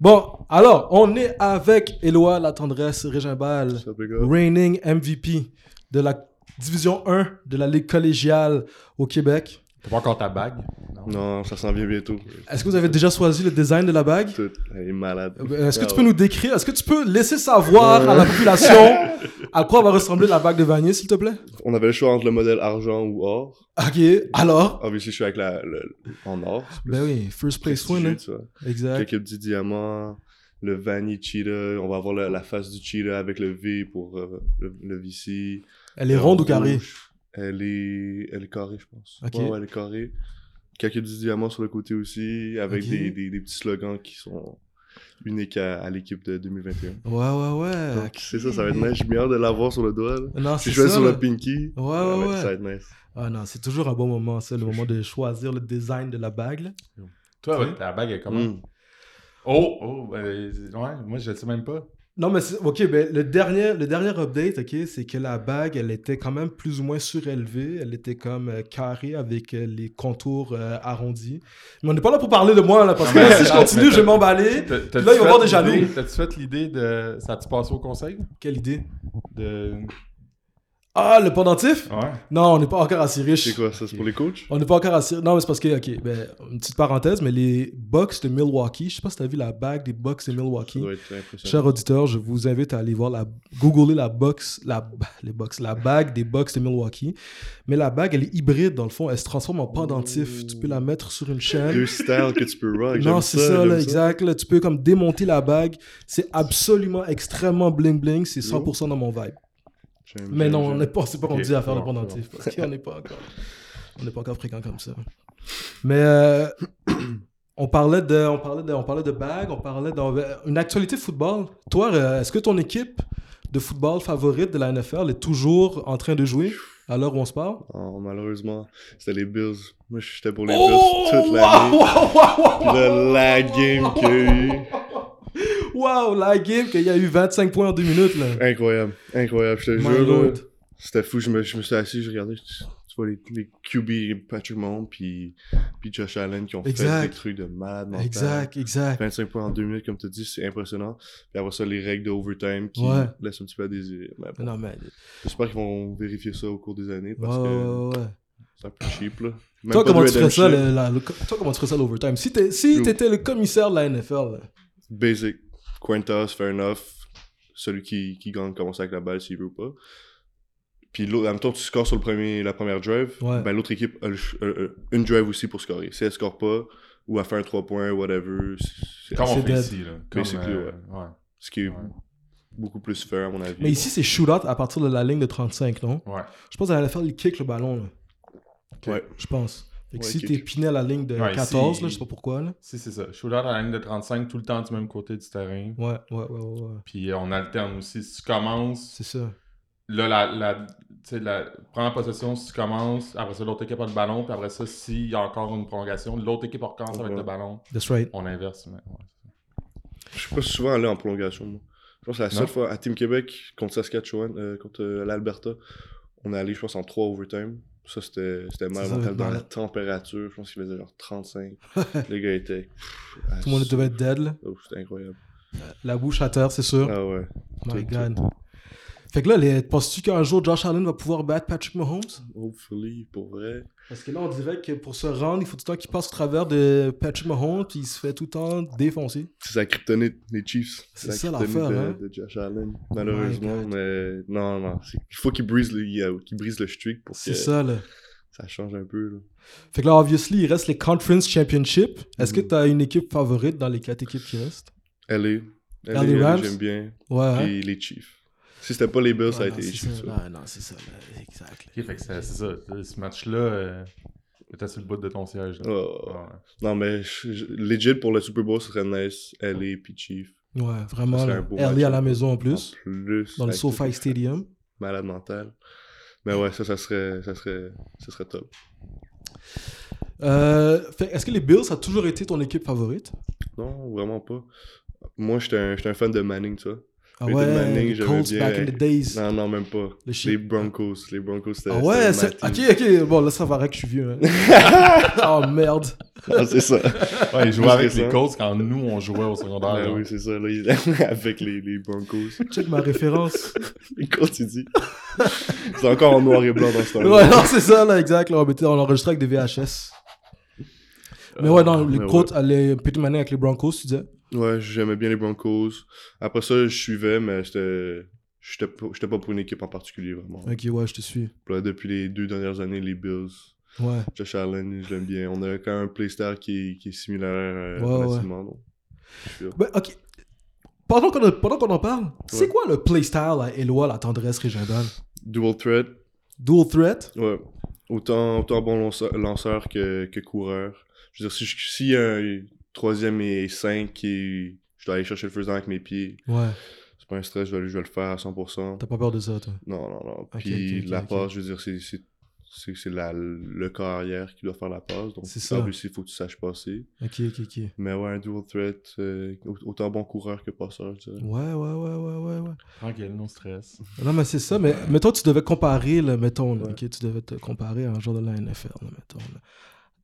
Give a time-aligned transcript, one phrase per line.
[0.00, 3.74] Bon, alors, on est avec Éloi La Tendresse Régimbal,
[4.22, 5.52] reigning MVP
[5.90, 6.26] de la
[6.58, 8.64] division 1 de la Ligue collégiale
[8.96, 9.62] au Québec.
[9.82, 10.54] T'as pas encore ta bague?
[11.06, 12.16] Non, ça s'en vient bientôt.
[12.50, 14.32] Est-ce que vous avez déjà choisi le design de la bague?
[14.34, 15.34] Tout, elle est malade.
[15.40, 16.08] Euh, Est-ce que Ah tu peux ouais.
[16.08, 18.74] nous décrire, est-ce que tu peux laisser savoir à la population
[19.52, 21.32] à quoi va ressembler la bague de Vanier, s'il te plaît?
[21.64, 23.58] On avait le choix entre le modèle argent ou or.
[23.78, 23.98] Ok,
[24.34, 24.80] alors?
[24.82, 26.64] Obviously, je suis avec la, le, en or.
[26.84, 27.98] Ben oui, first place vois.
[28.66, 28.98] Exact.
[29.06, 30.18] Quelques petits diamants.
[30.62, 31.80] Le Vanny Cheetah.
[31.80, 34.98] On va avoir la, la face du Cheetah avec le V pour euh, le, le
[34.98, 35.62] VC.
[35.96, 36.78] Elle est ronde ou carrée?
[37.32, 39.20] Elle est, elle est carrée, je pense.
[39.24, 39.34] Ok.
[39.34, 40.12] Ouais, ouais, elle est carrée.
[40.78, 44.58] Quelques petits diamants sur le côté aussi, avec des, des, des petits slogans qui sont
[45.24, 46.90] uniques à, à l'équipe de 2021.
[47.04, 47.94] Ouais, ouais, ouais.
[47.94, 48.94] Donc, c'est ça, ça va être nice.
[48.98, 50.16] J'ai bien hâte de l'avoir sur le doigt.
[50.18, 50.40] Là.
[50.40, 50.94] Non, Si c'est je vais ça.
[50.94, 52.36] sur le pinky, Ouais, ouais, ouais.
[52.36, 52.88] ça va être nice.
[53.14, 56.16] Ah non, c'est toujours un bon moment, ça, le moment de choisir le design de
[56.18, 56.60] la bague.
[56.60, 56.70] là.
[57.42, 57.66] Toi, Oui.
[57.66, 58.40] ouais, ta bague est comment?
[58.40, 58.62] Mm.
[59.44, 61.86] Oh, oh, euh, ouais, moi je le sais même pas.
[62.20, 65.90] Non, mais ok, ben, le, dernier, le dernier update, ok, c'est que la bague, elle
[65.90, 67.78] était quand même plus ou moins surélevée.
[67.80, 71.40] Elle était comme euh, carrée avec euh, les contours euh, arrondis.
[71.82, 73.52] Mais on n'est pas là pour parler de moi, là, parce que là, si je
[73.52, 74.66] continue, je vais m'emballer.
[74.66, 75.86] Là, il va y avoir des jaloux.
[75.94, 77.16] T'as-tu fait l'idée de.
[77.20, 78.18] Ça a-tu passé au conseil?
[78.38, 78.82] Quelle idée?
[79.34, 79.76] De.
[80.92, 81.88] Ah, le pendentif?
[81.88, 82.10] Ouais.
[82.32, 83.44] Non, on n'est pas encore assez riche.
[83.44, 84.44] C'est quoi, ça c'est pour les coachs?
[84.50, 85.20] On n'est pas encore assez.
[85.20, 88.90] Non, mais c'est parce que, ok, ben, une petite parenthèse, mais les Bucks de Milwaukee,
[88.90, 90.80] je sais pas si tu as vu la bague des Bucks de Ça Milwaukee.
[90.80, 91.48] doit être impressionnant.
[91.50, 93.24] Chers auditeurs, je vous invite à aller voir la
[93.60, 94.90] googler la box, la
[95.22, 97.14] les box, la bague des Bucks de Milwaukee.
[97.68, 100.44] Mais la bague, elle est hybride dans le fond, elle se transforme en pendentif.
[100.44, 101.72] Tu peux la mettre sur une chaîne.
[101.72, 102.98] Deux styles que tu peux rock.
[103.04, 104.22] Non, c'est ça, là, exact.
[104.22, 104.34] là.
[104.34, 105.76] tu peux comme démonter la bague.
[106.08, 108.24] C'est absolument extrêmement bling bling.
[108.26, 109.34] C'est 100% dans mon vibe.
[110.30, 112.28] Mais non, on n'est pas, c'est pas qu'on dit à faire le c'est bon, pendentif.
[112.30, 113.18] Parce qu'on n'est pas encore,
[114.00, 114.92] on n'est pas encore fréquent comme ça.
[115.84, 116.46] Mais euh,
[117.56, 119.92] on parlait de, on parlait de, on parlait de bague, on parlait
[120.46, 121.46] d'une actualité football.
[121.70, 123.00] Toi, euh, est-ce que ton équipe
[123.50, 126.52] de football favorite de la NFL est toujours en train de jouer
[126.88, 127.56] à l'heure où on se parle?
[127.72, 128.66] Oh, malheureusement,
[128.98, 129.56] c'était les Bills.
[129.88, 131.76] Moi, j'étais pour les Oh, Bills toute l'année.
[131.76, 134.52] wow, wow, wow, Le la game qu'il y a eu.
[135.74, 138.26] Wow, la game qu'il y a eu 25 points en 2 minutes là.
[138.48, 140.32] Incroyable, incroyable, je te My jure.
[140.78, 142.42] C'était fou, je me, je me suis assis, je regardais, je-
[142.88, 145.34] tu vois les, les QB, Patrick Mahomes, puis,
[145.80, 147.02] puis Josh Allen qui ont Exact.
[147.02, 148.06] fait des trucs de malade mental.
[148.06, 148.98] Exact, exact.
[148.98, 150.96] 25 points en 2 minutes, comme tu dis, c'est impressionnant.
[151.32, 153.04] Puis après ça, les règles de overtime qui Ouais.
[153.20, 154.10] laissent un petit peu à désirer.
[154.18, 154.76] Mais bon, Non mais
[155.22, 158.06] J'espère qu'ils vont vérifier ça au cours des années parce ouais, que ouais,
[158.58, 159.30] c'est un peu cheap, là.
[159.62, 160.48] Même Toi comment, tu ferais ça, redemption.
[160.70, 162.16] le- la- le- toi, comment tu ferais ça l'overtime?
[162.16, 164.40] Si t'es- si t'étais le commissaire de la NFL, là.
[164.88, 165.36] Basic.
[165.80, 166.78] Quintas, fair enough.
[167.54, 169.70] Celui qui, qui gagne commence avec la balle s'il veut ou pas.
[170.92, 173.12] Puis l'autre, en même temps, tu scores sur le premier, la première drive.
[173.22, 173.42] Ouais.
[173.42, 175.90] Ben, l'autre équipe a le euh, euh, une drive aussi pour scorer.
[175.92, 176.64] Si elle score pas,
[177.06, 178.56] ou elle fait un 3 points, whatever.
[179.08, 179.58] C'est Comme on C'est fait dead.
[179.64, 179.90] ici, là.
[180.10, 180.98] Comme, euh, ouais.
[180.98, 181.04] ouais.
[181.38, 181.74] ce qui est Ouais.
[182.52, 183.56] beaucoup plus fair, à mon avis.
[183.60, 186.02] Mais ici, c'est shootout à partir de la ligne de 35, non?
[186.06, 186.22] Ouais.
[186.50, 188.92] Je pense qu'elle allait faire le kick le ballon, là.
[188.92, 189.04] Ouais.
[189.16, 189.69] Je pense.
[189.90, 191.94] Fait que Ouais, si t'es piné à la ligne de Ouais, 14, ici, là, je
[191.94, 192.54] sais pas pourquoi, là.
[192.60, 193.10] Si, c'est ça.
[193.12, 195.72] Shootout à la ligne de 35, tout le temps du même côté du terrain.
[195.76, 196.60] Ouais, ouais, ouais, ouais.
[196.62, 196.74] ouais.
[196.84, 198.02] Puis euh, on alterne aussi.
[198.04, 199.32] Si tu commences, C'est ça.
[199.88, 200.66] là, la, la, tu
[201.02, 204.32] sais, la première possession, si tu commences, après ça, l'autre équipe a le ballon, puis
[204.32, 207.58] après ça, s'il y a encore une prolongation, l'autre équipe recommence avec le ballon.
[207.72, 208.08] That's right.
[208.12, 208.68] On inverse.
[208.68, 209.64] Mais, ouais.
[210.12, 211.60] Je suis pas souvent allé en prolongation, moi.
[212.02, 212.46] Je pense que c'est la Non?
[212.46, 215.50] seule fois à Team Québec contre Saskatchewan, euh, contre euh, l'Alberta.
[216.24, 217.60] On est allé, je pense, en 3 overtime.
[217.86, 220.30] Ça, c'était c'était mal mental dans la température.
[220.30, 221.52] Je pense qu'il faisait genre 35.
[222.08, 222.68] Les gars étaient.
[223.42, 224.36] Tout le monde devait être dead, là.
[224.44, 225.16] Oh, c'était incroyable.
[225.82, 226.88] La bouche à terre, c'est sûr.
[226.90, 227.26] Ah ouais.
[227.66, 228.30] My tout, God.
[229.12, 229.60] Fait que là, les...
[229.62, 232.00] penses-tu qu'un jour Josh Allen va pouvoir battre Patrick Mahomes?
[232.34, 233.64] Hopefully, pour vrai.
[233.88, 235.90] Parce que là, on dirait que pour se rendre, il faut tout le temps qu'il
[235.90, 239.26] passe au travers de Patrick Mahomes, puis il se fait tout le temps défoncer.
[239.40, 240.84] C'est sa kryptonite, les Chiefs.
[240.94, 241.96] C'est la ça l'affaire, de, hein?
[242.00, 242.72] de Josh Allen.
[242.94, 243.74] Malheureusement, God.
[243.74, 244.78] mais non, non.
[244.94, 247.78] Il faut qu'il brise, le- euh, qu'il brise le streak pour que C'est ça, là.
[248.30, 249.08] ça change un peu.
[249.08, 249.18] Là.
[249.72, 251.98] Fait que là, obviously, il reste les Conference Championship.
[252.20, 252.46] Est-ce que Mhm.
[252.48, 254.68] tu as une équipe favorite dans les quatre équipes qui restent?
[255.08, 255.40] LA.
[255.84, 256.40] LA LA, LA, Rams?
[256.44, 256.92] j'aime bien.
[257.08, 257.38] Ouais, hein?
[257.42, 258.19] Puis les Chiefs.
[258.60, 259.60] Si c'était pas les Bills, ça a été.
[259.62, 261.22] Ouais, non, c'est ça, là.
[261.22, 261.66] exact.
[261.76, 262.54] Ok, fait que c'est ça.
[262.82, 263.84] Ce match-là, euh,
[264.50, 265.60] t'étais sur le bout de ton siège.
[265.60, 265.64] Là.
[265.70, 266.08] Oh.
[266.08, 266.14] Ouais.
[266.62, 269.34] Non, mais legit pour le Super Bowl, ce serait nice.
[269.40, 270.34] LA puis Chiefs.
[270.54, 271.24] Ouais, vraiment.
[271.26, 273.38] LA à la maison en En plus, plus.
[273.38, 274.46] dans le SoFi Stadium.
[274.78, 275.52] Malade mental.
[276.24, 278.50] Mais ouais, ça, ça serait, ça serait, ça serait top.
[280.22, 283.10] Euh, Est-ce que les Bills, ça a toujours été ton équipe favorite?
[283.56, 284.44] Non, vraiment pas.
[285.16, 286.78] Moi, j'étais un, j'étais un fan de Manning, tu vois.
[287.22, 288.38] Ah Peyton ouais, Manning, les Colts bien.
[288.38, 289.14] back in the days.
[289.16, 289.90] Non, non, même pas.
[290.06, 290.12] Le.
[290.30, 290.94] Les Broncos.
[291.12, 291.70] Les Broncos, c'était.
[291.70, 292.42] Ah ouais, c'est...
[292.42, 294.12] ok, ok, bon là ça va que je suis vieux.
[294.22, 294.28] hein.
[295.28, 295.84] oh merde.
[296.34, 296.76] Ah, c'est ça.
[296.76, 298.08] Ouais, il jouait Plus avec les.
[298.08, 299.74] Colts quand nous, on jouait au secondaire.
[299.74, 299.92] Ouais, là.
[299.92, 300.30] oui, c'est ça.
[300.38, 300.70] Là, il-
[301.04, 302.42] avec les, les Broncos.
[302.50, 303.52] Check ma référence.
[303.98, 304.64] Les Colts, il dit.
[305.78, 307.08] c'est encore en noir et blanc dans ce temps-là.
[307.10, 308.30] ouais, non, c'est ça, là, exact.
[308.30, 309.90] Là, on, mettait, on enregistrait avec des VHS.
[311.42, 314.04] Mais ouais, non, les mais Colts, les Peyton Manning avec les Broncos, tu disais?
[314.32, 315.70] Ouais, j'aimais bien les Broncos.
[316.20, 318.02] Après ça, je suivais, mais c'était.
[318.40, 318.66] J'étais
[319.06, 320.40] pas, pour une équipe en particulier, vraiment.
[320.40, 321.28] Ok, ouais, je te suis.
[321.48, 323.28] Là, depuis les deux dernières années, les Bills.
[323.78, 323.98] Ouais.
[324.14, 325.30] Josh Allen, je l'aime bien.
[325.30, 328.04] On a quand même un playstyle qui, est- qui est similaire euh, Ouais, ouais.
[328.06, 328.44] relativement.
[328.44, 328.58] donc,
[329.42, 329.48] là.
[329.58, 329.96] Ben, ok.
[330.88, 332.48] Pendant qu'on, en parle, c'est Ouais.
[332.48, 334.86] quoi le playstyle à Eloi, la tendresse régionale?
[335.24, 335.86] Dual threat,
[336.38, 337.12] Dual threat?
[337.16, 337.38] Ouais.
[337.90, 340.72] Autant, autant bon lanceur, lanceur que, que coureur.
[341.12, 342.40] Je veux dire, si s'il y a un
[342.72, 346.48] troisième et cinq et je dois aller chercher le down avec mes pieds, Ouais.
[346.98, 348.78] c'est pas un stress, je vais, je vais le faire à 100%.
[348.78, 349.52] T'as pas peur de ça, toi?
[349.66, 350.28] Non, non, non.
[350.38, 352.00] Puis la passe, je veux dire, c'est, c'est,
[352.52, 355.12] c'est, c'est la, le corps arrière qui doit faire la passe.
[355.14, 355.64] Donc, C'est ça.
[355.66, 356.84] il faut que tu saches passer.
[357.02, 357.60] Ok, ok, ok.
[357.78, 361.22] Mais ouais, un dual threat, euh, au- autant bon coureur que passeur, je dirais.
[361.22, 362.54] Ouais, ouais, ouais, ouais, ouais, ouais.
[362.78, 363.80] Tranquille, non stress.
[364.04, 364.58] Non, mais c'est ça.
[364.58, 366.70] Mais mettons, tu devais comparer, là, mettons, là, Ouais.
[366.70, 369.18] ok, tu devais te comparer à un joueur de la NFL, là, mettons.
[369.34, 369.40] là.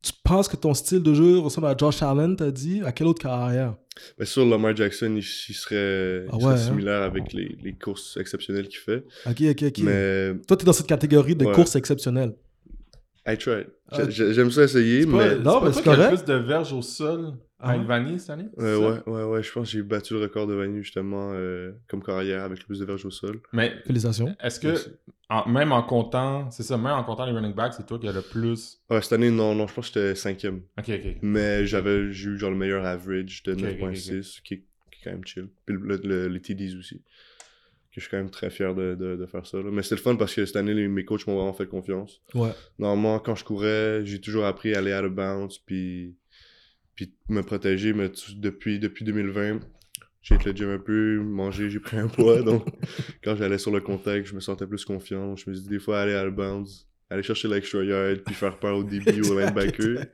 [0.07, 2.81] Tu penses que ton style de jeu ressemble à Josh Allen, t'as dit?
[2.85, 3.75] À quelle autre carrière?
[4.21, 6.57] Mais sur Lamar Jackson, il, il serait, il Ah serait hein?
[6.59, 9.05] similaire avec les, les courses exceptionnelles qu'il fait.
[9.27, 9.79] Ok, ok, ok.
[9.83, 11.53] Mais Toi, t'es dans cette catégorie de Ouais.
[11.53, 12.37] courses exceptionnelles.
[13.27, 13.67] I tried.
[13.91, 13.97] Ah.
[14.05, 15.39] J'ai- j'ai- J'aime ça essayer, mais.
[15.39, 16.09] Non, mais c'est correct.
[16.15, 17.83] plus de verges au sol Ah à ouais?
[17.83, 18.49] Ilvani cette année?
[18.59, 21.31] Euh, c'est ouais, ouais, ouais, je pense que j'ai battu le record de Vanu justement
[21.33, 23.41] euh, comme carrière avec le plus de verges au sol.
[23.53, 24.37] Mais Félicitations.
[24.43, 24.75] est-ce que,
[25.31, 28.07] en- même en comptant, c'est ça, même en comptant les running backs, c'est toi qui
[28.09, 28.79] as le plus.
[28.91, 30.63] Ouais, cette année, non, non, je pense que j'étais cinquième.
[30.79, 31.17] Ok, ok.
[31.23, 34.59] Mais j'avais j'ai eu genre le meilleur average de Ok, ok, 9.6, qui, est-
[34.93, 35.49] qui est quand même chill.
[35.65, 36.97] Puis le, le- les TDs aussi.
[37.91, 39.57] Que je suis quand même très fier de, de, de faire ça.
[39.57, 39.71] là.
[39.73, 42.21] Mais c'était le fun parce que cette année, les- mes coachs m'ont vraiment fait confiance.
[42.35, 42.51] Ouais.
[42.79, 46.15] Normalement, quand je courais, j'ai toujours appris à aller out of bounds, puis,
[46.97, 47.93] puis me protéger.
[47.93, 49.61] Mais depuis, depuis 2020,
[50.23, 52.43] j'ai été le gym un peu, mangé, j'ai pris un poids.
[52.43, 52.67] donc,
[53.23, 55.37] quand j'allais sur le contact, je me sentais plus confiant.
[55.37, 58.35] Je me suis dit, des fois, aller out of bounds, aller chercher l'extra yard, puis
[58.35, 60.07] faire peur au début au linebacker,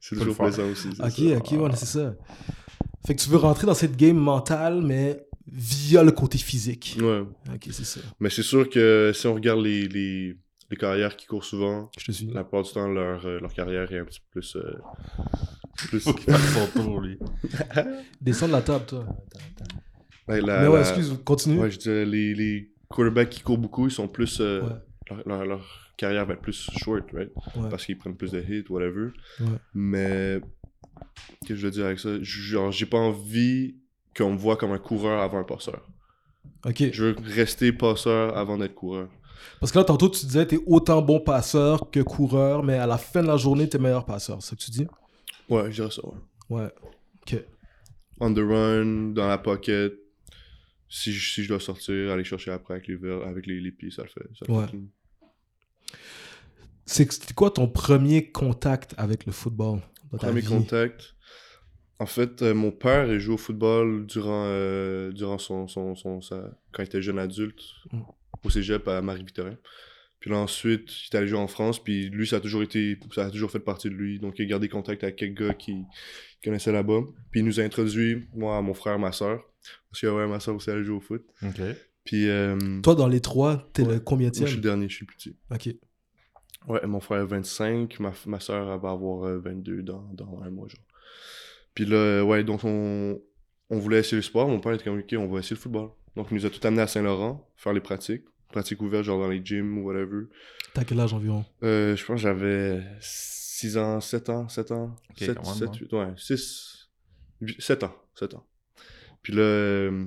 [0.00, 0.88] c'est le toujours plaisant aussi.
[0.98, 2.14] Ok, ok, ouais, c'est ça.
[3.06, 6.96] Fait que tu veux rentrer dans cette game mentale, mais via le côté physique.
[7.00, 7.22] Ouais.
[7.52, 8.00] Ok, c'est ça.
[8.20, 10.36] Mais c'est sûr que si on regarde les, les,
[10.76, 12.26] carrières qui courent souvent, Je te suis.
[12.26, 14.56] la plupart du temps, leur, euh, leur carrière est un petit peu plus.
[14.56, 14.74] euh,
[15.88, 16.00] plus...
[16.00, 17.18] Faut qu'il fasse son tour, lui.
[18.20, 19.06] Descends de la table, toi.
[20.28, 21.58] La- mais ouais, la- excuse, continue.
[21.58, 24.40] Ouais, je dirais les, les quarterbacks qui courent beaucoup, ils sont plus.
[24.40, 24.72] euh, Ouais.
[25.10, 27.30] leur, leur, leur carrière va être plus short, right?
[27.56, 27.68] Ouais.
[27.68, 29.08] Parce qu'ils prennent plus de hits, whatever.
[29.40, 29.46] Ouais.
[29.74, 30.40] Mais.
[31.40, 32.08] Qu'est-ce que je veux dire avec ça?
[32.22, 33.76] Genre, j'ai pas envie
[34.16, 35.86] qu'on me voit comme un coureur avant un passeur.
[36.64, 36.84] Ok.
[36.92, 39.08] Je veux rester passeur avant d'être coureur.
[39.60, 42.98] Parce que là, tantôt, tu disais t'es autant bon passeur que coureur, mais à la
[42.98, 44.42] fin de la journée, t'es meilleur passeur.
[44.42, 44.86] C'est ça que tu dis?
[45.48, 46.14] Ouais, je dirais ça, ouais.
[46.50, 46.68] Ouais.
[47.22, 47.42] Ok.
[48.20, 49.92] On the run, dans la pocket.
[50.88, 53.72] Si je, si je dois sortir, aller chercher après avec les, ver- avec les, les
[53.72, 54.28] pieds, ça le fait.
[54.38, 54.66] Ça le Ouais.
[54.68, 54.78] fait.
[56.86, 59.80] C'est quoi ton premier contact avec le football
[60.12, 60.46] Premier vie?
[60.48, 61.14] contact.
[61.98, 66.20] En fait, euh, mon père il joue au football durant, euh, durant son, son, son-
[66.20, 67.62] sa- quand il était jeune adulte
[67.92, 68.00] Mm.
[68.44, 69.56] Au cégep à Marie-Victorin.
[70.20, 71.82] Puis là, ensuite, il est allé jouer en France.
[71.82, 74.18] Puis lui, ça a toujours été, ça a toujours fait partie de lui.
[74.18, 75.82] Donc, il a gardé contact avec quelques gars qui,
[76.42, 77.00] connaissaient là-bas.
[77.30, 79.42] Puis il nous a introduit, moi, mon frère, ma soeur.
[79.90, 81.24] Parce que ouais, ma soeur aussi allait jouer au foot.
[81.42, 81.60] Ok.
[82.04, 83.94] Puis euh, Toi, dans les trois, t'es Ouais.
[83.94, 85.36] le combien moi, je suis le dernier, je suis le plus petit.
[85.50, 85.74] Ok.
[86.68, 90.40] Ouais, mon frère a 25, ma, ma soeur elle va avoir euh, 22 dans, dans
[90.42, 90.84] un mois, genre.
[91.74, 93.20] Puis là, euh, ouais, donc on,
[93.70, 94.48] on voulait essayer le sport.
[94.48, 95.90] Mon père était comme, ok, on va essayer le football.
[96.16, 98.24] Donc il nous a tout amené à Saint-Laurent, faire les pratiques.
[98.54, 100.26] Pratiques ouvertes, genre dans les gyms ou whatever.
[100.74, 101.44] T'as quel âge environ?
[101.64, 104.94] Euh, je pense que j'avais 6 ans, 7 ans, 7 ans.
[105.10, 105.72] Ok, 7, quand même, 7, hein.
[105.80, 106.88] 8, ouais, 6,
[107.58, 108.46] 7 ans, 7 ans.
[109.22, 110.06] Puis là, euh,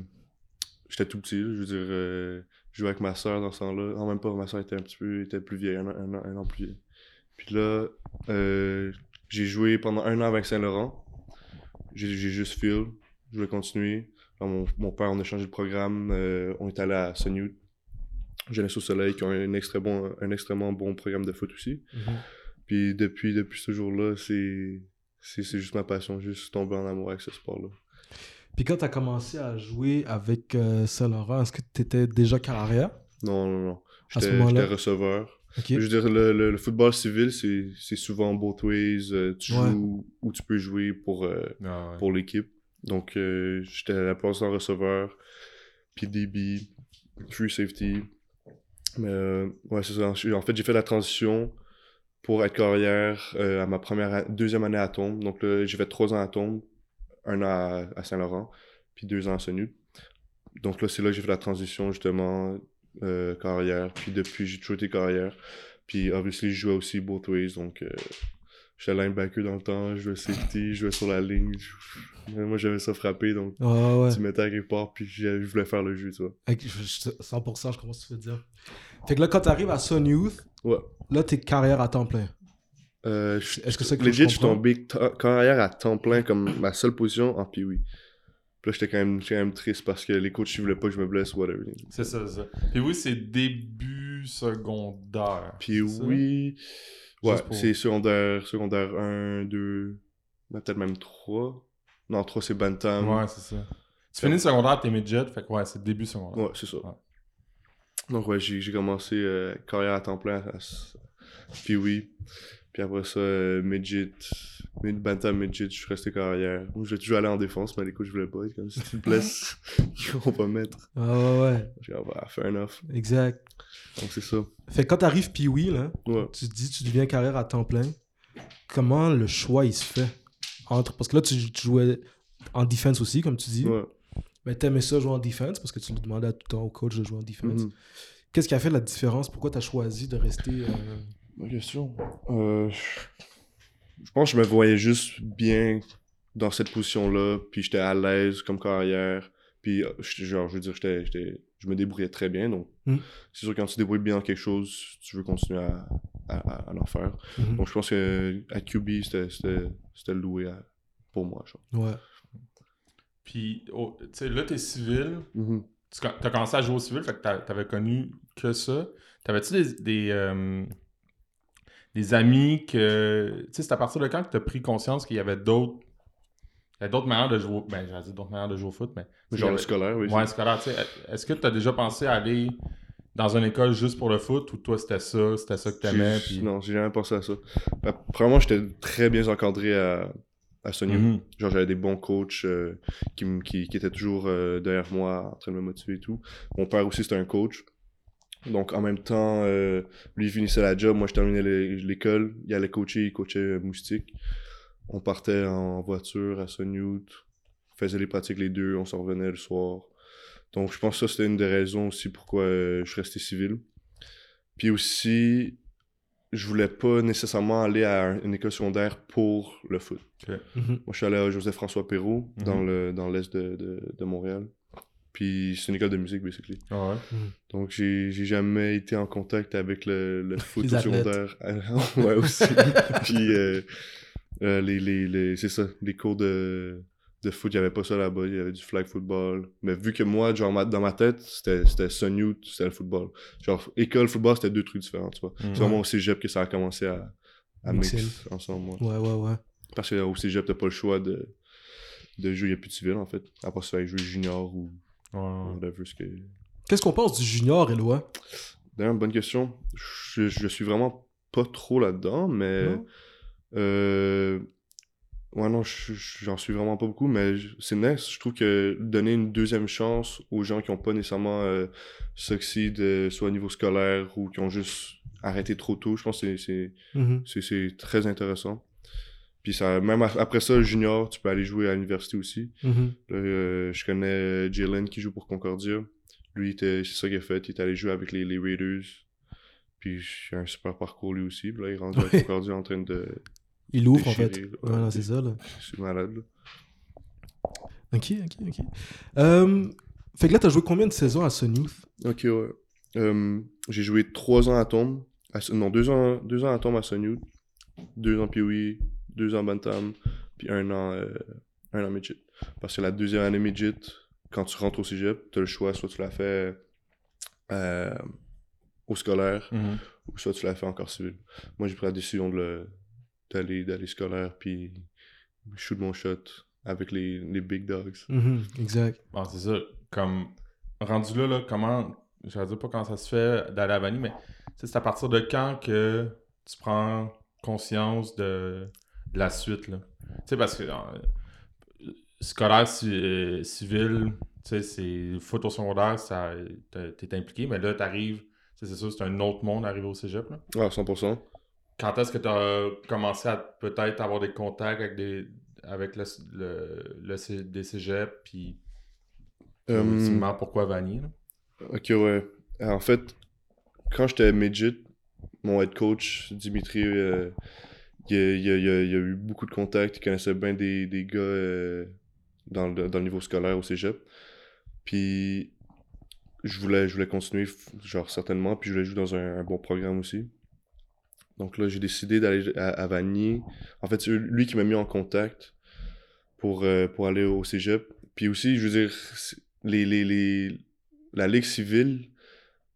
[0.87, 3.59] j'étais tout petit, là, je veux dire, euh, je jouais avec ma soeur dans ce
[3.59, 3.95] temps-là.
[3.97, 6.13] En même pas, ma soeur était un petit peu, était plus vieille, un, an- un,
[6.13, 6.77] an- un an plus vieille.
[7.35, 7.87] Puis là,
[8.29, 8.91] euh,
[9.29, 11.03] j'ai joué pendant un an avec Saint-Laurent.
[11.95, 12.85] J'ai j'ai juste feel,
[13.31, 14.09] je voulais continuer.
[14.39, 17.41] Mon, mon père, on a changé de programme, euh, on est allé à Sunny
[18.51, 21.83] Jeunesse au Soleil, qui ont un, extré bon, un extrêmement bon programme de foot aussi.
[22.67, 24.81] Puis depuis, depuis ce jour-là, c'est
[25.21, 27.69] c'est c'est juste ma passion, juste tomber en amour avec ce sport-là.
[28.55, 32.89] Puis quand t'as commencé à jouer avec euh, Saint-Laurent, est-ce que t'étais déjà carrière?
[33.23, 33.81] Non, non, non.
[34.15, 34.61] À ce J'étais moment-là?
[34.61, 35.33] j'étais receveur.
[35.67, 39.09] Je veux dire, le, le, le football civil, c'est c'est souvent both ways.
[39.11, 39.71] euh, tu Ouais.
[39.71, 41.97] joues ou tu peux jouer pour, euh, Ah ouais.
[41.97, 42.47] pour l'équipe.
[42.83, 45.15] Donc, euh, j'étais à la place d'un receveur.
[45.95, 46.61] puis DB,
[47.29, 48.03] free safety.
[48.97, 50.09] Mais euh, ouais, c'est ça.
[50.09, 51.51] En fait, j'ai fait la transition
[52.23, 55.23] pour être carrière euh, à ma première, deuxième année à Tombe.
[55.23, 56.61] Donc j'ai fait trois ans à Tombe,
[57.25, 58.51] un an à, Saint-Laurent,
[58.95, 59.73] puis deux ans à Sonu.
[60.61, 62.57] Donc là, c'est là que j'ai fait la transition justement
[63.03, 63.93] euh, carrière.
[63.93, 65.35] Puis depuis, j'ai toujours été carrière.
[65.85, 67.53] Puis obviously, je jouais aussi both ways.
[67.55, 67.89] Donc euh,
[68.77, 71.51] j'étais linebacker dans le temps, je jouais safety, je jouais sur la ligne.
[72.35, 73.33] Moi, j'avais ça frappé.
[73.33, 76.33] Donc tu mettais à quelque part, puis je voulais faire le jeu, tu vois.
[76.47, 78.45] 100%, je commence à te dire.
[79.07, 80.77] Fait que là, quand t'arrives à Sun Youth, ouais.
[81.09, 82.27] là, t'es carrière à temps plein.
[83.05, 84.85] Euh, Est-ce que c'est que Legit, je suis tombé
[85.19, 87.79] carrière à temps plein comme ma seule position en puis oui.
[88.61, 90.87] Puis là, j'étais quand, même, quand même triste parce que les coachs, ils voulaient pas
[90.87, 91.71] que je me blesse, whatever.
[91.89, 92.47] C'est ça, c'est ça.
[92.71, 95.53] Puis oui, c'est début secondaire.
[95.59, 96.55] Puis oui.
[97.23, 99.97] Ouais, c'est secondaire, secondaire 1, 2,
[100.51, 101.63] ben, peut-être même 3.
[102.09, 103.09] Non, 3, c'est Bantam.
[103.09, 103.67] Ouais, c'est ça.
[104.13, 106.45] Tu finis le secondaire, t'es midget, fait que ouais, c'est début secondaire.
[106.45, 106.77] Ouais, c'est ça.
[108.09, 110.43] Donc ouais, j'ai commencé euh, carrière à temps plein.
[111.65, 112.09] Puis oui.
[112.71, 114.13] Puis après ça, euh, midget,
[114.83, 116.65] mid bantam midget, je suis resté carrière.
[116.83, 118.39] Je vais toujours aller en défense, mais les coups, je voulais pas.
[118.55, 119.57] Comme si tu me blesses,
[120.13, 120.89] vont pas mettre.
[120.95, 121.73] Ah ouais, ouais.
[121.81, 122.81] J'ai dit, ah, bah, fair enough.
[122.93, 123.45] Exact.
[123.99, 124.37] Donc c'est ça.
[124.69, 126.27] Fait que quand t'arrives puis oui, là, ouais.
[126.33, 127.85] tu te dis, tu deviens carrière à temps plein.
[128.67, 130.07] Comment le choix, il se fait?
[130.67, 130.93] Entre...
[130.93, 131.99] Parce que là, tu, jouais
[132.53, 133.65] en défense aussi, comme tu dis.
[133.65, 133.83] Ouais.
[134.45, 136.95] Mais t'aimais ça jouer en défense parce que tu demandais tout le temps au coach
[136.95, 137.61] de jouer en défense.
[137.61, 137.71] Mm-hmm.
[138.31, 139.29] Qu'est-ce qui a fait la différence?
[139.29, 140.51] Pourquoi tu as choisi de rester.
[140.51, 140.67] Euh,
[141.37, 141.95] Bonne question.
[142.29, 142.69] Euh,
[144.03, 145.79] je pense que je me voyais juste bien
[146.35, 149.29] dans cette position-là, puis j'étais à l'aise comme carrière.
[149.61, 152.49] Puis, euh, genre, je veux dire, j'étais, je me débrouillais très bien.
[152.49, 152.97] Donc, hmm.
[153.33, 155.87] c'est sûr, quand tu débrouilles bien dans quelque chose, tu veux continuer à,
[156.29, 157.17] à, en faire.
[157.37, 157.57] Hmm.
[157.57, 160.51] Donc, je pense que à QB, c'était loué
[161.11, 161.43] pour moi.
[161.73, 161.95] Ouais.
[163.23, 165.19] Puis, oh, tu sais, là, t'es civil.
[165.35, 165.63] Mm-hmm.
[165.91, 168.87] Tu as commencé à jouer au civil, fait que t'avais connu que ça.
[169.25, 170.65] T'avais-tu des, des, euh,
[171.95, 173.43] des amis que.
[173.47, 175.37] Tu sais, c'est à partir de quand que tu as pris conscience qu'il y avait
[175.37, 175.75] d'autres.
[176.79, 177.63] Il y a d'autres manières de jouer.
[177.69, 179.07] Ben, j'ai dit d'autres manières de jouer au foot, mais.
[179.31, 180.07] Genre le scolaire, oui.
[180.09, 180.75] Ouais, scolaire, tu sais.
[181.11, 182.49] Est-ce que tu as déjà pensé à aller
[183.15, 186.19] dans une école juste pour le foot ou toi c'était ça, c'était ça que t'aimais?
[186.19, 186.43] Puis...
[186.43, 187.33] Non, j'ai jamais pensé à ça.
[187.81, 190.13] Ben, premièrement, j'étais très bien encadré à,
[190.63, 190.97] à Sonia.
[190.97, 191.19] Mhm.
[191.39, 192.79] Genre, j'avais des bons coachs euh,
[193.15, 196.21] qui, qui, qui, étaient toujours euh, derrière moi en train de me motiver et tout.
[196.57, 197.63] Mon père aussi, c'était un coach.
[198.45, 199.81] Donc, en même temps, euh,
[200.15, 200.95] lui, il finissait la job.
[200.95, 202.35] Moi, je terminais l'école.
[202.45, 204.13] Il allait coacher, il coachait Moustique.
[204.89, 206.45] On partait en voiture à.
[206.59, 207.01] On
[207.75, 208.75] faisait les pratiques les deux.
[208.75, 209.81] On s'en revenait le soir.
[210.53, 213.19] Donc, je pense que ça, c'était une des raisons aussi pourquoi euh, je suis resté
[213.19, 213.57] civil.
[214.57, 215.59] Puis aussi,
[216.31, 219.99] je voulais pas nécessairement aller à une école secondaire pour le foot.
[220.27, 220.67] Mm-hmm.
[220.67, 224.47] Moi, je suis allé à Joseph-François Perrault, dans l'est dans de, de, de Montréal.
[225.17, 226.59] Puis c'est une école de musique, basically.
[226.69, 226.95] Ah ouais?
[227.11, 227.29] Hmm.
[227.49, 231.35] Donc j'ai jamais été en contact avec le, le foot secondaire.
[231.97, 232.43] ouais, aussi.
[233.01, 233.61] Puis euh,
[234.43, 236.83] euh, les, les, les c'est ça, les cours de,
[237.23, 239.49] de foot, il n'y avait pas ça là-bas, il y avait du flag football.
[239.63, 243.09] Mais vu que moi, genre, dans ma tête, c'était Sun Youth, c'était le football.
[243.41, 245.33] Genre, école, football, c'était deux trucs différents, tu vois.
[245.39, 245.55] Hmm.
[245.55, 247.11] C'est vraiment au cégep que ça a commencé à,
[247.63, 248.73] à mixer ensemble.
[248.83, 249.35] Ouais, ouais, ouais.
[249.75, 251.27] Parce qu'au cégep, t'as pas le choix de,
[252.19, 253.23] de jouer, il n'y a plus de civil en fait.
[253.41, 254.71] À part ça, jouer junior ou
[256.67, 258.11] Qu'est-ce qu'on pense du junior, Eloi
[258.77, 259.53] D'ailleurs, bonne question.
[259.75, 262.67] Je, je, suis vraiment pas trop là-dedans, mais.
[263.55, 264.39] Euh,
[265.33, 268.11] ouais, non, j'en suis vraiment pas beaucoup, mais c'est nice.
[268.11, 271.67] Je trouve que donner une deuxième chance aux gens qui ont pas nécessairement euh,
[272.15, 276.21] succédé, euh, soit au niveau scolaire ou qui ont juste arrêté trop tôt, je pense
[276.21, 277.75] que c'est mm-hmm.
[277.77, 278.63] très intéressant.
[279.47, 282.51] Puis ça, même après ça, junior, tu peux aller jouer à l'université aussi.
[282.65, 282.91] Mm-hmm.
[283.11, 285.81] Euh, je connais Jalen qui joue pour Concordia.
[286.35, 287.47] Lui, c'est ça qu'il a fait.
[287.47, 288.83] Il est allé jouer avec les, les Raiders.
[289.79, 290.01] Puis
[290.33, 291.53] il a un super parcours lui aussi.
[291.53, 293.07] là, il est rendu à Concordia en train de.
[293.71, 294.37] Il ouvre en fait.
[294.61, 295.21] Voilà, c'est ça.
[295.21, 295.37] Là.
[295.61, 296.13] C'est malade.
[296.13, 296.21] Là.
[297.93, 298.65] Ok, ok, ok.
[299.17, 299.69] Euh,
[300.19, 302.49] fait que là, t'as joué combien de saisons à Sun Youth Ok, ouais.
[302.97, 303.39] Euh,
[303.69, 305.05] j'ai joué trois ans à Tombe.
[305.53, 307.21] non, deux ans, deux ans à Tombe à Sun Youth.
[307.95, 308.79] Deux ans Pee-Wee
[309.17, 309.93] deux ans Bantam,
[310.37, 311.13] puis un an, euh,
[311.73, 312.17] un an Midget.
[312.61, 313.75] Parce que la deuxième année Midget,
[314.31, 316.57] quand tu rentres au cégep, tu as le choix, soit tu l'as fait
[317.51, 317.97] euh,
[318.87, 319.77] au scolaire, mm-hmm.
[320.07, 321.15] ou soit tu l'as fait encore civil.
[321.57, 324.73] Moi, j'ai pris la décision d'aller d'aller scolaire, puis
[325.55, 326.23] shoot mon shot
[326.63, 327.95] avec les, les big dogs.
[328.09, 329.01] Mm-hmm, exact.
[329.11, 329.57] Bon, c'est ça.
[329.89, 330.27] Comme,
[330.81, 334.01] rendu là, là comment, je ne dire pas comment ça se fait d'aller à Vanille,
[334.01, 334.13] mais
[334.57, 336.09] c'est à partir de quand que
[336.45, 338.69] tu prends conscience de
[339.13, 339.67] la suite.
[339.67, 339.79] Là.
[340.01, 340.75] Tu sais, parce que euh,
[342.19, 344.13] scolaire, euh, civil,
[344.47, 346.31] sais, c'est foot au secondaire, ça,
[346.71, 348.23] t'es impliqué, mais là, t'arrives,
[348.57, 350.29] tu c'est sûr, c'est un autre monde arrivé au cégep.
[350.29, 350.39] Là.
[350.55, 351.17] Ah, 100%.
[351.79, 355.27] Quand est-ce que tu as commencé à peut-être avoir des contacts avec des
[355.63, 358.57] avec le, le, des cégeps, puis
[359.69, 361.01] Euh, pourquoi Vanille?
[361.01, 361.09] là?
[361.69, 362.25] Ok, ouais.
[362.61, 363.15] En fait,
[363.91, 364.75] quand j'étais midget,
[365.43, 367.31] mon head coach, Dimitri, euh,
[368.11, 369.97] il, il a- eu beaucoup de contacts.
[369.97, 371.85] Il connaissait bien des, gars euh,
[372.47, 373.97] dans, le, niveau scolaire au cégep.
[374.85, 375.51] Puis,
[376.43, 377.45] je voulais, je voulais continuer,
[377.83, 378.55] genre, certainement.
[378.55, 380.27] Puis, je voulais jouer dans un, bon programme aussi.
[381.37, 383.41] Donc là, j'ai décidé d'aller à, à Vanier.
[383.81, 385.53] En fait, c'est lui qui m'a mis en contact
[386.37, 387.93] pour, euh, pour aller au cégep.
[388.15, 388.93] Puis aussi, je veux dire,
[389.63, 390.57] les, les,
[391.13, 392.09] la Ligue civile,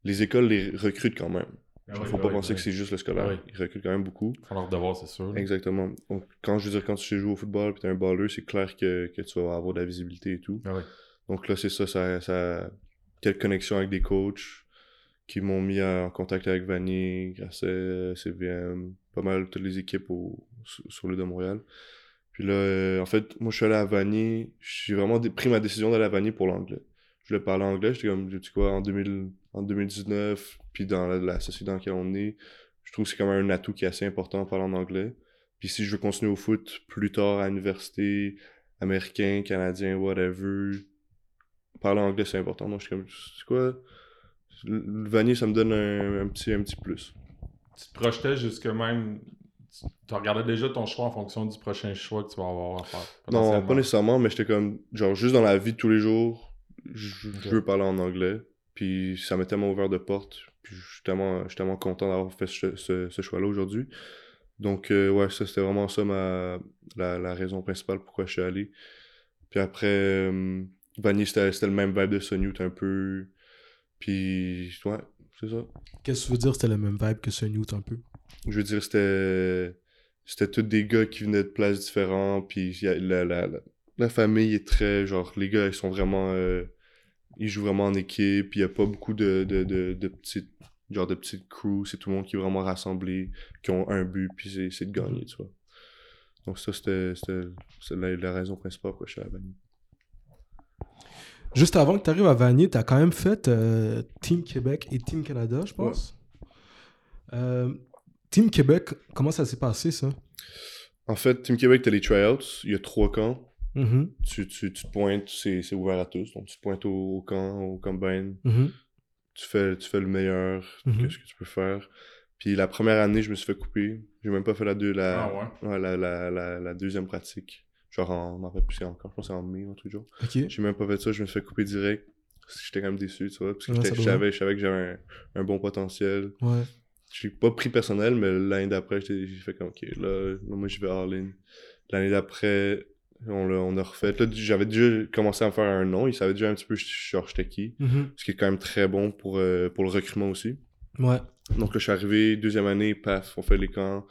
[0.04, 1.46] les écoles les recrutent quand même.
[1.92, 3.30] Genre, oui, faut pas penser que c'est juste le scolaire.
[3.32, 3.44] Ah.
[3.48, 4.34] Ils recrutent quand même beaucoup.
[4.40, 5.36] Ils font leur devoir, c'est sûr.
[5.36, 5.92] Exactement.
[6.10, 7.96] Donc, quand je veux dire, quand tu sais jouer au football et tu es un
[7.96, 10.62] baller, c'est clair que, que tu vas avoir de la visibilité et tout.
[10.66, 10.82] Ah.
[11.28, 12.70] Donc là, c'est ça, ça, ça.
[13.22, 14.66] Quelques connexions avec des coachs
[15.28, 20.46] qui m'ont mis en contact avec Vanier, Grasset, CVM, pas mal toutes les équipes au,
[20.66, 21.62] sur, l'île de Montréal.
[22.32, 24.52] Puis là, euh, en fait, moi, je suis allé à Vanier.
[24.60, 26.82] J'ai vraiment pris ma décision d'aller à Vanier pour l'anglais.
[27.24, 27.94] Je voulais parler anglais.
[27.94, 31.76] J'étais comme, tu sais quoi, en, 2000, en 2019, puis dans la, la société dans
[31.76, 32.38] laquelle on est,
[32.84, 34.74] je trouve que c'est quand même un atout qui est assez important de parler en
[34.74, 35.16] anglais.
[35.60, 38.38] Puis si je veux continuer au foot plus tard à l'université,
[38.82, 40.72] américain, canadien, whatever,
[41.80, 42.68] parler anglais, c'est important.
[42.68, 43.78] Donc, je suis comme, c'est quoi?
[44.64, 47.14] Le Vanier, ça me donne un, un petit, un petit plus.
[47.78, 49.22] Tu te projetais jusque même.
[50.08, 52.84] Tu regardais déjà ton choix en fonction du prochain choix que tu vas avoir à
[52.84, 53.00] faire.
[53.32, 56.54] Non, pas nécessairement, mais j'étais comme, genre, juste dans la vie de tous les jours,
[56.94, 58.42] je je veux parler en anglais.
[58.74, 60.40] Puis ça m'a tellement ouvert de portes.
[60.64, 63.88] Puis je suis tellement, je suis tellement content d'avoir fait ce, ce- ce choix-là aujourd'hui.
[64.60, 66.60] Donc, euh, ouais, ça, c'était vraiment ça ma,
[66.96, 68.72] la, la raison principale pourquoi je suis allé.
[69.50, 70.64] Puis après, euh,
[70.98, 73.28] Vanier, c'était c'était le même vibe de Sonute un peu.
[74.00, 74.98] Puis, ouais,
[75.40, 75.66] c'est ça.
[76.04, 77.98] Qu'est-ce que tu veux dire, c'était la même vibe que Newt un peu?
[78.48, 79.76] Je veux dire, c'était.
[80.26, 82.48] C'était tous des gars qui venaient de places différentes.
[82.50, 83.50] Puis la, la,
[83.98, 85.06] la famille est très.
[85.08, 86.32] Genre, les gars, ils sont vraiment.
[86.34, 86.66] euh,
[87.38, 88.56] ils jouent vraiment en équipe.
[88.56, 90.50] Il n'y a pas beaucoup de, de, de, de petites.
[90.90, 91.86] Genre de petites crews.
[91.86, 93.32] C'est tout le monde qui est vraiment rassemblé.
[93.64, 94.30] Qui ont un but.
[94.36, 95.50] Puis c'est- de gagner, tu vois.
[96.46, 97.14] Donc ça, c'était
[97.92, 99.54] la, la raison principale pourquoi je suis à Vanier.
[101.56, 104.88] Juste avant que tu arrives à Vanier, tu as quand même fait euh, Team Québec
[104.92, 106.18] et Team Canada, je pense.
[107.34, 107.74] Euh,
[108.30, 110.10] Team Québec, comment ça s'est passé, ça?
[111.08, 112.40] En fait, Team Québec, t'as les tryouts.
[112.64, 113.51] Il y a trois camps.
[113.76, 115.30] Mhm, Tu, tu, tu te pointes.
[115.30, 116.34] C'est c'est ouvert à tous.
[116.34, 118.38] Donc tu te pointes au, au camp, au combine.
[118.44, 118.72] mhm,
[119.34, 120.98] tu fais, tu fais le meilleur Mhm.
[121.04, 121.90] que ce que tu peux faire.
[122.38, 124.02] Puis la première année, je me suis fait couper.
[124.24, 125.70] J'ai même pas fait la, deux, la, Ah ouais?
[125.70, 127.66] ouais, la, la, la, la deuxième pratique.
[127.92, 129.72] Genre, en, je m'en rappelle plus c'est encore, je pense que c'est en mai ou
[129.72, 130.06] un truc du genre.
[130.24, 130.38] Ok.
[130.50, 132.08] J'ai même pas fait ça, je me suis fait couper direct.
[132.66, 134.92] J'étais quand même déçu, tu vois, parce que Ouais, je savais, je savais que j'avais
[135.36, 136.32] un, un bon potentiel.
[136.42, 136.64] Ouais.
[137.14, 140.80] J'ai pas pris personnel, mais l'année d'après, j'ai fait comme, ok, là, là, moi, je
[140.82, 141.30] vais all-in.
[141.90, 142.86] L'année d'après,
[143.28, 144.14] on, l'a- on a refait.
[144.18, 146.76] Là, j'avais déjà commencé à me faire un nom, ils savaient déjà un petit peu
[146.76, 147.76] j'étais qui.
[147.80, 150.58] Mhm, Ce qui est quand même très bon pour, euh, pour le recrutement aussi.
[151.00, 151.18] Ouais.
[151.58, 154.06] Donc là, je suis arrivé, deuxième année, paf, on fait les camps.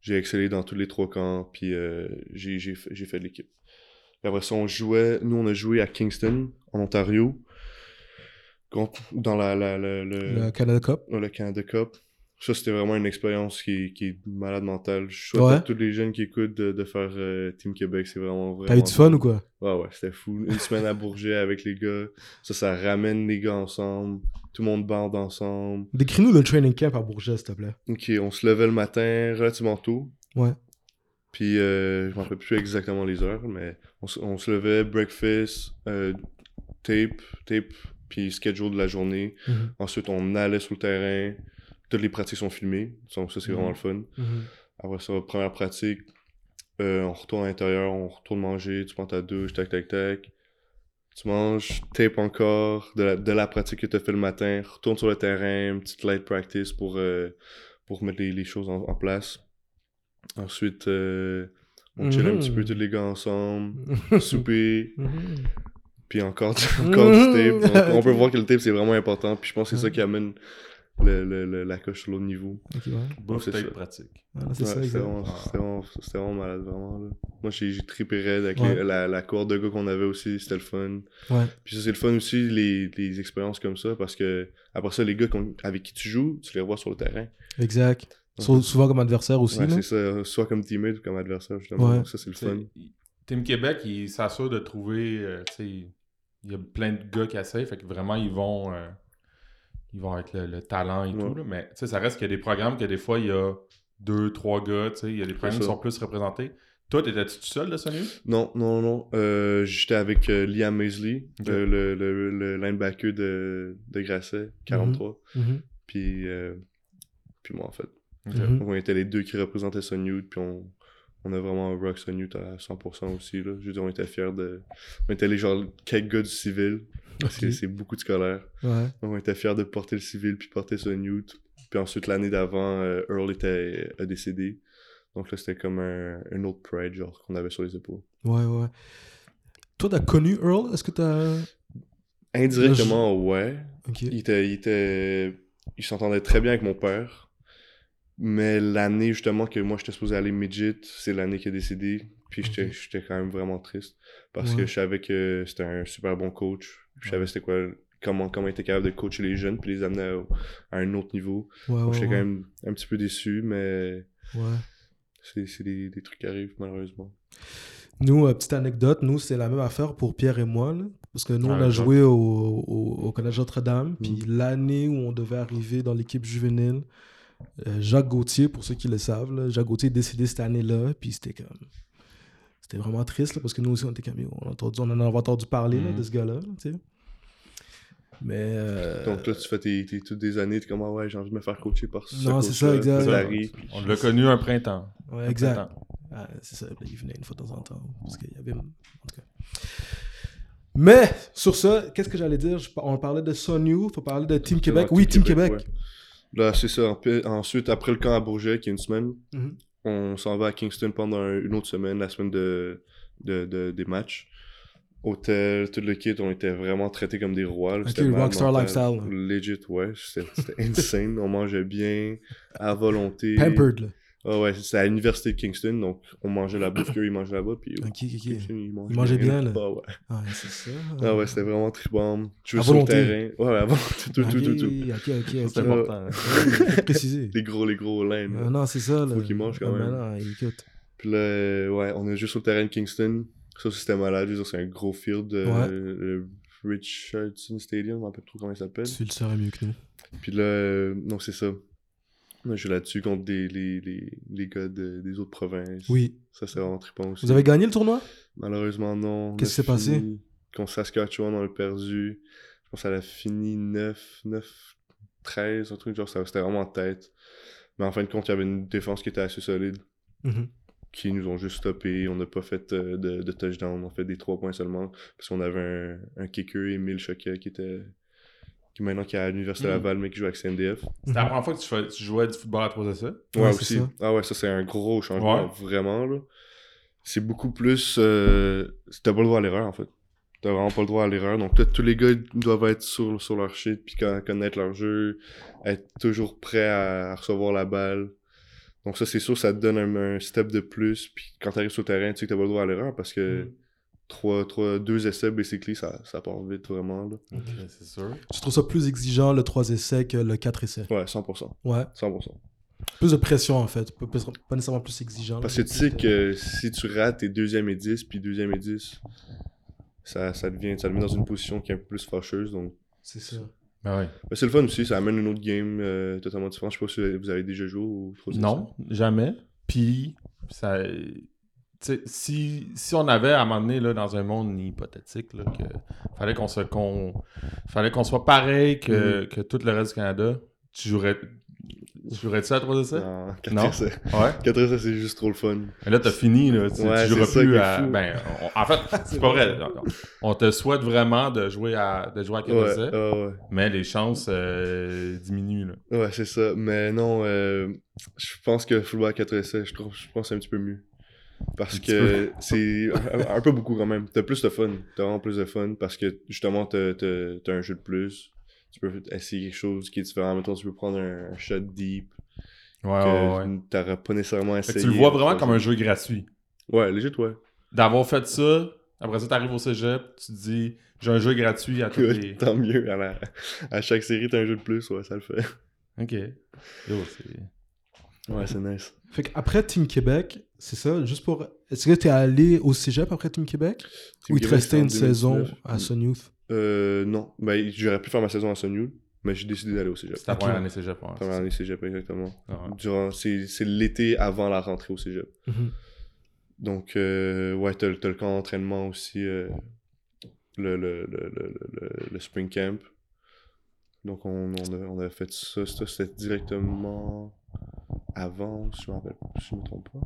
[0.00, 3.24] J'ai excellé dans tous les trois camps, puis euh, j'ai j'ai fait, j'ai fait de
[3.24, 3.48] l'équipe.
[4.22, 7.38] Après ça, on jouait, nous, on a joué à Kingston, en Ontario,
[9.12, 11.00] dans la, la, la- le, Le Canada Cup.
[11.10, 11.96] dans le Canada Cup.
[12.40, 15.06] Ça, c'était vraiment une expérience qui, qui est malade mentale.
[15.08, 15.52] Je souhaite Ouais.
[15.54, 18.06] à tous les jeunes qui écoutent de, de faire euh, Team Québec.
[18.06, 18.66] C'est vraiment, vraiment.
[18.66, 19.42] T'as eu du fun ou quoi?
[19.62, 20.44] Ouais, ouais, c'était fou.
[20.46, 22.04] Une semaine à Bourget avec les gars.
[22.42, 24.20] Ça, ça ramène les gars ensemble.
[24.52, 25.86] Tout le monde bande ensemble.
[25.94, 27.74] Décris-nous le training camp à Bourget, s'il te plaît.
[27.88, 30.10] Ok, on se levait le matin relativement tôt.
[30.36, 30.52] Ouais.
[31.32, 34.84] Puis, euh, je m'en rappelle plus exactement les heures, mais on, se- on se levait,
[34.84, 36.12] breakfast, euh,
[36.82, 37.72] tape, tape,
[38.08, 39.34] puis schedule de la journée.
[39.48, 41.34] Mhm, Ensuite, on allait sur le terrain.
[41.94, 42.92] Toutes les pratiques sont filmées.
[43.14, 43.54] Donc, ça, c'est Mhm.
[43.54, 44.02] vraiment le fun.
[44.18, 44.42] mhm.
[44.82, 46.00] Après ça, première pratique,
[46.80, 50.30] euh, on retourne à l'intérieur, on retourne manger, tu prends ta douche, tac, tac, tac.
[51.14, 54.62] Tu manges, tape encore de la, de la pratique que tu as fait le matin,
[54.68, 57.36] retourne sur le terrain, une petite light practice pour, euh,
[57.86, 59.38] pour mettre les, les choses en, en place.
[60.36, 61.46] Ensuite, euh,
[61.96, 62.38] on chill un Mhm.
[62.40, 63.74] petit peu tous les gars ensemble,
[64.20, 65.12] souper, Mhm.
[66.08, 67.60] puis encore, du- encore du tape.
[67.72, 69.36] Donc, on peut voir que le tape, c'est vraiment important.
[69.36, 70.34] Puis je pense que c'est ça qui amène
[71.02, 72.60] le, le- le- la coche sur l'autre niveau.
[72.74, 73.38] Ok, ouais.
[73.40, 73.62] C'est ça.
[73.70, 74.10] pratique.
[74.34, 76.98] Voilà, c'est Ouais, ça, c'était vraiment, c'était vraiment, c'était vraiment malade, vraiment.
[76.98, 77.10] Là.
[77.42, 78.74] Moi, j'ai j'ai trippé raide avec Ouais.
[78.76, 81.00] les- la, la cohorte de gars qu'on avait aussi, c'était le fun.
[81.30, 81.44] Ouais.
[81.64, 85.04] Puis ça, c'est le fun aussi, les, les expériences comme ça, parce que après ça,
[85.04, 87.26] les gars qu'on- avec qui tu joues, tu les revois sur le terrain.
[87.58, 88.20] Exact.
[88.38, 89.60] Sou- souvent comme adversaire aussi.
[89.60, 89.74] Ouais, là.
[89.76, 91.90] c'est ça, soit comme teammate ou comme adversaire, justement.
[91.90, 91.96] Ouais.
[91.98, 92.58] Donc ça, c'est le fun.
[93.26, 95.86] Team Québec, il s'assure de trouver euh, il
[96.44, 98.88] y a plein de gars qui essayent, fait que vraiment, ils vont, euh,
[99.94, 101.22] ils vont avec le, le talent et Ouais.
[101.22, 101.34] tout.
[101.34, 101.42] Là.
[101.46, 103.30] Mais tu sais, ça reste qu'il y a des programmes que des fois, il y
[103.30, 103.54] a
[104.00, 106.50] deux, trois gars, tu sais, il y a des programmes qui sont plus représentés.
[106.90, 107.98] Toi, t'étais-tu tout seul de Sony?
[108.26, 109.08] Non, non, non.
[109.14, 115.18] Euh, J'étais avec euh, Liam Maisley, euh, le, le, le linebacker de, de Grasset, 43.
[115.34, 115.62] Mhm.
[115.86, 116.54] Puis, euh,
[117.42, 117.88] puis moi, en fait.
[118.26, 118.62] Mhm.
[118.62, 120.64] On était les deux qui représentaient Son Youth, puis on,
[121.24, 123.38] on a vraiment rock Son Youth à 100% aussi.
[123.38, 123.52] Là.
[123.60, 124.62] Je veux dire, on était fiers de.
[125.08, 126.82] On était les genre quelques gars du civil,
[127.20, 128.44] parce que c'est beaucoup de scolaires.
[128.62, 128.84] Ouais.
[129.02, 131.40] Donc, on était fiers de porter le civil, puis porter Son Youth.
[131.70, 134.60] Puis ensuite, l'année d'avant, euh, Earl était a décédé.
[135.16, 138.00] Donc là, c'était comme un, un autre pride, genre, qu'on avait sur les épaules.
[138.24, 138.66] Ouais, ouais.
[139.78, 140.72] Toi, t'as connu Earl?
[140.72, 141.36] Est-ce que t'as.
[142.34, 143.56] Indirectement, ouais.
[144.00, 145.34] Il était, il était,
[145.78, 147.30] il s'entendait très bien avec mon père.
[148.18, 152.08] Mais l'année justement que moi j'étais supposé aller midget, c'est l'année qu'il est décédé.
[152.30, 153.96] Puis j'étais, quand même vraiment triste
[154.32, 154.62] parce Ouais.
[154.62, 156.83] que je savais que c'était un super bon coach.
[157.00, 157.54] Je savais c'était quoi,
[158.02, 160.02] comment, comment il était capable de coacher les jeunes puis les amener
[160.70, 161.48] à, à un autre niveau.
[161.68, 161.92] Ouais, ouais.
[161.92, 162.10] j'étais ouais.
[162.12, 164.06] quand même un petit peu déçu, mais
[165.22, 167.10] c'est, des, des trucs qui arrivent malheureusement.
[168.00, 170.74] Nous, euh, petite anecdote, nous, c'est la même affaire pour Pierre et moi.
[170.74, 170.84] là.
[171.12, 173.96] parce que nous, Ah, on a joué au, au, au Collège Notre-Dame.
[174.02, 174.36] Puis Mm.
[174.36, 176.82] l'année où on devait arriver dans l'équipe juvénile,
[177.66, 180.92] euh, Jacques Gauthier, pour ceux qui le savent, là, Jacques Gauthier est décédé cette année-là.
[181.00, 181.56] Puis c'était comme.
[182.64, 184.18] C'était vraiment triste, là, parce que nous aussi, on était comme.
[184.18, 186.40] yo, On, a entendu, on en avait entendu parler là, de ce gars-là.
[186.58, 186.72] tu.
[188.22, 188.36] Mais.
[188.38, 191.18] euh, Donc là tu fais tes, tes- toutes des années, t'es comme ah ouais j'ai
[191.18, 193.06] envie de me faire coacher par ce Non, c'est ça, exact.
[193.74, 194.88] On l'a connu un printemps.
[195.12, 195.68] ouais, Un exact.
[196.10, 197.82] Ah, c'est ça, il venait une fois de temps en temps.
[198.00, 198.52] Parce qu'il y avait.
[198.52, 199.22] En tout cas.
[200.76, 202.58] Mais, sur ça, qu'est-ce que j'allais dire?
[202.76, 204.88] On parlait de Son Youth, on parlait de Team Québec.
[204.90, 205.52] Oui, Team Québec.
[205.52, 205.64] ouais.
[206.34, 206.96] Là, c'est ça.
[207.26, 209.56] Ensuite, après le camp à Bourget, qui est une semaine, Mhm.
[209.84, 212.82] On s'en va à Kingston pendant un- une autre semaine, la semaine de,
[213.22, 214.28] de, de- des matchs.
[215.02, 217.82] Hôtel, tout le kit, on était vraiment traités comme des rois.
[217.86, 219.00] C'était rockstar lifestyle.
[219.10, 219.92] Legit, ouais.
[219.96, 221.18] C'était c'était insane.
[221.18, 222.16] on mangeait bien,
[222.58, 223.34] à volonté.
[223.34, 223.86] Pampered, là.
[224.26, 227.34] Ah ouais, c'était à l'université de Kingston, donc on mangeait la bouffe qu'eux, ils mangeaient
[227.34, 227.56] là-bas.
[227.60, 227.92] Puis Ok, ok.
[227.92, 229.52] Kingston, ils mangeaient, Ils mangeaient bien, là.
[229.54, 229.82] Ah ouais.
[230.08, 230.70] Ah, ouais, c'est ça.
[231.02, 232.30] Ah ouais, c'était vraiment triband.
[232.42, 233.30] Tu jouais sur le terrain.
[233.38, 234.66] Ouais, avant tout, tout, tout, tout, tout.
[234.66, 235.48] Ok, ok, ok.
[235.48, 235.92] C'est important.
[236.06, 236.82] hein.
[236.86, 237.30] Préciser.
[237.34, 238.36] Les gros, les gros laines.
[238.42, 239.04] Ah, non, c'est ça.
[239.04, 239.14] Là.
[239.14, 239.90] Faut qu'ils mangent quand Ah, même.
[239.90, 240.64] ben non, écoute.
[240.96, 243.26] Puis là, ouais, on est juste sur le terrain de Kingston.
[243.58, 244.24] Ça aussi, c'était malade.
[244.28, 245.32] Je veux dire, c'est un gros field.
[245.34, 245.68] euh, Ouais.
[245.68, 246.26] le
[246.64, 248.86] Richardson Stadium, je me rappelle plus trop comment il s'appelle.
[248.88, 249.74] Tu le saurais mieux que nous.
[250.22, 251.52] Puis là, euh, non, c'est ça.
[252.46, 255.88] Je suis là-dessus contre des, les, les, les gars de- des autres provinces.
[255.88, 256.16] Oui.
[256.32, 257.24] Ça, c'est vraiment trippant aussi.
[257.24, 258.02] Vous avez gagné le tournoi?
[258.36, 259.30] Malheureusement, non.
[259.32, 260.02] On Qu'est-ce qui a s'est passé?
[260.54, 262.20] Contre Saskatchewan, on a perdu.
[262.64, 264.76] Je pense qu'elle a fini 9, 9,
[265.22, 266.24] 13, un truc genre ça.
[266.26, 267.12] C'était vraiment en tête.
[267.78, 269.78] Mais en fin de compte, il y avait une défense qui était assez solide.
[270.22, 270.48] Mhm.
[270.92, 272.06] qui nous ont juste stoppé.
[272.08, 273.82] On n'a pas fait euh, de, de touchdown.
[273.82, 274.92] On a fait des trois points seulement.
[275.18, 277.80] Parce qu'on avait un, un kicker, Emile Choquet, qui était.
[278.74, 279.70] Qui maintenant qui est à l'Université Mm.
[279.72, 280.80] Laval, mais qui joue avec CNDF.
[281.06, 283.12] C'était la première fois que tu, fais- tu jouais du football à 3 essais?
[283.36, 283.78] Ouais, aussi.
[283.78, 283.88] ça.
[284.00, 285.50] Ah ouais, ça c'est un gros changement, Ouais.
[285.62, 286.04] vraiment.
[286.06, 286.18] là.
[287.02, 287.96] C'est beaucoup plus.
[287.98, 288.68] Euh...
[289.02, 289.88] T'as pas le droit à l'erreur en fait.
[290.40, 291.38] T'as vraiment pas le droit à l'erreur.
[291.38, 294.74] Donc là, tous les gars doivent être sur, sur leur shit, puis con- connaître leur
[294.74, 295.18] jeu,
[295.64, 298.10] être toujours prêts à, à recevoir la balle.
[298.84, 301.08] Donc ça, c'est sûr, ça te donne un, un step de plus.
[301.14, 302.94] Puis quand t'arrives sur le terrain, tu sais que t'as pas le droit à l'erreur
[302.94, 303.50] parce que Mm.
[304.08, 307.08] Trois, trois, deux essais, basically, ça, ça part vite vraiment.
[307.08, 307.16] Là.
[307.32, 308.16] Ok, c'est sûr.
[308.32, 310.86] Je trouve ça plus exigeant le 3 essais que le 4 essais?
[310.90, 311.50] Ouais, 100%.
[311.64, 311.84] Ouais.
[311.94, 312.28] 100%.
[312.98, 313.92] Plus de pression en fait.
[313.96, 314.06] Pas,
[314.56, 315.40] nécessairement plus exigeant.
[315.40, 318.58] Parce que tu sais que si tu rates tes deuxième et 10, puis deuxième et
[318.58, 319.00] 10,
[320.04, 322.52] ça, ça, devient, ça te met dans une position qui est un peu plus fâcheuse.
[322.52, 322.74] Donc...
[323.02, 323.36] C'est ça.
[323.82, 324.08] Ben ouais.
[324.30, 326.72] Mais c'est le fun aussi, ça amène une autre game euh, totalement différente.
[326.72, 329.34] Je sais pas si vous avez déjà joué ou trop Non, jamais.
[329.66, 330.14] Puis,
[330.50, 330.82] ça.
[332.06, 335.64] Si, si on avait à un moment donné, là, dans un monde hypothétique, là, que
[336.18, 337.14] fallait qu'on se qu'on
[337.66, 340.38] fallait qu'on soit pareil que, que tout le reste du Canada,
[340.72, 341.16] tu jouerais
[342.10, 343.00] tu jouerais-tu à 3 essais?
[343.00, 343.68] Non, 4 Non?
[343.70, 343.92] essais.
[344.12, 344.30] Ouais?
[344.44, 345.56] 4 essais, c'est juste trop le fun.
[345.86, 346.68] Mais là, t'as fini, là.
[346.70, 347.80] Tu, Ouais, tu joueras plus à.
[347.80, 349.56] Ben, on- en fait, c'est pas vrai.
[350.20, 353.70] On te souhaite vraiment de jouer à, de jouer à 4 Ouais, essais, ah mais
[353.70, 355.98] les chances euh, diminuent, là.
[355.98, 356.52] Ouais, c'est ça.
[356.54, 357.72] Mais non, euh,
[358.18, 360.48] je pense que football à 4 essais, je, trouve, je pense que c'est un petit
[360.48, 360.84] peu mieux.
[361.56, 364.06] Parce que c'est un, un peu beaucoup quand même.
[364.08, 364.70] T'as plus de fun.
[364.96, 368.30] T'as vraiment plus de fun parce que justement, t'as t'as un jeu de plus.
[368.72, 370.34] Tu peux essayer quelque chose qui est différent.
[370.34, 372.08] Mettons, tu peux prendre un, un shot deep
[372.82, 373.44] Ouais, ouais, ouais.
[373.44, 374.74] que t'aurais pas nécessairement Fait essayé.
[374.74, 376.26] que tu le vois vraiment comme un jeu gratuit.
[376.70, 377.32] Ouais, legit, ouais.
[377.72, 378.68] D'avoir fait ça,
[379.00, 382.36] après ça, t'arrives au cégep, tu te dis, j'ai un jeu gratuit à tous les.
[382.36, 382.90] Tant mieux.
[382.90, 383.20] À, la-
[383.70, 384.90] à chaque série, t'as un jeu de plus.
[384.90, 385.44] Ouais, ça le fait.
[386.00, 386.12] Ok.
[386.12, 387.24] Yo, c'est.
[388.28, 388.94] Ouais, c'est nice.
[389.10, 391.46] Fait qu'après Team Québec, c'est ça, juste pour.
[391.70, 393.78] Est-ce que t'es allé au cégep après Team Québec?
[394.24, 395.60] Team Ou il te Québec, restait une saison 2019.
[395.64, 397.32] à Sun Youth Euh, non.
[397.38, 398.88] Ben, j'aurais pu faire ma saison à Sunny,
[399.24, 400.16] mais j'ai décidé d'aller au cégep.
[400.16, 400.40] C'est ta Ok.
[400.40, 401.08] première année cégep, ouais.
[401.16, 402.34] Première année cégep, exactement.
[402.48, 402.76] Ah ouais.
[402.78, 405.28] Durant, c'est, c'est l'été avant la rentrée au cégep.
[405.46, 405.70] Mhm.
[406.60, 409.48] Donc, euh, ouais, t'as, le- t'as le camp d'entraînement aussi, euh,
[410.56, 412.78] le, le, le, le, le, le spring camp.
[414.04, 415.66] Donc, on, on, a, on a fait ça.
[415.66, 417.34] Ça, c'était directement
[418.14, 420.00] avant, si je me rappelle, si je me trompe pas.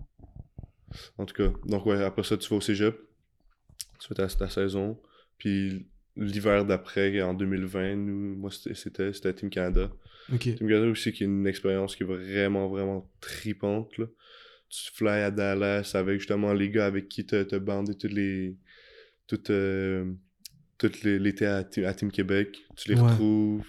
[1.18, 2.98] En tout cas, donc, ouais, après ça, tu vas au cégep.
[4.00, 4.98] Tu fais ta, ta saison.
[5.36, 9.90] Puis, l'hiver d'après, en 2020, nous, moi, c'était, c'était, Team Canada.
[10.32, 10.40] Ok.
[10.40, 13.96] Team Canada aussi, qui est une expérience qui est vraiment, vraiment tripante.
[13.98, 14.06] Là.
[14.70, 18.56] Tu fly à Dallas avec justement les gars avec qui tu as bandé toutes les.
[19.26, 20.10] Toutes, euh,
[20.78, 22.58] toutes les, l'été à, Team Québec.
[22.76, 23.10] Tu les Ouais.
[23.10, 23.66] retrouves.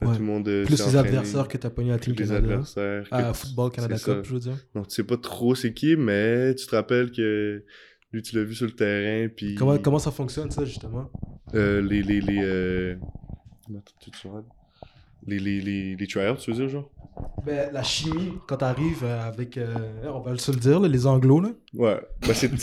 [0.00, 0.14] Là, Ouais.
[0.14, 0.46] Tout le monde.
[0.48, 2.36] euh, Plus les adversaires que t'as pogné à Team les Canada.
[2.46, 3.06] adversaires.
[3.10, 3.96] À tu- Football Canada.
[3.98, 4.56] Cup, je veux dire.
[4.74, 7.64] Donc, tu sais pas trop c'est qui, mais tu te rappelles que
[8.12, 9.28] lui, tu l'as vu sur le terrain.
[9.34, 11.10] Puis Comment, comment ça fonctionne, ça, justement?
[11.54, 12.02] Euh, les.
[12.02, 12.96] les, les euh...
[15.26, 16.88] Les, les, les, les tryouts, tu veux dire, genre?
[17.44, 21.04] Ben, la chimie, quand t'arrives euh, avec, euh, on va se le dire, là, les
[21.06, 21.48] anglos, là.
[21.74, 22.50] Ouais, bah c'est.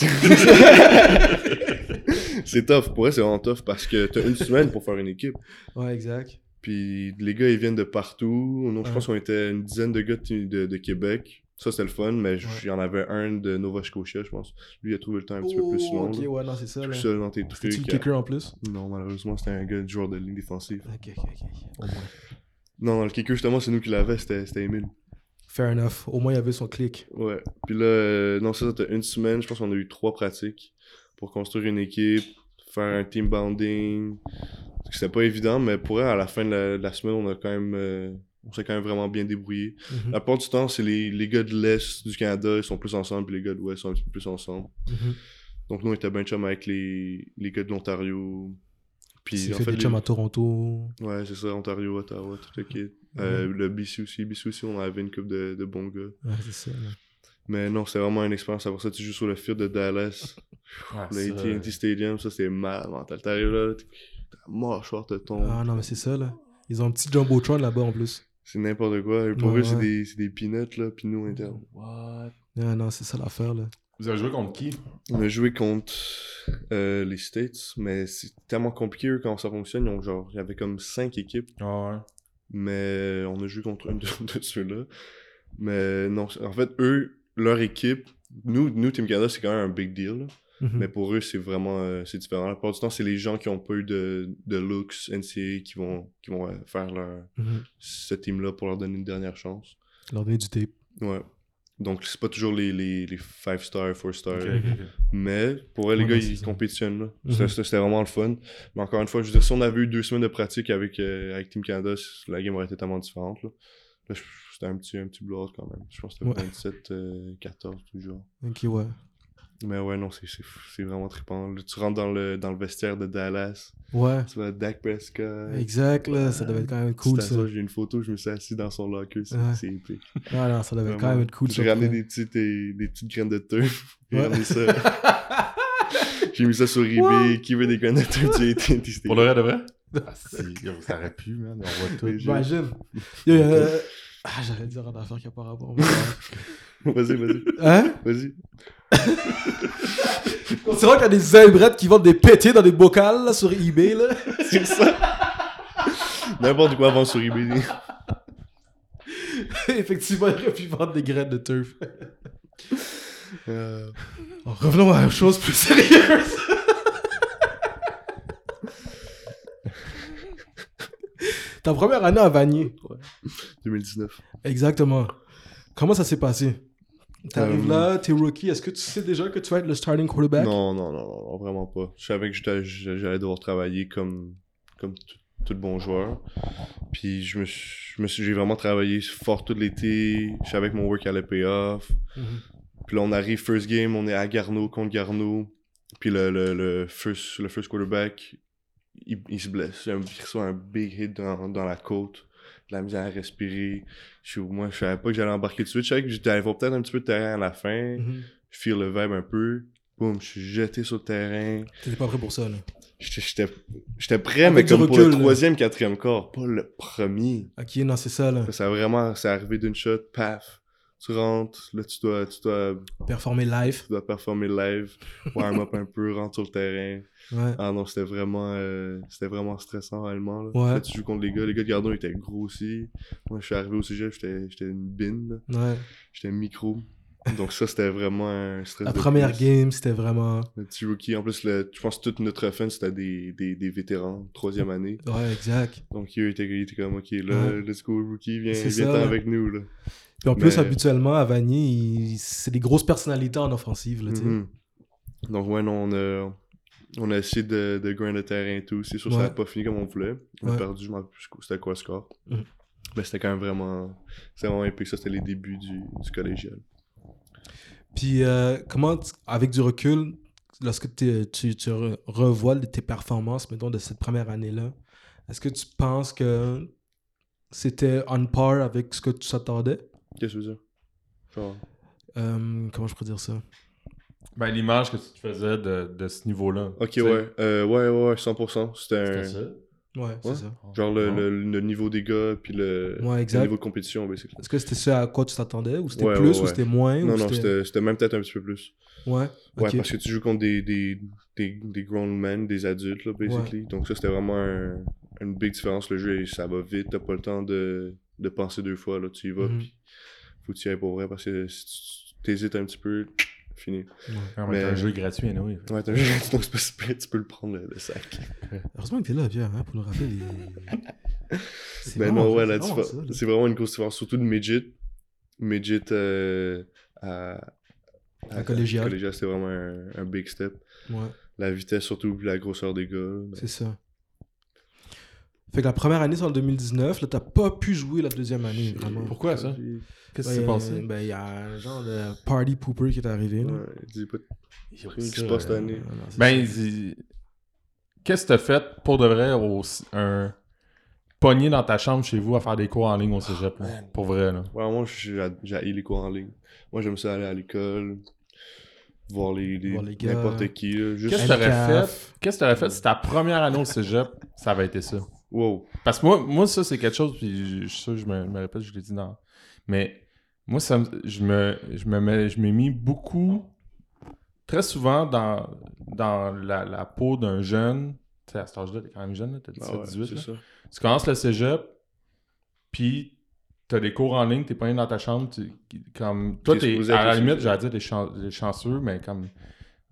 [2.46, 5.08] c'est tough, pour vrai, c'est vraiment tough parce que t'as une semaine pour faire une
[5.10, 5.36] équipe.
[5.76, 6.40] Ouais, exact.
[6.64, 8.72] Puis les gars, ils viennent de partout.
[8.74, 11.44] Donc, je pense qu'on était une dizaine de gars de, de, de Québec.
[11.58, 14.54] Ça, c'était le fun, mais il y en avait un de Nova Scotia, je pense.
[14.82, 16.12] Lui, il a trouvé le temps un petit peu plus Oh, long.
[16.12, 16.28] Ok, là.
[16.28, 16.96] ouais, non, c'est ça, Tout là.
[16.96, 17.92] seul dans tes C'était-tu trucs.
[17.92, 18.56] le kicker en plus?
[18.70, 20.82] Non, malheureusement, c'était un gars de joueur de ligne défensive.
[20.94, 21.24] Ok, ok,
[21.80, 21.90] ok.
[22.80, 24.88] Non, le kicker, justement, c'est nous qui l'avait, c'était Emile.
[25.48, 26.08] Fair enough.
[26.08, 27.08] Au moins, il y avait son clic.
[27.14, 27.42] Ouais.
[27.68, 29.42] Puis là, euh, non, ça, c'était une semaine.
[29.42, 30.74] Je pense qu'on a eu trois pratiques
[31.18, 32.24] pour construire une équipe,
[32.74, 34.18] faire un team bonding.
[34.92, 37.30] C'était pas évident, mais pour elle, à la fin de la, de la semaine, on
[37.30, 37.74] a quand même.
[37.76, 38.12] euh,
[38.46, 39.76] on s'est quand même vraiment bien débrouillé.
[39.90, 42.78] Mhm, La plupart du temps, c'est les, les gars de l'Est du Canada, ils sont
[42.78, 44.68] plus ensemble, puis les gars de l'Ouest sont un petit peu plus ensemble.
[44.88, 45.14] mhm.
[45.70, 48.52] Donc nous, on était bien chum avec les, les gars de l'Ontario.
[49.24, 50.90] Puis en fait des les- chums à Toronto.
[51.00, 52.92] ouais, c'est ça, Ontario, Ottawa, tout le kit.
[53.20, 56.02] Euh, le BC aussi, BC aussi, on avait une couple de, de bons gars.
[56.26, 56.72] Ouais, c'est ça.
[57.48, 58.66] Mais non, c'était vraiment une expérience.
[58.68, 60.36] Après ça, tu joues sur le field de Dallas.
[60.94, 63.22] Ouais, Le ça, AT&T Stadium, ça c'est mal mental.
[63.22, 63.74] T'arrives là,
[64.36, 65.46] ta mâchoire te tombe.
[65.50, 66.34] Ah non, mais c'est ça, là.
[66.70, 68.26] Ils ont un petit Jumbotron là-bas en plus.
[68.44, 69.30] C'est n'importe quoi.
[69.30, 69.82] Et pour Ouais, eux, c'est ouais.
[69.82, 70.92] des, c'est des peanuts, là.
[70.92, 71.48] Puis nous, on était...
[71.74, 72.32] What?
[72.60, 73.70] Ah non, c'est ça l'affaire, là.
[74.00, 74.72] Vous avez joué contre qui?
[75.12, 75.94] On a joué contre
[76.72, 79.86] euh, les States, mais c'est tellement compliqué, eux, quand ça fonctionne.
[79.86, 80.28] Ils ont genre...
[80.32, 81.98] Il y avait comme cinq équipes, Ah ouais.
[82.52, 84.84] mais on a joué contre une de, de ceux-là.
[85.60, 88.10] Mais non, en fait, eux, leur équipe...
[88.46, 90.26] Nous, nous Team Canada, c'est quand même un big deal, là.
[90.64, 90.78] Mhm.
[90.80, 92.48] Mais pour eux, c'est vraiment euh, c'est différent.
[92.48, 95.60] La plupart du temps, c'est les gens qui ont pas eu de, de looks NCAA
[95.64, 97.64] qui vont, qui vont euh, faire leur, Mhm.
[97.80, 99.76] ce team-là pour leur donner une dernière chance.
[100.12, 100.70] Leur donner du tape.
[101.02, 101.22] Ouais.
[101.80, 104.36] Donc, c'est pas toujours les, les, les 5 stars, 4 stars.
[104.36, 104.86] Ok, ok, ok.
[105.12, 106.46] Mais pour eux, les Ouais, gars, ils ça.
[106.46, 107.00] compétitionnent.
[107.00, 107.10] là.
[107.26, 107.48] Mhm.
[107.50, 108.36] C'était- vraiment le fun.
[108.76, 110.70] Mais encore une fois, je veux dire, si on avait eu deux semaines de pratique
[110.70, 111.96] avec, euh, avec Team Canada,
[112.28, 113.42] la game aurait été tellement différente.
[113.44, 113.50] Là,
[114.54, 115.86] c'était un petit, un petit blowout quand même.
[115.90, 116.46] Je pense que c'était Ouais.
[116.46, 118.24] 27, euh, 14 toujours.
[118.46, 118.86] Ok, ouais.
[119.66, 121.48] Mais ouais, non, c'est- vraiment trippant.
[121.52, 123.72] Là, tu rentres dans le, dans le vestiaire de Dallas.
[123.94, 124.26] Ouais.
[124.26, 125.26] Tu vas à Dak Prescott.
[125.58, 126.32] Exact, là.
[126.34, 127.36] Ça devait être quand même cool, C'est ça.
[127.36, 129.22] ça, J'ai une photo, je me suis assis dans son locker.
[129.24, 129.74] C'est Ouais.
[129.76, 130.02] épique.
[130.32, 131.14] Ah non, ça devait quand Vraiment.
[131.16, 131.50] même être cool.
[131.50, 133.98] J'ai ramené des petites, des, des petites graines de turf.
[134.12, 134.24] J'ai Ouais.
[134.28, 134.60] ramené ça.
[136.34, 137.40] J'ai mis ça sur eBay.
[137.42, 139.58] Qui veut des graines de AT&T Pour le vrai de vrai?
[139.96, 141.56] Ah, ça aurait pu, man.
[141.60, 142.08] On voit tout.
[142.08, 142.66] Imagine.
[143.28, 143.78] Yo, euh,
[144.24, 145.76] Ah, j'allais dire une affaire qui a pas rapport.
[146.86, 147.44] Vas-y, vas-y.
[147.62, 147.94] hein?
[148.04, 148.34] Vas-y.
[150.66, 153.52] Considérant qu'il y a des imbrettes qui vendent des pétés dans des bocals là, sur
[153.52, 154.06] eBay, là.
[154.50, 154.96] C'est ça.
[156.40, 157.62] N'importe quoi avant sur eBay.
[159.68, 161.70] Effectivement, il aurait pu vendre des graines de turf.
[163.50, 163.90] Euh,
[164.46, 166.38] Alors, revenons à une chose plus sérieuse.
[171.64, 172.76] Ta première année à Vanier.
[173.64, 174.20] 2019.
[174.44, 175.08] Exactement.
[175.76, 176.62] Comment ça s'est passé?
[177.30, 178.50] T'arrives Euh, là, t'es rookie.
[178.50, 180.46] Est-ce que tu sais déjà que tu vas être le starting quarterback?
[180.46, 181.94] Non, non, non, non, vraiment pas.
[181.98, 184.36] Je savais que j'allais devoir travailler comme,
[184.78, 186.20] comme tout, tout bon joueur.
[186.92, 190.34] Puis je me suis, j'ai vraiment travaillé fort tout l'été.
[190.44, 191.90] Je savais que mon work allait pay off.
[192.18, 192.24] Mhm.
[192.88, 195.48] Puis là, on arrive first game, on est à Garneau contre Garneau.
[196.02, 198.36] Puis le, le, le, first, le first quarterback,
[199.06, 199.86] il, il se blesse.
[199.86, 202.26] Il reçoit un big hit dans, dans la côte.
[202.74, 203.86] La misère à respirer.
[204.24, 205.84] Je, suis- moi, je savais pas que j'allais embarquer tout de suite.
[205.84, 207.98] Je savais que j'allais avoir peut-être un petit peu de terrain à la fin.
[207.98, 208.22] Mhm.
[208.50, 209.64] Je feel le vibe un peu.
[209.98, 211.64] Boum, je suis jeté sur le terrain.
[211.84, 212.58] T'étais pas prêt pour ça, là.
[213.00, 217.50] J'étais- prêt, Avec mais comme pour le troisième, quatrième quart, pas le premier.
[217.60, 218.46] Ok, non, c'est ça, là.
[218.52, 220.62] Ça a vraiment, c'est arrivé d'une shot, paf.
[221.06, 223.82] Tu rentres, là, tu dois, tu dois, Performer live.
[223.84, 224.96] tu dois performer live,
[225.36, 227.02] warm up un peu, rentre sur le terrain.
[227.34, 227.56] Ouais.
[227.60, 230.44] Ah non, c'était vraiment, euh, c'était vraiment stressant réellement.
[230.44, 230.52] Là.
[230.54, 230.74] Ouais.
[230.76, 231.46] Là, tu joues contre les gars.
[231.46, 232.88] Les gars de Gardon étaient gros aussi.
[233.30, 235.42] Moi, je suis arrivé au cégep, j'étais j'étais une bine.
[235.50, 235.76] Ouais.
[236.14, 236.80] J'étais micro.
[237.38, 238.86] Donc ça, c'était vraiment un stress.
[238.86, 239.46] La de première plus.
[239.46, 240.42] game, c'était vraiment.
[240.58, 241.16] Le petit rookie.
[241.16, 244.70] En plus, le, je pense que toute notre offense, c'était des, des, des vétérans, troisième
[244.70, 244.98] année.
[245.08, 245.84] Ouais, exact.
[245.92, 247.62] Donc il était, il était comme, ok, là, Ouais.
[247.62, 249.04] let's go, rookie, viens, C'est viens ça.
[249.04, 249.50] avec nous.
[249.50, 249.60] Là.
[250.20, 254.12] Puis en plus, habituellement, à Vanier, c'est des grosses personnalités en offensive, là.
[254.12, 254.48] Mhm.
[255.30, 256.34] Donc ouais, non, on a,
[256.98, 258.84] on a essayé de, de grind le terrain et tout.
[258.84, 259.28] C'est sûr que ça Ouais.
[259.28, 260.16] n'a pas fini comme on voulait.
[260.42, 260.58] On a Ouais.
[260.58, 262.10] perdu, je m'en rappelle plus c'était quoi le score.
[262.30, 262.44] Mhm.
[262.98, 263.96] Mais c'était quand même vraiment,
[264.36, 264.88] c'était vraiment épique.
[264.88, 266.58] Ça, c'était les débuts du, du collégial.
[267.96, 270.16] Puis, euh, comment, avec du recul,
[270.62, 274.74] lorsque tu, tu re- revois tes performances, mettons, de cette première année-là,
[275.30, 276.68] est-ce que tu penses que
[277.52, 279.78] c'était on par avec ce que tu s'attendais?
[280.20, 280.62] Qu'est-ce que tu veux dire?
[281.36, 281.56] Genre,
[282.18, 283.42] Euh, Comment je pourrais dire ça?
[284.38, 286.72] Ben, l'image que tu te faisais de, de ce niveau-là.
[286.80, 287.30] ok, ouais.
[287.40, 288.74] Euh, ouais, ouais, ouais, 100%.
[288.76, 289.52] C'était un...
[289.96, 290.02] Ça.
[290.02, 290.56] Ouais, c'est ça.
[290.76, 293.42] Genre le, le, le niveau des gars, puis le, Ouais, le exact.
[293.42, 294.36] niveau de compétition, basically.
[294.40, 296.66] Est-ce que c'était ce à quoi tu t'attendais Ou c'était Ouais, plus ouais, Ou c'était
[296.66, 298.74] moins Non, ou non, c'était c'était même peut-être un petit peu plus.
[299.06, 299.28] Ouais,
[299.58, 301.00] Ouais, parce que tu joues contre des, des,
[301.36, 303.64] des, des grown men, des adultes, là, basically.
[303.64, 304.80] Donc ça, c'était vraiment un-
[305.22, 305.90] une big différence.
[305.92, 309.10] Le jeu, ça va vite, t'as pas le temps de, de penser deux fois, là,
[309.10, 309.58] tu y vas, Mhm.
[309.60, 309.76] puis
[310.46, 311.66] faut que tu y ailles pour vrai, parce que si
[312.08, 313.06] tu t'hésites un petit peu,
[313.56, 313.86] fini.
[314.38, 314.64] Mais- mais...
[314.64, 315.58] un jeu gratuit, anyway.
[315.70, 317.80] Ouais, t'as un jeu, donc c'est pas si pire, tu peux le prendre, le, le
[317.80, 318.20] sac.
[318.78, 321.38] Heureusement que t'es là, Pierre, hein, pour nous rappeler les.
[321.84, 322.58] C'est Ben vraiment- non, ouais, c'est
[323.08, 324.66] la c'est vraiment une grosse différence, surtout de midget.
[325.40, 326.64] Midget euh,
[327.02, 327.40] à,
[328.30, 328.84] À collégial.
[328.84, 330.54] collégial, c'était vraiment un, un big step.
[330.92, 331.08] Ouais,
[331.40, 333.22] La vitesse, surtout, puis la grosseur des gars.
[333.34, 333.78] c'est ça.
[335.54, 337.02] Fait que la première année, c'est en 2019.
[337.02, 339.04] Là, t'as pas pu jouer la deuxième année, vraiment.
[339.06, 339.56] Pourquoi ça?
[340.14, 340.82] Qu'est-ce qui s'est passé?
[340.82, 343.44] Ben, il y a un genre de party pooper qui est arrivé.
[343.44, 343.52] Là.
[343.54, 343.60] Ouais,
[343.94, 344.18] dis pas
[344.72, 345.82] rien qui ça, se passe cette euh, année.
[345.90, 346.46] Ah, Ben,
[348.04, 349.62] qu'est-ce que t'as fait pour de vrai au...
[349.94, 350.34] un
[351.20, 353.58] pogné dans ta chambre chez vous à faire des cours en ligne au cégep?
[353.60, 353.66] là?
[353.66, 353.88] man.
[353.94, 354.44] Pour vrai, là.
[354.54, 356.32] Ouais, moi, j'ai haï les cours en ligne.
[356.72, 358.00] Moi, j'aime ça aller à l'école,
[359.10, 360.14] voir les, les- Voir les gars.
[360.16, 360.72] n'importe qui.
[360.98, 361.10] Juste...
[361.16, 362.12] Qu'est-ce que t'aurais fait?
[362.20, 365.00] Qu'est-ce que t'aurais fait si ta première année au cégep, ça avait été ça?
[365.32, 365.66] Wow.
[365.84, 368.26] Parce que moi, moi ça, c'est quelque chose, puis je je suis sûr, je me,
[368.26, 369.18] je me répète, je l'ai dit dans.
[369.68, 370.03] Mais
[370.48, 373.46] moi, ça, je me, je me mets, je m'ai mis beaucoup,
[374.48, 375.50] très souvent dans,
[375.88, 377.96] dans la, la peau d'un jeune.
[378.26, 380.06] Tu sais, à cet âge-là, t'es quand même jeune, t'as 17, Ah ouais, 18.
[380.06, 380.22] c'est là.
[380.22, 380.32] ça.
[380.72, 381.62] Tu commences le cégep,
[382.72, 383.18] puis
[383.68, 385.30] t'as des cours en ligne, t'es pas dans ta chambre.
[385.96, 389.28] comme, toi, T'es à la limite, j'allais dire, t'es, chan- chanceux, mais comme.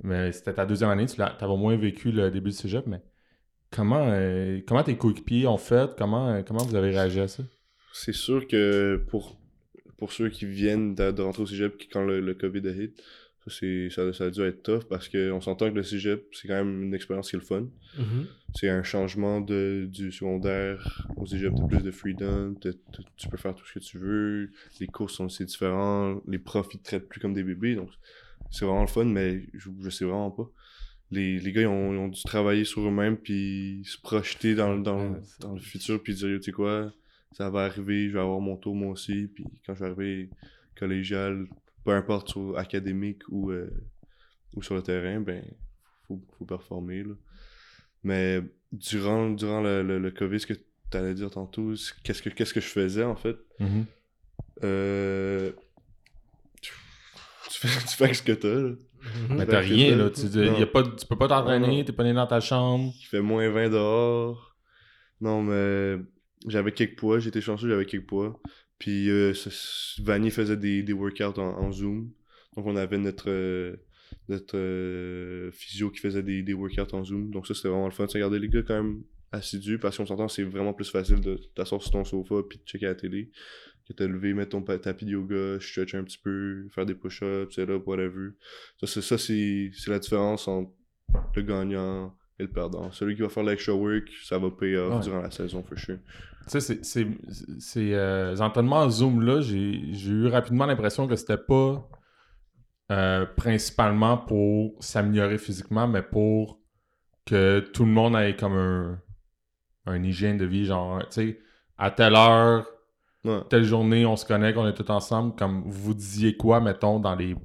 [0.03, 2.87] Mais c'était ta deuxième année, tu l'as- t'avais au moins vécu le début du cégep,
[2.87, 3.01] mais
[3.71, 5.95] comment, euh, comment tes coéquipiers ont fait?
[5.97, 7.43] Comment, euh, comment vous avez réagi à ça?
[7.93, 9.37] C'est sûr que pour,
[10.01, 12.99] pour ceux qui viennent de, de rentrer au cégep quand le, le COVID a hit,
[13.45, 13.51] ça,
[13.91, 16.81] ça, ça a dû être tough parce qu'on s'entend que le cégep, c'est quand même
[16.81, 17.67] une expérience qui est le fun.
[17.97, 18.25] Mhm.
[18.55, 23.53] C'est un changement de, du secondaire au cégep, t'as plus de freedom, tu peux faire
[23.53, 27.07] tout ce que tu veux, les cours sont aussi différents, les profs ils te traitent
[27.07, 27.89] plus comme des bébés, donc
[28.49, 30.49] c'est vraiment le fun, mais je, je sais vraiment pas.
[31.11, 34.77] Les, les gars ils ont, ils ont dû travailler sur eux-mêmes puis se projeter dans,
[34.79, 36.91] dans, Ouais, c'est- dans le futur puis dire, tu sais quoi,
[37.33, 40.29] ça va arriver, je vais avoir mon tour moi aussi, puis quand je vais arriver
[40.75, 41.47] collégial,
[41.85, 43.69] peu importe sur académique ou, euh,
[44.55, 45.43] ou sur le terrain, ben
[46.07, 47.13] faut, faut performer là.
[48.03, 48.41] Mais
[48.71, 52.53] durant, durant le, le, le COVID, ce que tu allais dire tantôt, qu'est-ce que, qu'est-ce
[52.53, 53.37] que je faisais en fait?
[54.63, 55.51] Euh,
[56.61, 56.71] tu,
[57.49, 58.47] tu fais, tu fais ce que t'as.
[58.55, 58.75] Là.
[59.29, 60.09] Mais Fait t'as que rien, t'as- là.
[60.09, 62.91] Tu, y a pas, tu peux pas t'entraîner, t'es pas né dans ta chambre.
[62.99, 64.55] Il fait moins 20 dehors.
[65.21, 65.97] Non, mais
[66.47, 68.39] j'avais quelques poids, j'étais chanceux, j'avais quelques poids.
[68.79, 69.33] Puis euh,
[69.99, 72.11] Vanny faisait des, des workouts en, en Zoom.
[72.55, 73.75] Donc on avait notre, euh,
[74.27, 77.29] notre euh, physio qui faisait des, des workouts en Zoom.
[77.31, 78.07] Donc ça c'était vraiment le fun.
[78.07, 81.39] Tu regardais les gars quand même assidus parce qu'on s'entend c'est vraiment plus facile de
[81.55, 83.31] t'asseoir sur ton sofa puis de checker la télé
[83.87, 87.53] que te lever, mettre ton tapis de yoga, stretch un petit peu, faire des push-ups,
[87.55, 88.29] c'est là, whatever.
[88.79, 90.71] Ça, c'est, ça c'est, c'est la différence entre
[91.35, 92.91] le gagnant et le perdant.
[92.91, 95.03] Celui qui va faire l'extra work, ça va payer off Ouais.
[95.03, 95.97] durant la saison, for sure.
[96.47, 97.07] Tu sais, c'est- c'est-
[97.59, 101.87] c'est, euh, ces entraînements Zoom-là, j'ai j'ai eu rapidement l'impression que c'était pas
[102.91, 106.59] euh, principalement pour s'améliorer physiquement, mais pour
[107.25, 108.99] que tout le monde ait comme un,
[109.85, 111.39] un hygiène de vie, genre, tu sais,
[111.77, 112.67] à telle heure,
[113.23, 113.39] Ouais.
[113.49, 117.15] telle journée, on se connecte, on est tous ensemble, comme vous disiez quoi, mettons, dans
[117.15, 117.35] les,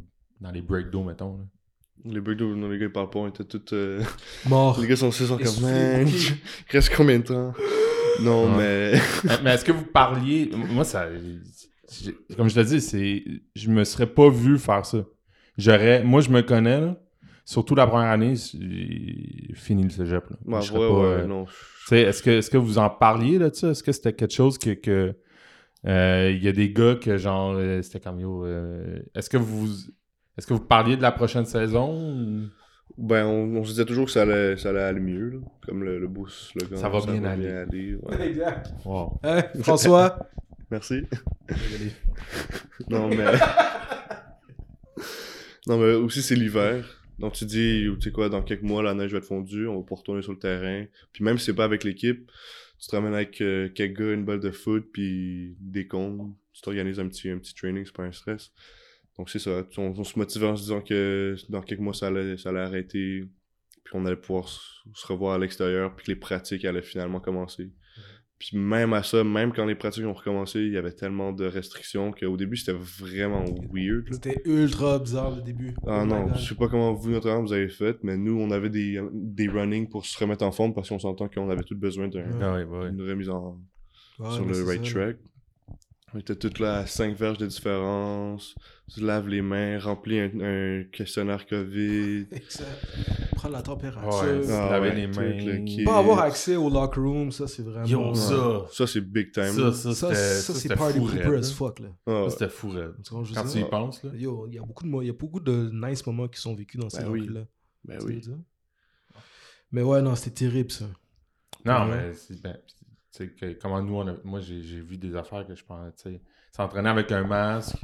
[0.40, 1.36] dans les breakdowns, mettons.
[1.36, 1.44] là?
[2.12, 3.72] Les breakdowns, non, les gars, ils parlent pas, on était tous.
[3.74, 4.02] euh,
[4.48, 4.78] Mort.
[4.80, 5.72] les gars sont sont comme, Essoufflé.
[5.98, 7.52] man, il reste combien de temps?
[8.20, 8.92] Non, mais.
[9.24, 10.50] mais mais est-ce que vous parliez.
[10.54, 11.06] Moi, ça.
[12.36, 15.04] comme je te dis, c'est, je me serais pas vu faire ça.
[15.58, 16.96] J'aurais, moi, je me connais, là,
[17.44, 20.24] surtout la première année, j'ai fini le cégep.
[20.30, 20.36] Là.
[20.44, 21.46] Ouais, Je ouais, pas, ouais, euh, non.
[21.92, 23.70] est-ce que, est-ce que vous en parliez là, de ça?
[23.70, 24.70] Est-ce que c'était quelque chose que.
[24.74, 25.14] que
[25.86, 28.44] euh, il y a des gars que genre euh, c'était comme yo.
[28.44, 29.68] euh, est-ce que vous
[30.36, 32.48] est-ce que vous parliez de la prochaine saison?
[32.98, 35.38] Ben, on, on se disait toujours que ça allait, ça allait aller mieux, là.
[35.66, 36.78] Comme le, le beau slogan.
[36.78, 37.48] Ça va bien aller.
[37.48, 38.26] aller, ouais.
[38.28, 38.70] Exact.
[38.84, 39.20] Wow.
[39.22, 40.18] Hein, François?
[40.70, 41.02] Merci.
[42.90, 43.24] Non, mais.
[45.66, 46.84] non, mais aussi, c'est l'hiver.
[47.18, 49.80] Donc, tu dis, tu sais quoi, dans quelques mois, la neige va être fondue, on
[49.80, 50.84] va pas retourner sur le terrain.
[51.12, 52.30] Puis même si c'est pas avec l'équipe,
[52.78, 56.34] tu te ramènes avec euh, quelques gars, une balle de foot, puis des comptes.
[56.52, 58.52] Tu t'organises un petit, un petit training, c'est pas un stress.
[59.18, 59.62] Donc, c'est ça.
[59.78, 62.60] On, on se motivait en se disant que dans quelques mois, ça allait, ça allait
[62.60, 63.24] arrêter.
[63.84, 67.70] Puis on allait pouvoir se, revoir à l'extérieur, puis que les pratiques allaient finalement commencer.
[68.38, 71.46] Puis même à ça, même quand les pratiques ont recommencé, il y avait tellement de
[71.46, 74.04] restrictions qu'au début, c'était vraiment weird.
[74.12, 75.72] C'était ultra bizarre le début.
[75.86, 78.50] Ah Oh non, je sais pas comment vous, notamment, vous avez fait, mais nous, on
[78.50, 81.76] avait des, des running pour se remettre en forme parce qu'on s'entend qu'on avait tous
[81.76, 82.38] besoin d'un- Ouais.
[82.42, 82.90] Ah ouais, bah ouais.
[82.90, 83.58] d'une remise en,
[84.18, 85.16] Ouais, sur le right ça, track.
[86.14, 88.54] On était tous là à 5 verges de différence.
[88.88, 92.26] Tu te laves les mains, remplis un, un questionnaire COVID.
[92.30, 92.66] Exact.
[93.34, 94.22] Prendre la température.
[94.22, 95.84] Ouais, Ah laver ouais, les mains.
[95.84, 97.86] Pas avoir accès au locker room, ça c'est vraiment.
[97.86, 98.66] Yo, ça.
[98.70, 99.52] Ça, c'est big time.
[99.72, 101.42] Ça, ça, c'est party pooper as là.
[101.42, 101.88] fuck là.
[102.06, 102.92] Ah, Ça, c'était fou raide.
[103.10, 104.10] Quand dire, tu y penses, là.
[104.14, 106.80] Yo, il y a beaucoup de y a beaucoup de nice moments qui sont vécus
[106.80, 107.26] dans ces Ben oui.
[107.28, 107.40] là.
[107.84, 108.22] ben oui.
[109.72, 110.84] Mais ouais, non, c'était terrible ça.
[111.64, 111.96] Non, Ouais.
[112.08, 112.56] mais c'est ben,
[113.24, 116.20] que, comment nous, on a- moi, j'ai vu des affaires que je pense, tu sais,
[116.52, 117.76] s'entraîner avec un masque,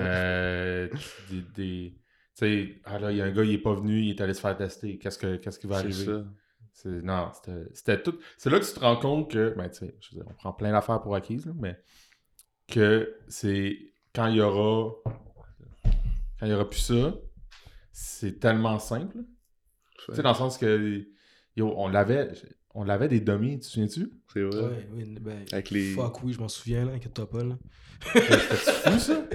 [0.00, 0.88] euh,
[1.30, 2.00] des, des- tu
[2.34, 4.34] sais, ah là, il y a un gars, il est pas venu, il est allé
[4.34, 6.04] se faire tester, qu'est-ce que- qu'est-ce qui va arriver?
[6.72, 8.18] C'est- Non, c'était- c'était tout.
[8.36, 9.94] C'est là que tu te rends compte que, ben, tu sais,
[10.26, 11.78] on prend plein d'affaires pour acquises, là, mais
[12.68, 13.78] que c'est
[14.14, 14.92] quand il y aura,
[16.38, 17.14] quand il y aura plus ça,
[17.92, 19.16] c'est tellement simple.
[20.10, 21.06] Tu sais, dans le sens que,
[21.56, 22.32] yo, on l'avait,
[22.76, 24.10] on l'avait des dummies, tu te souviens-tu?
[24.32, 24.62] C'est vrai.
[24.62, 27.56] Ouais, oui, ben, Avec les- Fuck oui, je m'en souviens là, inquiète-toi pas là.
[28.14, 29.24] C'était fou, ça?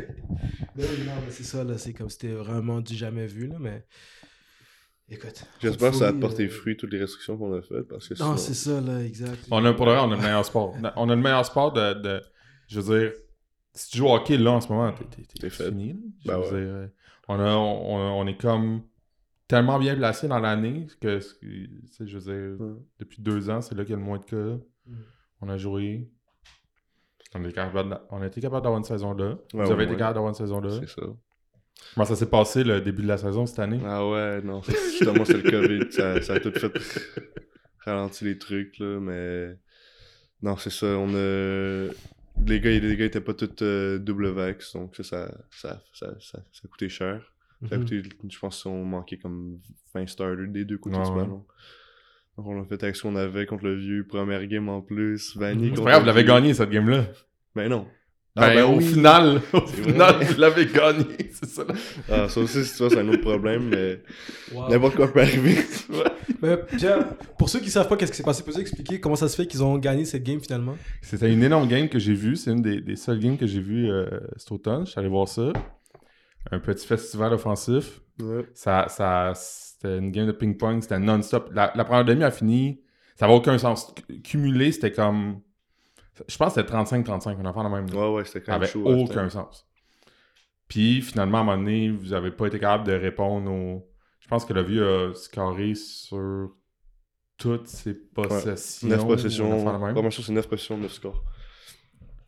[0.73, 3.57] Ben oui, non, mais c'est ça là, c'est comme c'était vraiment du jamais vu là,
[3.59, 3.85] mais.
[5.09, 5.43] Écoute.
[5.61, 7.87] J'espère que ça a porté euh, fruit, toutes les restrictions qu'on a faites.
[7.89, 9.37] Parce que Non, c'est ça là, exact.
[9.51, 10.77] On a, pour le vrai, on a le meilleur sport.
[10.95, 12.21] On a le meilleur sport de, de-
[12.69, 13.11] je veux dire,
[13.73, 15.89] si tu joues au hockey là en ce moment, t'es, fini.
[15.93, 15.99] là.
[16.23, 16.47] Je Ben veux ouais.
[16.49, 16.87] dire, euh,
[17.27, 18.83] on, a, on, on est comme
[19.51, 22.67] tellement bien placé dans l'année que, je veux dire,
[22.99, 24.63] depuis deux ans, c'est là qu'il y a le moins de cas.
[24.85, 24.95] Mm.
[25.41, 26.09] On a joué.
[27.35, 29.37] On, est capable on a été capable d'avoir une saison là.
[29.53, 29.97] Ouais, Vous avez été ouais.
[29.97, 30.69] capable d'avoir une saison là.
[30.79, 31.05] C'est ça.
[31.93, 33.79] Comment ça s'est passé le début de la saison cette année?
[33.85, 35.91] Ah ouais, non, justement, c'est le COVID.
[35.91, 36.71] Ça, ça a tout fait
[37.85, 39.57] ralentir les trucs, là, mais...
[40.41, 41.89] Non, c'est ça, on a...
[42.45, 45.03] Les gars, les gars étaient pas tous euh, double vax, donc ça,
[45.49, 47.21] ça, ça, ça, ça, coûté cher.
[47.69, 47.83] Ça a Mhm.
[47.85, 49.57] coûté, je pense qu'on manquait comme
[49.93, 51.25] 20 starters des deux côtés Ouais, du ouais.
[52.37, 55.35] Donc on a fait avec ce qu'on avait contre le vieux, première game en plus,
[55.37, 57.05] Vanny C'est contre pas grave, vous l'avez gagné cette game-là.
[57.55, 57.87] Ben non.
[58.33, 58.85] Ben, Ah, ben au oui.
[58.85, 60.25] final, au final, vrai.
[60.25, 61.63] vous l'avez gagné, c'est ça.
[62.09, 64.01] Ah, ça aussi, c'est un autre problème, mais
[64.53, 64.69] Wow.
[64.69, 65.57] n'importe quoi peut arriver.
[66.41, 69.27] Mais Pierre, pour ceux qui savent pas qu'est-ce qui s'est passé, peux-tu expliquer comment ça
[69.27, 70.75] se fait qu'ils ont gagné cette game finalement?
[71.03, 72.35] C'était une énorme game que j'ai vue.
[72.35, 74.07] C'est une des, des seules games que j'ai vues euh,
[74.37, 74.85] cet automne.
[74.87, 75.53] Je suis allé voir ça.
[76.49, 78.01] Un petit festival offensif.
[78.19, 78.45] Ouais.
[78.53, 80.81] Ça, ça, c'était une game de ping-pong.
[80.81, 81.51] C'était non-stop.
[81.53, 82.81] La, la première demi a fini.
[83.15, 83.93] Ça n'avait aucun sens.
[84.23, 85.41] Cumulé, c'était comme.
[86.27, 87.37] Je pense que c'était 35-35.
[87.39, 87.89] On en fait la même.
[87.89, 88.83] Ouais, ouais, c'était quand même avait chaud.
[88.85, 89.67] aucun sens.
[90.67, 93.87] Puis finalement, à un moment donné, vous n'avez pas été capable de répondre aux.
[94.19, 96.51] Je pense que le vieux a scoré sur
[97.37, 98.87] toutes ses possessions.
[98.87, 99.59] 9 on a possessions.
[99.59, 99.95] fait la même.
[99.95, 101.23] Pas mal sûr, c'est 9 possessions, 9 scores.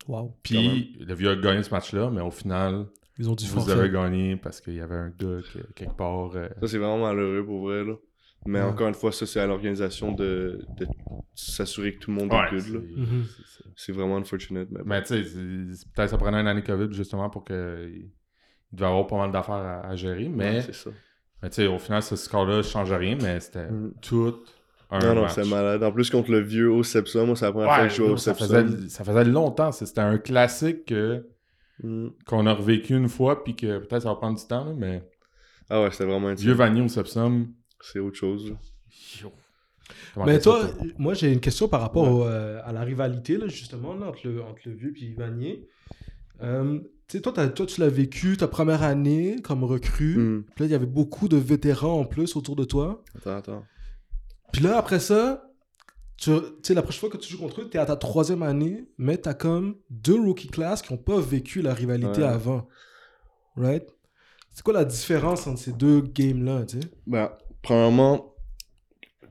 [0.07, 0.38] Wow.
[0.43, 2.88] Puis le vieux a gagné ce match-là, mais au final,
[3.20, 3.72] Ils ont dû vous forfait.
[3.74, 6.32] avez gagné parce qu'il y avait un gars qui, quelque part.
[6.36, 7.93] euh, Ça, c'est vraiment malheureux pour vrai, là.
[8.45, 8.66] Mais Ouais.
[8.68, 10.86] encore une fois, ça, c'est à l'organisation de, de
[11.34, 12.80] s'assurer que tout le monde Ouais, est c'est- good, là.
[12.97, 13.24] Mhm.
[13.76, 14.82] c'est vraiment unfortunate, mais.
[14.86, 17.89] Mais tu sais, peut-être ça prenait une année COVID justement pour que.
[17.91, 20.89] Il devait avoir pas mal d'affaires à, à gérer, mais, Ouais, c'est ça.
[21.43, 23.93] mais tu sais, au final, ce score-là ne change rien, mais c'était Mm.
[24.01, 24.34] tout
[24.89, 25.84] un Non, non, c'est malade.
[25.84, 28.34] En plus, contre le vieux Sepsa, moi, c'est la première fois que je au ça,
[28.34, 29.72] faisait, ça faisait longtemps.
[29.72, 31.26] C'était un classique que-
[31.82, 32.09] Mm.
[32.28, 35.03] qu'on a revécu une fois, puis que peut-être ça va prendre du temps, là, mais
[35.69, 36.53] Ah ouais, c'était vraiment Vieux intime.
[36.53, 37.47] Vanier au Sepsum.
[37.82, 38.53] C'est autre chose.
[39.21, 39.32] yo.
[40.26, 40.61] Mais toi,
[40.97, 42.09] moi j'ai une question par rapport Ouais.
[42.09, 45.67] au, euh, à la rivalité, là, justement, là, entre, le, entre le vieux et Vanier.
[46.41, 50.17] Euh, tu sais, toi, toi, tu l'as vécu ta première année comme recrue.
[50.17, 50.43] Mm.
[50.55, 53.03] Puis là, il y avait beaucoup de vétérans en plus autour de toi.
[53.17, 53.63] Attends, attends.
[54.51, 55.49] Puis là, après ça,
[56.18, 58.43] tu tu sais, la prochaine fois que tu joues contre eux, t'es à ta troisième
[58.43, 62.28] année, mais t'as comme deux rookie class qui ont pas vécu la rivalité Ouais.
[62.28, 62.68] avant.
[63.55, 63.86] Right?
[64.51, 66.88] C'est quoi la différence entre ces deux games-là, tu sais?
[67.07, 68.34] Ben, premièrement,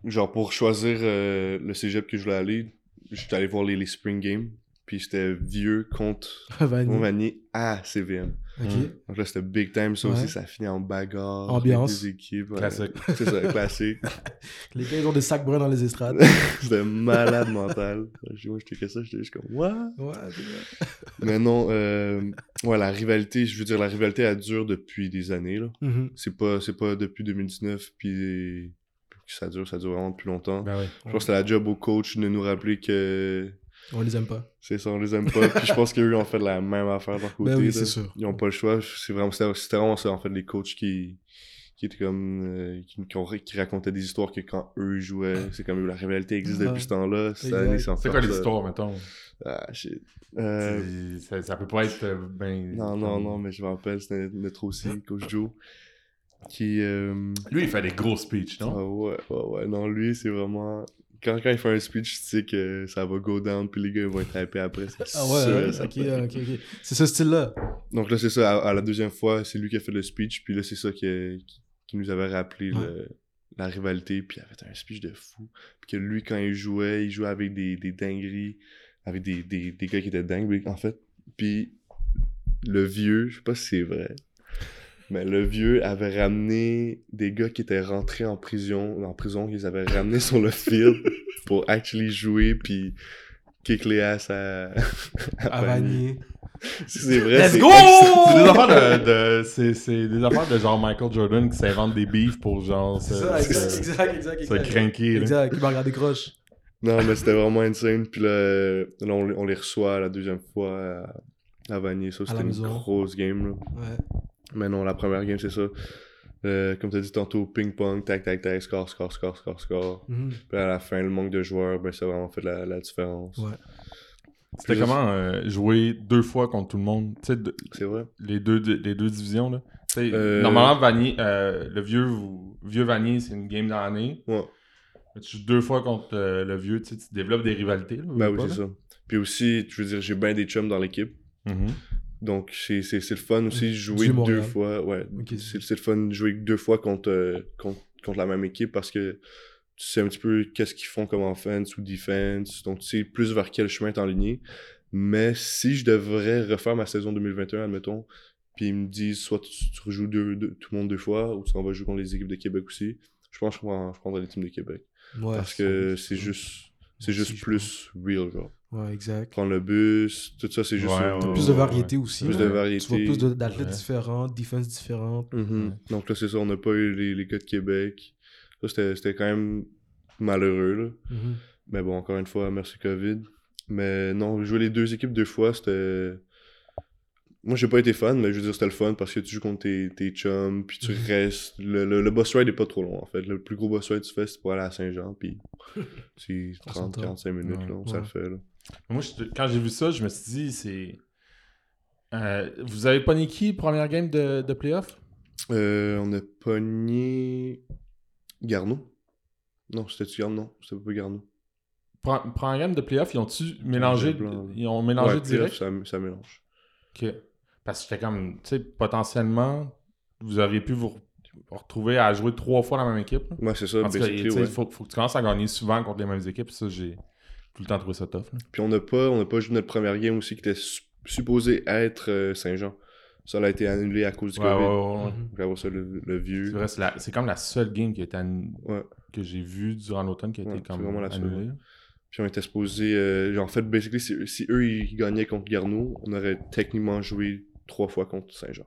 [0.04, 2.74] genre pour choisir euh, le cégep que je voulais aller,
[3.10, 4.50] j'étais allé voir les, les Spring Games.
[4.84, 6.48] Puis c'était vieux contre.
[6.60, 8.34] Montmagny à CVM.
[8.64, 8.90] Ok.
[9.08, 9.96] Donc là, c'était big time.
[9.96, 10.14] Ça Ouais.
[10.14, 11.50] aussi, ça finit en bagarre.
[11.52, 12.02] Ambiance.
[12.02, 12.50] des équipes.
[12.52, 12.58] ouais.
[12.58, 12.92] Classique.
[13.16, 13.98] C'est ça, classique.
[14.74, 16.16] Les gars, ils ont des sacs bruns dans les estrades.
[16.60, 18.06] C'était malade mental.
[18.34, 19.74] Je- Moi, j'étais que ça, j'étais juste comme, what?
[19.98, 20.12] ouais.
[21.22, 22.20] Mais non, euh,
[22.64, 25.68] ouais, la rivalité, je veux dire, la rivalité, elle dure depuis des années, là.
[25.80, 26.10] Mhm.
[26.16, 28.72] C'est pas, c'est pas depuis 2019, puis
[29.26, 30.62] que ça dure, ça dure vraiment depuis longtemps.
[30.62, 30.82] Ben.
[30.82, 33.50] Je pense que c'était la job au coach de nous rappeler que
[33.92, 34.50] On les aime pas.
[34.60, 35.48] c'est ça, on les aime pas.
[35.48, 37.50] puis je pense qu'eux ont fait la même affaire de leur côté.
[37.52, 37.72] Ben oui, là.
[37.72, 38.12] c'est sûr.
[38.16, 38.78] Ils ont pas le choix.
[38.82, 41.18] C'est vraiment, c'était vraiment ça, en fait, les coachs qui,
[41.76, 45.48] qui étaient comme, euh, qui, qui ont- qui racontaient des histoires que quand eux jouaient,
[45.52, 47.32] c'est comme la rivalité existe depuis ce temps-là.
[47.34, 47.50] C'est
[48.10, 48.94] quoi les histoires, mettons?
[49.44, 50.00] Ah, shit.
[50.38, 52.74] Euh, Ça, ça peut pas être euh, ben.
[52.76, 55.50] non, non, comme- non, mais je me rappelle, c'était notre aussi, coach Joe,
[56.48, 58.74] qui, euh, Lui, il fait des gros speeches, non?
[58.76, 59.66] Ah ouais, ouais, ouais.
[59.66, 60.86] Non, lui, c'est vraiment.
[61.22, 63.92] Quand, quand il fait un speech, tu sais que ça va go down, puis les
[63.92, 64.86] gars ils vont être hypés après.
[65.14, 66.24] Ah ouais, sûr certain.
[66.24, 66.60] ok, ok, ok.
[66.82, 67.54] C'est ce style-là.
[67.92, 68.58] Donc là, c'est ça.
[68.58, 70.74] À, à la deuxième fois, c'est lui qui a fait le speech, puis là, c'est
[70.74, 72.80] ça qui, qui, qui nous avait rappelé Ouais.
[72.86, 73.08] le-
[73.58, 75.48] la rivalité, puis il avait fait un speech de fou.
[75.80, 78.56] Puis que lui, quand il jouait, il jouait avec des, des dingueries,
[79.04, 80.96] avec des, des, des gars qui étaient dingues, en fait.
[81.36, 81.74] Puis
[82.66, 84.16] le vieux, je sais pas si c'est vrai,
[85.12, 89.66] mais le vieux avait ramené des gars qui étaient rentrés en prison, en prison, ils
[89.66, 90.96] avaient ramené sur le field
[91.46, 92.94] pour actually jouer, puis
[93.62, 94.70] kick les ass à,
[95.38, 96.18] à À Vanier.
[96.86, 97.68] C'est vrai, Let's c'est go!
[98.28, 101.94] C'est des affaires de, de- c'est, c'est des affaires de genre Michael Jordan qui s'invente
[101.94, 104.38] des beefs pour genre se, C'est ça, exact, se, exact, exact.
[104.44, 104.70] se exact.
[104.70, 105.16] craquer.
[105.16, 106.30] Exact, il m'a regardé croche.
[106.84, 108.06] Non, mais c'était vraiment insane.
[108.06, 111.04] Puis là, là, on, les- on les reçoit la deuxième fois
[111.68, 112.10] à, à Vanier.
[112.12, 113.44] Ça, c'était une grosse game.
[113.44, 113.52] Là.
[113.80, 113.96] Ouais.
[114.54, 115.62] Mais non, la première game, c'est ça.
[116.44, 120.04] Euh, comme tu as dit tantôt, ping-pong, tac, tac, tac, score, score, score, score, score.
[120.08, 120.30] Mhm.
[120.48, 122.80] Puis à la fin, le manque de joueurs, ben, ça a vraiment fait la, la
[122.80, 123.38] différence.
[123.38, 123.52] Ouais.
[124.58, 127.14] C'était comment euh, jouer deux fois contre tout le monde?
[127.28, 128.04] De- C'est vrai.
[128.20, 129.62] les, deux, les deux divisions, là.
[129.98, 132.06] Euh, Normalement, Vanier, euh, le vieux,
[132.64, 134.22] vieux Vanier, c'est une game dans l'année.
[134.26, 134.42] Ouais.
[135.14, 137.96] Mais tu joues deux fois contre euh, le vieux, tu développes des rivalités.
[137.98, 138.68] Là, Ben oui, c'est ça.
[139.06, 141.14] Puis aussi, je veux dire, j'ai bien des chums dans l'équipe.
[141.46, 141.68] Mhm.
[142.22, 144.82] Donc, c'est le fun aussi de jouer deux fois.
[144.84, 145.06] Ouais,
[145.38, 148.90] c'est le fun de jouer deux fois contre, euh, contre, contre la même équipe parce
[148.90, 149.18] que
[149.76, 152.62] tu sais un petit peu qu'est-ce qu'ils font comme offense ou defense.
[152.62, 154.40] Donc, tu sais plus vers quel chemin t'enligner.
[154.92, 158.06] Mais si je devrais refaire ma saison 2021, admettons,
[158.56, 161.34] puis ils me disent soit tu, tu rejoues deux, deux- tout le monde deux fois
[161.34, 162.98] ou on va jouer contre les équipes de Québec aussi,
[163.30, 164.82] je pense que je, prends- je prendrais les teams de Québec.
[165.20, 165.36] Ouais.
[165.36, 168.52] parce que c'est juste, c'est juste plus real, genre.
[168.72, 169.30] Ouais, exact.
[169.32, 170.90] Prendre le bus, tout ça, c'est juste.
[170.92, 172.24] Ouais, Plus de ouais, variété aussi.
[172.24, 172.84] Plus de variété.
[172.86, 173.72] Tu vois plus de- d'athlètes Ouais.
[173.74, 175.32] différents, défenses différentes.
[175.34, 175.68] Mhm.
[175.68, 175.74] Ouais.
[175.90, 178.14] Donc là, c'est ça, on n'a pas eu les, les gars de Québec.
[178.62, 179.64] Ça, c'était c'était quand même
[180.18, 180.88] malheureux, là.
[181.16, 181.34] Mhm.
[181.70, 183.18] Mais bon, encore une fois, merci COVID.
[183.68, 186.14] Mais non, jouer les deux équipes deux fois, c'était...
[187.44, 189.34] Moi, j'ai pas été fan, mais je veux dire, c'était le fun parce que tu
[189.34, 190.98] joues contre tes, tes chums, puis tu Mhm.
[191.08, 191.54] restes...
[191.58, 193.22] Le, le, le boss ride est pas trop long, en fait.
[193.22, 195.38] Le plus gros boss ride que tu fais, c'est pour aller à Saint-Jean, puis
[196.16, 197.14] c'est On s'entend.
[197.14, 197.98] 30-45 minutes, Ouais, là, ça ouais.
[198.00, 198.36] le fait, là.
[198.88, 200.98] Moi, je- quand j'ai vu ça, je me suis dit, c'est.
[202.14, 205.00] Euh, vous avez pas qui première game de, de playoff?
[205.50, 207.64] Euh, on a pogné...
[208.42, 208.78] Garneau?
[209.72, 210.42] Non, c'était-tu Garneau?
[210.42, 211.26] Non, c'était pas Garneau.
[212.04, 214.16] Pre- Première game de playoff, ils ont-tu mélangé,
[214.56, 215.54] ils ont mélangé Ouais, direct?
[215.54, 216.42] ça, ça mélange.
[216.94, 217.06] Ok.
[217.64, 219.70] Parce que j'étais comme, tu sais, potentiellement,
[220.20, 221.00] vous auriez pu vous, re-
[221.48, 223.30] vous retrouver à jouer trois fois la même équipe.
[223.30, 223.36] là.
[223.40, 223.78] Ouais, c'est ça,
[224.40, 224.46] ouais.
[224.46, 226.50] faut, faut que tu commences à gagner souvent contre les mêmes équipes.
[226.50, 226.96] Ça, j'ai
[227.54, 228.24] tout le temps trouvé ça tough.
[228.32, 228.38] là.
[228.50, 230.82] Puis on n'a pas, on n'a pas joué notre première game aussi qui était su-
[231.04, 232.74] supposé être euh, Saint-Jean.
[233.24, 234.64] Ça a été annulé à cause du Ouais, COVID.
[234.64, 235.46] ouais, ouais.
[235.46, 235.56] Mhm.
[235.56, 236.66] Ça, le, le C'est vieux.
[236.98, 238.50] c'est comme la seule game qui a été annu-
[239.12, 241.50] que j'ai vue durant l'automne qui a été Ouais, c'est comme vraiment la seule, annulée.
[242.10, 242.94] Puis on était supposé.
[242.96, 247.46] euh, en fait, basically, si, si eux ils gagnaient contre Garneau, on aurait techniquement joué
[247.68, 248.66] trois fois contre Saint-Jean.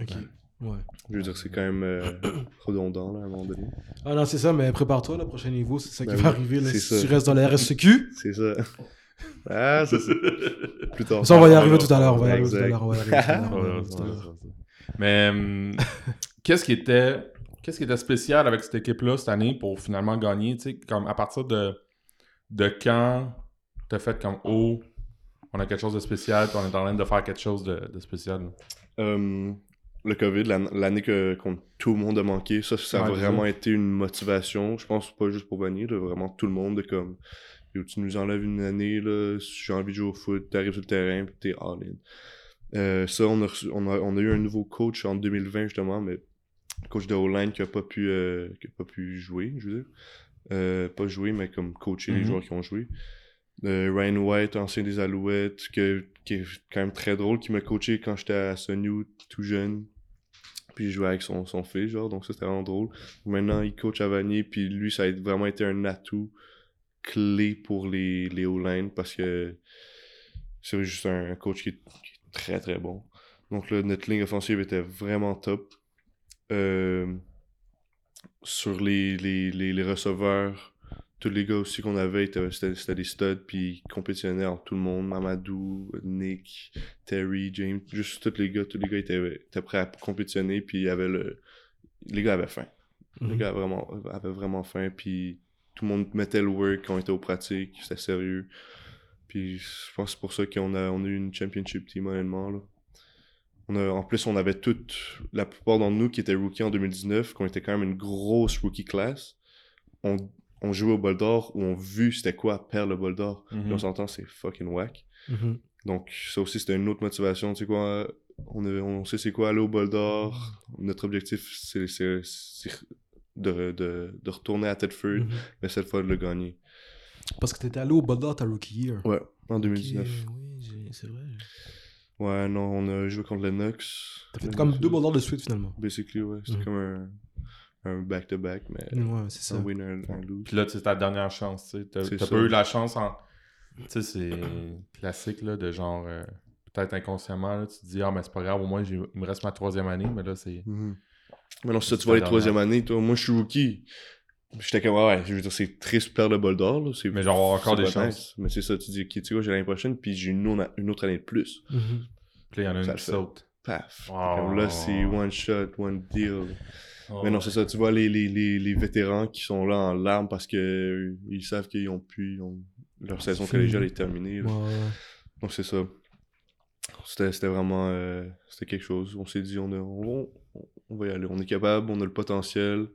[0.00, 0.14] Ok.
[0.60, 0.78] Ouais.
[1.10, 2.12] Je veux dire, c'est quand même euh,
[2.66, 3.66] redondant là, à un moment donné.
[4.04, 6.36] Ah non, c'est ça, mais prépare-toi, le prochain niveau, c'est ça qui Ben va oui,
[6.36, 6.60] arriver.
[6.60, 7.00] Là, si ça.
[7.00, 8.54] tu restes dans la RSEQ, C'est ça.
[9.48, 10.90] Ah, ça c'est.
[10.94, 11.26] Plus tard.
[11.26, 12.14] ça, on va y arriver tout à l'heure.
[12.14, 12.70] On va y arriver tout à exact.
[12.70, 12.88] l'heure.
[12.88, 14.36] Va va.
[14.98, 15.72] Mais
[16.42, 17.18] qu'est-ce qui était
[17.62, 21.06] qu'est-ce qui était spécial avec cette équipe-là cette année pour finalement gagner, tu sais, comme
[21.06, 21.74] à partir de
[22.50, 23.32] de quand
[23.88, 24.80] t'as fait comme oh
[25.52, 27.62] on a quelque chose de spécial puis on est en train de faire quelque chose
[27.64, 28.50] de, de spécial.
[30.06, 31.36] Le COVID, l'an- l'année que
[31.78, 34.78] tout le monde a manqué, ça, ça a Ouais, vraiment été une motivation.
[34.78, 37.16] Je pense pas juste pour venir, là, vraiment tout le monde de comme
[37.88, 40.80] tu nous enlèves une année, là, si j'ai envie de jouer au foot, t'arrives sur
[40.80, 42.78] le terrain, puis t'es all in.
[42.78, 45.64] Euh, ça, on a, reçu- on, a, on a eu un nouveau coach en 2020
[45.64, 46.18] justement, mais
[46.88, 49.74] coach de O-line qui a pas pu euh, qui a pas pu jouer, je veux
[49.82, 49.86] dire.
[50.52, 52.26] Euh, pas jouer, mais comme coacher les Mhm.
[52.26, 52.88] joueurs qui ont joué.
[53.64, 57.60] Euh, Ryan White, ancien des Alouettes, que, qui est quand même très drôle, qui m'a
[57.60, 58.88] coaché quand j'étais à Sunny
[59.28, 59.84] tout jeune.
[60.76, 62.90] Puis je jouais avec son, son fils, genre, donc ça c'était vraiment drôle.
[63.24, 66.30] Maintenant, il coach à Vanier, puis lui, ça a vraiment été un atout
[67.02, 69.56] clé pour les, les O-line parce que
[70.62, 71.78] c'est juste un, coach qui est,
[72.32, 73.02] très très bon.
[73.50, 75.74] Donc là, notre ligne offensive était vraiment top.
[76.52, 77.16] Euh,
[78.42, 80.75] sur les, les, les receveurs,
[81.18, 84.74] tous les gars aussi qu'on avait, étaient- c'était des studs, puis ils compétitionnaient entre tout
[84.74, 85.08] le monde.
[85.08, 86.72] Mamadou, Nick,
[87.06, 90.78] Terry, James, juste tous les gars, tous les gars étaient, étaient prêts à compétitionner, puis
[90.78, 91.40] il y avait le...
[92.10, 92.66] les gars avaient faim.
[93.22, 93.36] Les Mhm.
[93.38, 95.38] gars avaient vraiment, avaient vraiment faim, puis
[95.74, 98.48] tout le monde mettait le work quand on était aux pratiques, c'était sérieux.
[99.28, 102.06] Puis je pense que c'est pour ça qu'on a, on a eu une championship team,
[102.06, 102.50] honnêtement.
[102.50, 102.60] Là.
[103.68, 104.96] On a, en plus, on avait toutes,
[105.32, 107.96] la plupart d'entre nous qui étaient rookies en 2019, qui ont été quand même une
[107.96, 109.34] grosse rookie class,
[110.04, 110.16] on,
[110.62, 113.44] on jouait au bol d'or où on vu c'était quoi perdre le bol d'or.
[113.52, 113.68] Mhm.
[113.68, 115.04] Là, on s'entend, c'est fucking whack.
[115.28, 115.58] Mhm.
[115.84, 117.52] Donc, ça aussi, c'était une autre motivation.
[117.52, 118.08] Tu sais quoi,
[118.48, 120.62] on, sait c'est quoi aller au bol d'or.
[120.78, 121.84] Notre objectif, c'est
[123.36, 125.28] de, de, de retourner à Tedford, Mhm.
[125.62, 126.56] mais cette fois de le gagner.
[127.40, 129.04] Parce que t'étais allé au Bol d'Or ta rookie year.
[129.04, 130.08] Ouais, en Ok, 2019.
[130.28, 131.22] oui, c'est vrai.
[132.18, 134.22] Ouais, non, on a joué contre Lennox.
[134.32, 135.74] T'as fait comme deux Bol d'Or de suite finalement.
[135.78, 136.38] Basically, ouais.
[136.46, 136.64] C'était Mhm.
[136.64, 137.10] comme un
[137.86, 139.56] un back-to-back, mais Ouais, c'est ça.
[139.56, 140.44] un win, un, un lose.
[140.44, 141.74] Puis là, c'est ta dernière chance.
[141.92, 142.26] tu ça.
[142.26, 143.12] pas eu la chance en.
[143.78, 144.30] Tu sais, c'est
[144.98, 146.04] classique, là, de genre.
[146.08, 146.22] euh,
[146.72, 149.18] Peut-être inconsciemment, là, tu te dis, ah, mais c'est pas grave, au moins, j'ai- il
[149.20, 150.62] me reste ma troisième année, mais là, c'est.
[150.66, 150.94] Mhm.
[151.64, 153.00] Mais non, ça, C'est tu vois les troisième année, toi.
[153.00, 153.84] Moi, je suis rookie.
[154.60, 156.92] J'étais comme, ouais, ouais, je veux dire, c'est triste perdre le bol d'or, là.
[156.94, 158.14] c'est- Mais genre, encore des chances.
[158.16, 158.34] nice.
[158.36, 160.70] Mais c'est ça, tu dis, ok, tu quoi, j'ai l'année prochaine, puis j'ai une, autre-
[160.76, 161.62] une autre année de plus.
[161.70, 161.80] Mhm.
[162.50, 163.46] Puis là, il y en a une qui saute.
[163.64, 164.10] Paf.
[164.12, 164.34] Oh.
[164.36, 166.44] Comme là, c'est one shot, one deal.
[167.10, 169.76] Oh, Mais non, c'est ça, tu vois les, les, les, les vétérans qui sont là
[169.76, 172.56] en larmes parce que euh, ils savent qu'ils ont pu, ils ont-
[173.00, 174.40] leur saison collégiale est terminée.
[174.40, 174.50] Ouais.
[175.40, 175.86] Donc c'est ça.
[177.04, 179.16] C'était c'était vraiment euh, c'était quelque chose.
[179.16, 180.28] On s'est dit on, a- on,
[180.90, 181.26] on va y aller.
[181.28, 182.86] On est capable, on a le potentiel.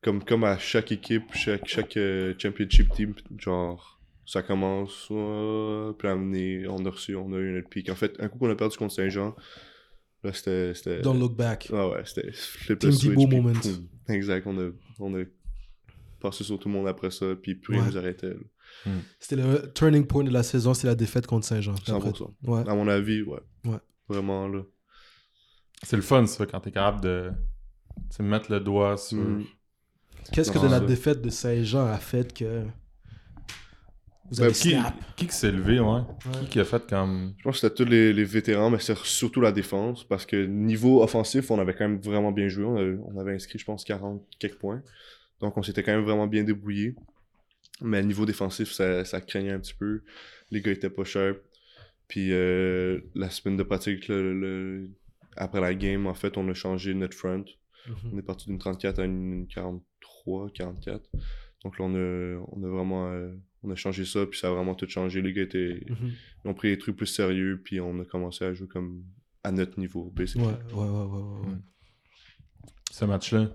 [0.00, 6.06] Comme, comme à chaque équipe, chaque, chaque euh, championship team, genre ça commence, euh, puis
[6.06, 7.88] à amener, on a reçu, on a eu notre pic.
[7.90, 9.34] En fait, un coup qu'on a perdu contre Saint-Jean,
[10.24, 11.00] là c'était.
[11.02, 11.68] Don't look back.
[11.72, 13.52] Ouais, ouais, c'était flip Team the switch, puis moment.
[13.52, 13.88] boum.
[14.08, 15.24] Exact, on a, on a
[16.20, 17.90] passé sur tout le monde après ça, puis plus rien Ouais.
[17.90, 18.30] nous arrêtait.
[18.30, 18.90] là.
[19.18, 21.74] C'était le turning point de la saison, c'est la défaite contre Saint-Jean.
[21.74, 22.34] Puis après- 100%.
[22.44, 22.68] Ouais.
[22.68, 23.40] À mon avis, ouais.
[23.64, 23.78] Ouais.
[24.08, 24.62] Vraiment, là.
[25.82, 27.30] C'est le fun, ça, quand t'es capable de.
[28.20, 29.18] mettre le doigt sur.
[29.18, 29.44] Mm.
[30.32, 32.64] Qu'est-ce que de la défaite de Saint-Jean a fait que
[34.30, 34.94] vous Ben, qui, snap?
[35.16, 35.86] qui qui s'est levé, ouais?
[35.86, 36.04] Ouais.
[36.42, 37.34] Qui qui a fait comme.
[37.38, 40.44] Je pense que c'était tous les, les vétérans, mais c'est surtout la défense, parce que
[40.46, 42.64] niveau offensif, on avait quand même vraiment bien joué.
[42.64, 44.82] On avait, on avait inscrit, je pense, 40 quelques points.
[45.40, 46.94] Donc, on s'était quand même vraiment bien débrouillé.
[47.80, 50.02] Mais niveau défensif, ça, ça craignait un petit peu.
[50.50, 51.38] Les gars étaient pas sharp.
[52.08, 54.90] Puis, euh, la semaine de pratique, le- le-
[55.36, 57.44] après la game, en fait, on a changé notre front.
[57.86, 57.94] Mhm.
[58.14, 61.08] On est parti d'une 34 à une 43, 44.
[61.64, 63.30] Donc là, on a, on a vraiment euh,
[63.64, 65.20] on a changé ça, puis ça a vraiment tout changé.
[65.22, 66.12] Les gars étaient, Mhm.
[66.44, 69.02] ils ont pris les trucs plus sérieux, puis on a commencé à jouer comme
[69.44, 70.46] à notre niveau, basically.
[70.46, 71.56] Ouais, ouais, ouais, ouais, ouais, ouais.
[72.90, 73.48] Ce match-là.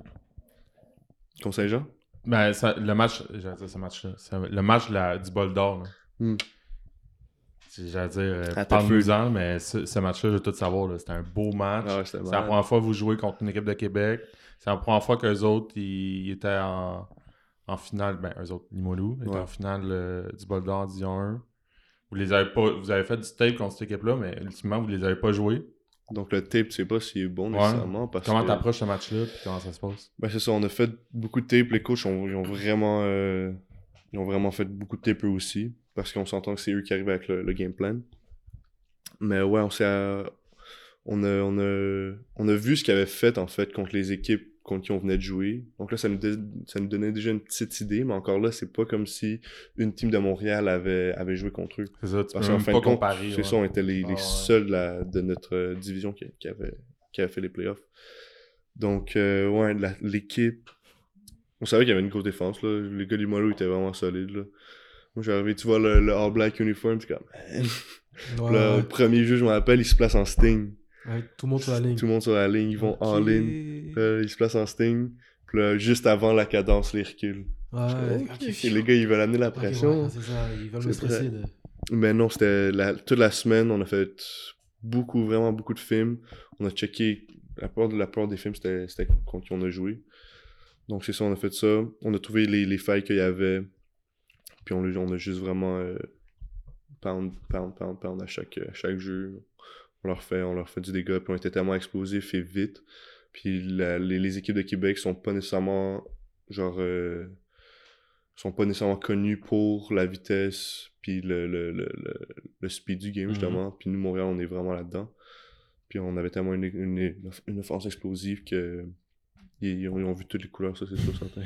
[1.41, 1.86] Contre Saint-Jean?
[2.26, 3.24] Ben, ça- le match.
[3.34, 4.12] J'allais dire ce match-là.
[4.49, 5.89] Le match la- du bol d'or, là.
[6.20, 6.38] Mm.
[7.68, 10.88] C'est- J'allais dire, euh, À parle-nous-en, mais ce, ce match-là, je veux tout savoir.
[10.88, 10.99] là.
[10.99, 11.86] C'était un beau match.
[11.89, 14.22] Ah ouais, C'est la première fois que vous jouez contre une équipe de Québec.
[14.60, 17.08] C'est la première fois qu'eux autres, ils, ils étaient en,
[17.68, 18.18] en finale.
[18.22, 19.39] Ben, eux autres, Limoilou, étaient Ouais.
[19.39, 21.43] en finale euh, du Bol d'Or Division 1.
[22.09, 22.72] Vous les avez pas.
[22.74, 25.66] Vous avez fait du tape contre cette équipe-là, mais ultimement, vous les avez pas joués.
[26.11, 27.57] Donc le tape, tu sais pas s'il est bon Ouais.
[27.59, 28.07] nécessairement.
[28.07, 28.47] Parce Comment que...
[28.47, 30.11] t'approches ce match-là, puis comment ça se passe?
[30.20, 31.72] Ben c'est ça, on a fait beaucoup de tape.
[31.72, 33.51] Les coachs ont, ils ont vraiment euh,
[34.11, 35.74] ils ont vraiment fait beaucoup de tape eux aussi.
[35.95, 37.99] Parce qu'on s'entend que c'est eux qui arrivent avec le, le game plan.
[39.20, 40.24] Mais ouais, on s'est euh,
[41.05, 44.11] on a, on a, on a vu ce qu'ils avaient fait en fait contre les
[44.11, 45.66] équipes contre qui on venait de jouer.
[45.78, 46.36] Donc là, ça nous, dé-
[46.68, 49.41] ça nous donnait déjà une petite idée, mais encore là, c'est pas comme si
[49.78, 51.86] une team de Montréal avait, avait joué contre eux.
[52.01, 53.32] C'est ça, tu Parce peux qu'en même fin pas de compte, comparer.
[53.32, 53.43] c'est ouais.
[53.43, 54.18] ça, on était les, les Ah ouais.
[54.18, 56.74] seuls de, la- de notre division qui, qui, avait,
[57.11, 57.82] qui avait fait les playoffs.
[58.76, 60.70] Donc, euh, ouais, la- l'équipe.
[61.61, 62.61] On savait qu'il y avait une grosse défense.
[62.64, 62.82] Là.
[62.91, 64.32] Les gars du Molo étaient vraiment solides.
[64.32, 64.43] Là.
[65.16, 67.26] Moi, j'arrivais, tu vois le, le All Black uniform, c'est comme.
[68.51, 68.78] ouais.
[68.78, 70.74] Le premier jeu, je me rappelle, il se place en Sting.
[71.06, 71.95] Ouais, tout le monde sur la ligne.
[71.97, 73.49] Tout le monde sur la ligne, ils vont en ligne.
[74.24, 75.12] Ils se placent en sting.
[75.47, 77.45] Puis là, juste avant la cadence, les reculent.
[77.72, 78.26] Ouais,
[78.70, 80.04] les gars, ils veulent amener la pression.
[80.04, 81.30] ouais, c'est ça, ils veulent me stresser.
[81.30, 81.39] là.
[81.91, 84.22] Mais non, c'était la- toute la semaine, on a fait
[84.82, 86.18] beaucoup, vraiment beaucoup de films.
[86.60, 87.28] On a checké,
[87.58, 90.01] la plupart, de- la plupart des films, c'était c'était contre qui on a joué.
[90.88, 91.82] Donc c'est ça, on a fait ça.
[92.01, 93.64] On a trouvé les, les failles qu'il y avait.
[94.66, 95.97] Puis on, a- on a juste vraiment euh,
[97.01, 99.43] pound, pound, pound, pound à chaque, à chaque jeu.
[100.04, 102.84] On leur, fait, on leur fait du dégât, puis on était tellement explosifs et vite.
[103.32, 106.04] Puis la- les, les équipes de Québec sont pas nécessairement,
[106.49, 107.28] genre, euh,
[108.36, 111.89] sont pas nécessairement connues pour la vitesse, puis le, le, le,
[112.60, 113.34] le, speed du game, Mhm.
[113.34, 113.72] justement.
[113.72, 115.12] Puis nous, Montréal, on est vraiment là-dedans.
[115.89, 118.86] Puis on avait tellement une, une, une offense explosive que
[119.62, 121.41] ils, ils ont, ils ont vu toutes les couleurs, ça c'est sûr, certain.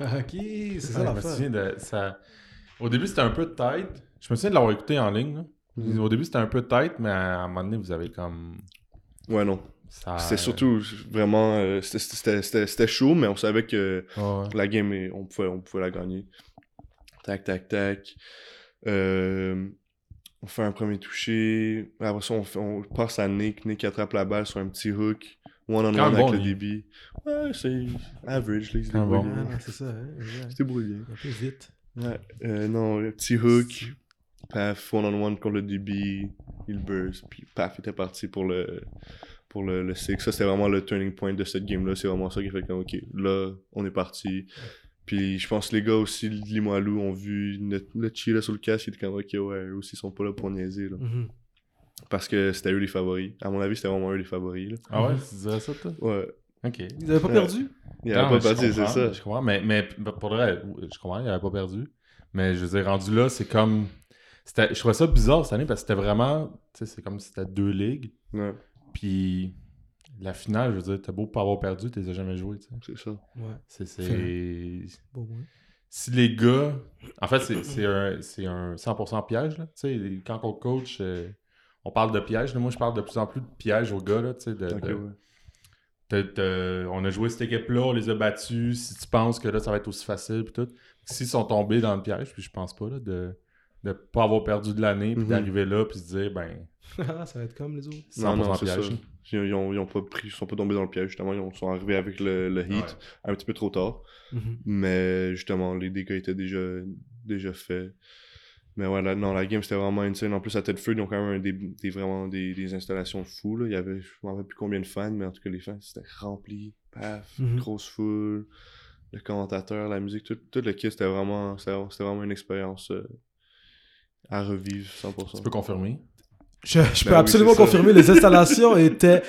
[0.18, 1.30] ok, c'est ça Ouais, je me l'affaire.
[1.30, 2.20] souviens de ça.
[2.80, 3.86] Au début, c'était un peu tight.
[4.20, 5.36] Je me souviens de l'avoir écouté en ligne.
[5.36, 5.46] là.
[5.76, 8.58] Au début, c'était un peu tight, mais à un moment donné, vous avez comme.
[9.28, 9.62] Ouais, non.
[9.88, 10.18] Ça...
[10.18, 11.56] C'était surtout vraiment.
[11.58, 14.48] euh, c'était- C'était c'était- c'était chaud, mais on savait que Ouais.
[14.54, 16.26] la game, on pouvait, on pouvait la gagner.
[17.24, 18.14] Tac, tac, tac.
[18.86, 19.68] Euh,
[20.42, 21.92] on fait un premier touché.
[22.00, 23.64] Après ça, on, fait- on passe à Nick.
[23.64, 25.38] Nick attrape la balle sur un petit hook.
[25.68, 26.84] One-on-one Quand même avec bon, le débit.
[27.24, 27.86] Ouais, c'est
[28.26, 28.72] average.
[28.92, 29.24] Bon.
[29.52, 30.50] Ah, ça, hein, Il exact.
[30.50, 31.04] se débrouille bien.
[31.10, 31.70] Un peu vite.
[31.96, 32.18] Ouais.
[32.44, 33.92] Euh, non, le petit hook.
[34.50, 36.28] Paf, one-on-one contre le débit.
[36.68, 37.24] Il burst.
[37.30, 38.82] Puis paf, il était parti pour le
[39.48, 40.16] pour le, le six.
[40.18, 41.94] Ça, c'était vraiment le turning point de cette game-là.
[41.94, 44.46] C'est vraiment ça qui fait comme, OK, là, on est parti.
[45.04, 48.58] Puis je pense que les gars aussi, Limoilou, ont vu notre, notre chiller sur le
[48.58, 48.86] casque.
[48.86, 50.88] Ils étaient comme, OK, ouais, eux aussi, ils sont pas là pour niaiser.
[50.88, 50.96] Là.
[50.98, 51.28] Mhm.
[52.08, 53.32] Parce que c'était eux les favoris.
[53.42, 54.70] À mon avis, c'était vraiment eux les favoris.
[54.70, 54.76] Là.
[54.90, 55.20] Ah ouais, Mhm.
[55.28, 55.92] tu dirais ça, toi?
[56.00, 56.28] Ouais.
[56.64, 56.78] Ok.
[57.00, 57.68] Ils avaient pas perdu?
[58.04, 59.12] Il Non, avait mais pas perdu, c'est ça.
[59.12, 59.82] Je comprends, mais, mais
[60.18, 61.88] pour le vrai, je comprends, il avait pas perdu.
[62.32, 63.86] Mais je veux dire, rendu là, c'est comme.
[64.44, 66.48] C'était- Je trouvais ça bizarre cette année parce que c'était vraiment.
[66.72, 68.12] Tu sais, c'est comme si c'était deux ligues.
[68.32, 68.54] Ouais,
[68.92, 69.54] Puis
[70.20, 72.74] la finale, je veux dire, t'as beau pas avoir perdu, t'es jamais joué, tu sais.
[72.86, 73.10] c'est ça.
[73.10, 73.56] Ouais.
[73.66, 73.86] C'est.
[73.86, 75.44] c'est- Bon, ouais.
[75.88, 76.74] Si les gars.
[77.20, 79.66] En fait, c'est c'est un, c'est un 100% piège, là.
[79.66, 81.28] Tu sais, quand on coach, euh,
[81.84, 82.54] on parle de piège.
[82.54, 82.60] là.
[82.60, 84.54] Moi, je parle de plus en plus de piège aux gars, là, tu sais.
[84.54, 85.10] de- Ok, de- ouais.
[86.08, 88.88] T'as- t'as- on a joué cette équipe-là, on les a battus.
[88.88, 90.68] Si tu penses que là, ça va être aussi facile, puis tout.
[91.04, 93.34] S'ils sont tombés dans le piège, puis je pense pas, là, de
[93.84, 95.30] ne pas avoir perdu de l'année, puis Mhm.
[95.30, 96.66] d'arriver là, puis se dire, ben,
[96.98, 97.96] Ah, ça va être comme les autres.
[98.10, 98.88] 100% Non, non, c'est piège.
[98.88, 98.94] ça.
[99.32, 101.32] Ils, ils ont, ils ont pas pris, ils sont pas tombés dans le piège, justement.
[101.32, 102.84] Ils ont- sont arrivés avec le, le heat Ouais.
[103.24, 104.02] un petit peu trop tard.
[104.32, 104.58] Mhm.
[104.66, 106.60] Mais justement, les dégâts étaient déjà,
[107.24, 107.94] déjà faits.
[108.76, 110.32] Mais ouais, là, non, la game c'était vraiment insane.
[110.32, 113.22] En plus, à Tedford, ils ont quand même un des, des- vraiment des, des installations
[113.24, 113.56] fous.
[113.58, 113.66] Là.
[113.66, 115.60] Il y avait, je me rappelle plus combien de fans, mais en tout cas, les
[115.60, 116.74] fans c'était rempli.
[116.90, 117.56] Paf, Mhm.
[117.56, 118.46] grosse foule.
[119.12, 122.90] Le commentateur, la musique, tout, tout le kit, c'était vraiment, c'était c'était vraiment une expérience
[122.90, 123.06] euh,
[124.30, 125.36] à revivre 100%.
[125.36, 125.98] tu peux confirmer?
[126.64, 129.22] Je, je peux Ben oui, absolument confirmer, les installations étaient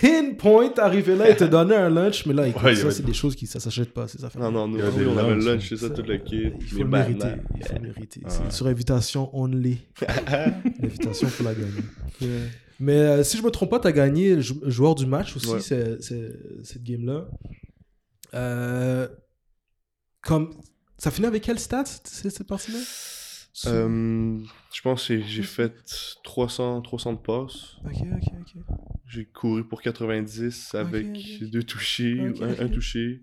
[0.00, 3.12] pinpoint, arrivé là, ils te donnaient un lunch, mais là, écoute, Ouais, ça, c'est des-
[3.12, 4.40] choses qui ça s'achète pas, ces affaires.
[4.42, 5.90] Non, non, nous, Il y a nous, des on avait le lunchs, lunch, c'est ça,
[5.90, 6.52] tout le kit.
[6.60, 7.26] Il faut Les le mériter.
[7.56, 8.20] Il faut le mériter.
[8.24, 9.78] Ah C'est sur invitation only.
[10.80, 12.40] L'invitation pour la gagner.
[12.80, 15.60] Mais euh, si je me trompe pas, tu as gagné joueur du match aussi, Ouais.
[15.60, 16.32] c'est- c'est-
[16.64, 17.26] cette game-là.
[18.34, 19.06] Euh,
[20.22, 20.50] comme...
[20.98, 22.78] Ça finit avec quel stats, c'est- cette partie-là?
[23.66, 24.38] Euh,
[24.72, 25.72] je pense que j'ai fait
[26.24, 27.76] 300, 300 de passes.
[27.84, 28.62] Ok, ok, ok.
[29.06, 31.48] J'ai couru pour 90 avec ok.
[31.50, 33.20] deux touchés, Ok, un, touché,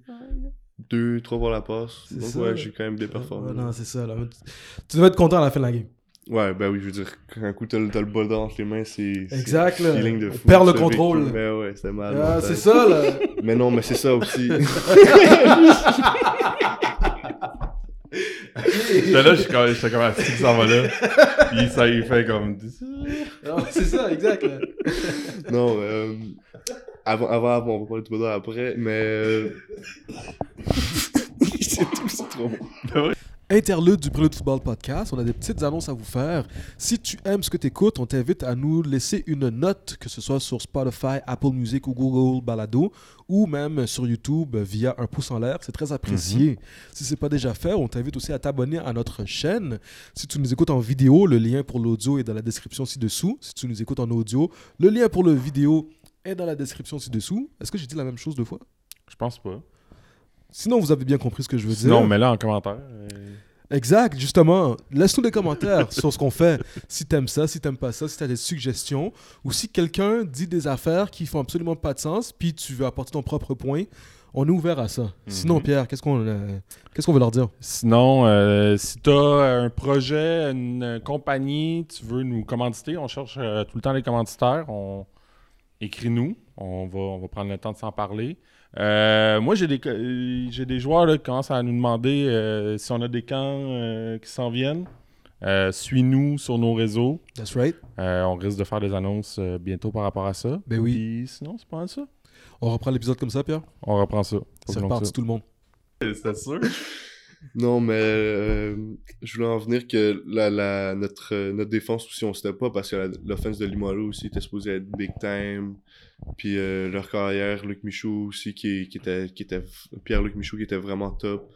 [0.90, 2.06] deux, trois fois la passe.
[2.08, 2.40] C'est Donc ça.
[2.40, 3.52] ouais, j'ai quand même bien performé.
[3.54, 4.08] non, c'est ça.
[4.08, 4.16] Là.
[4.88, 5.86] Tu- devais être content à la fin de la game.
[6.30, 8.64] Ouais, ben oui, je veux dire, quand un coup t'as le, le bol dans les
[8.64, 9.26] mains, c'est.
[9.28, 9.94] c'est Exact, là.
[9.96, 11.24] feeling de On fou, perd le contrôle.
[11.24, 11.34] vécu.
[11.34, 12.16] Ben ouais, c'était mal.
[12.22, 13.02] Ah, c'est ça, là.
[13.44, 14.50] Mais non, mais c'est ça aussi.
[18.12, 20.90] J'étais là, j'étais comme, j'étais comme assis, s'en va là.
[21.52, 22.58] Puis ça, il fait comme.
[23.46, 24.44] Ah, c'est ça, exact.
[24.44, 24.60] Là.
[25.50, 26.14] non, euh,
[27.06, 29.02] avant, avant, avant, on va parler de tout après, mais.
[29.02, 29.50] euh,
[31.62, 32.50] c'est tout, c'est trop
[32.94, 33.12] bon.
[33.54, 35.12] Interlude du Prélude Football Podcast.
[35.12, 36.48] On a des petites annonces à vous faire.
[36.78, 40.08] Si tu aimes ce que tu écoutes, on t'invite à nous laisser une note, que
[40.08, 42.94] ce soit sur Spotify, Apple Music ou Google Balado,
[43.28, 45.58] ou même sur YouTube via un pouce en l'air.
[45.64, 46.60] C'est très apprécié.
[46.94, 49.80] Si ce n'est pas déjà fait, on t'invite aussi à t'abonner à notre chaîne.
[50.16, 53.38] Si tu nous écoutes en vidéo, le lien pour l'audio est dans la description ci-dessous.
[53.42, 54.50] Si tu nous écoutes en audio,
[54.80, 55.90] le lien pour le vidéo
[56.24, 57.50] est dans la description ci-dessous.
[57.60, 58.60] Est-ce que j'ai dit la même chose deux fois?
[59.10, 59.62] Je pense pas.
[60.52, 61.82] Sinon, vous avez bien compris ce que je veux dire.
[61.82, 62.78] Sinon, mets-le en commentaire.
[62.80, 63.08] euh,
[63.70, 64.76] Exact, justement.
[64.92, 66.62] Laisse-nous des commentaires sur ce qu'on fait.
[66.90, 69.14] Si t'aimes ça, si t'aimes pas ça, si t'as des suggestions,
[69.46, 72.86] ou si quelqu'un dit des affaires qui font absolument pas de sens, puis tu veux
[72.86, 73.84] apporter ton propre point,
[74.34, 75.14] on est ouvert à ça.
[75.28, 76.60] Sinon, Pierre, qu'est-ce qu'on euh,
[76.94, 77.48] qu'est-ce qu'on veut leur dire?
[77.62, 79.14] Sinon, euh, si tu as
[79.64, 84.04] un projet, une compagnie, tu veux nous commanditer, on cherche euh, tout le temps les
[84.04, 84.66] commanditaires.
[84.70, 85.06] On,
[85.80, 86.36] écris-nous.
[86.58, 88.38] On va, on va prendre le temps de s'en parler.
[88.80, 92.78] Euh, moi, j'ai des, euh, j'ai des joueurs là, qui commencent à nous demander euh,
[92.78, 94.86] si on a des camps euh, qui s'en viennent.
[95.44, 97.20] Euh, Suis-nous sur nos réseaux.
[97.36, 97.76] That's right.
[98.00, 100.62] Euh, on risque de faire des annonces euh, bientôt par rapport à ça.
[100.68, 100.94] Ben oui.
[100.94, 102.06] Puis sinon, c'est pas mal ça.
[102.62, 103.62] On reprend l'épisode comme ça, Pierre?
[103.82, 104.38] On reprend ça.
[104.68, 105.12] C'est reparti ça.
[105.12, 105.42] tout le monde.
[106.02, 106.60] C'est sûr.
[107.56, 108.76] Non, mais euh,
[109.22, 112.70] je voulais en venir que la, la, notre, euh, notre défense aussi, on s'était pas
[112.70, 115.76] parce que l'offense de Limoilou aussi était supposée être big time.
[116.38, 119.64] Puis euh, leur carrière, Luc Michaud aussi, qui, qui était, qui était
[120.04, 121.52] Pierre-Luc Michaud qui était vraiment top.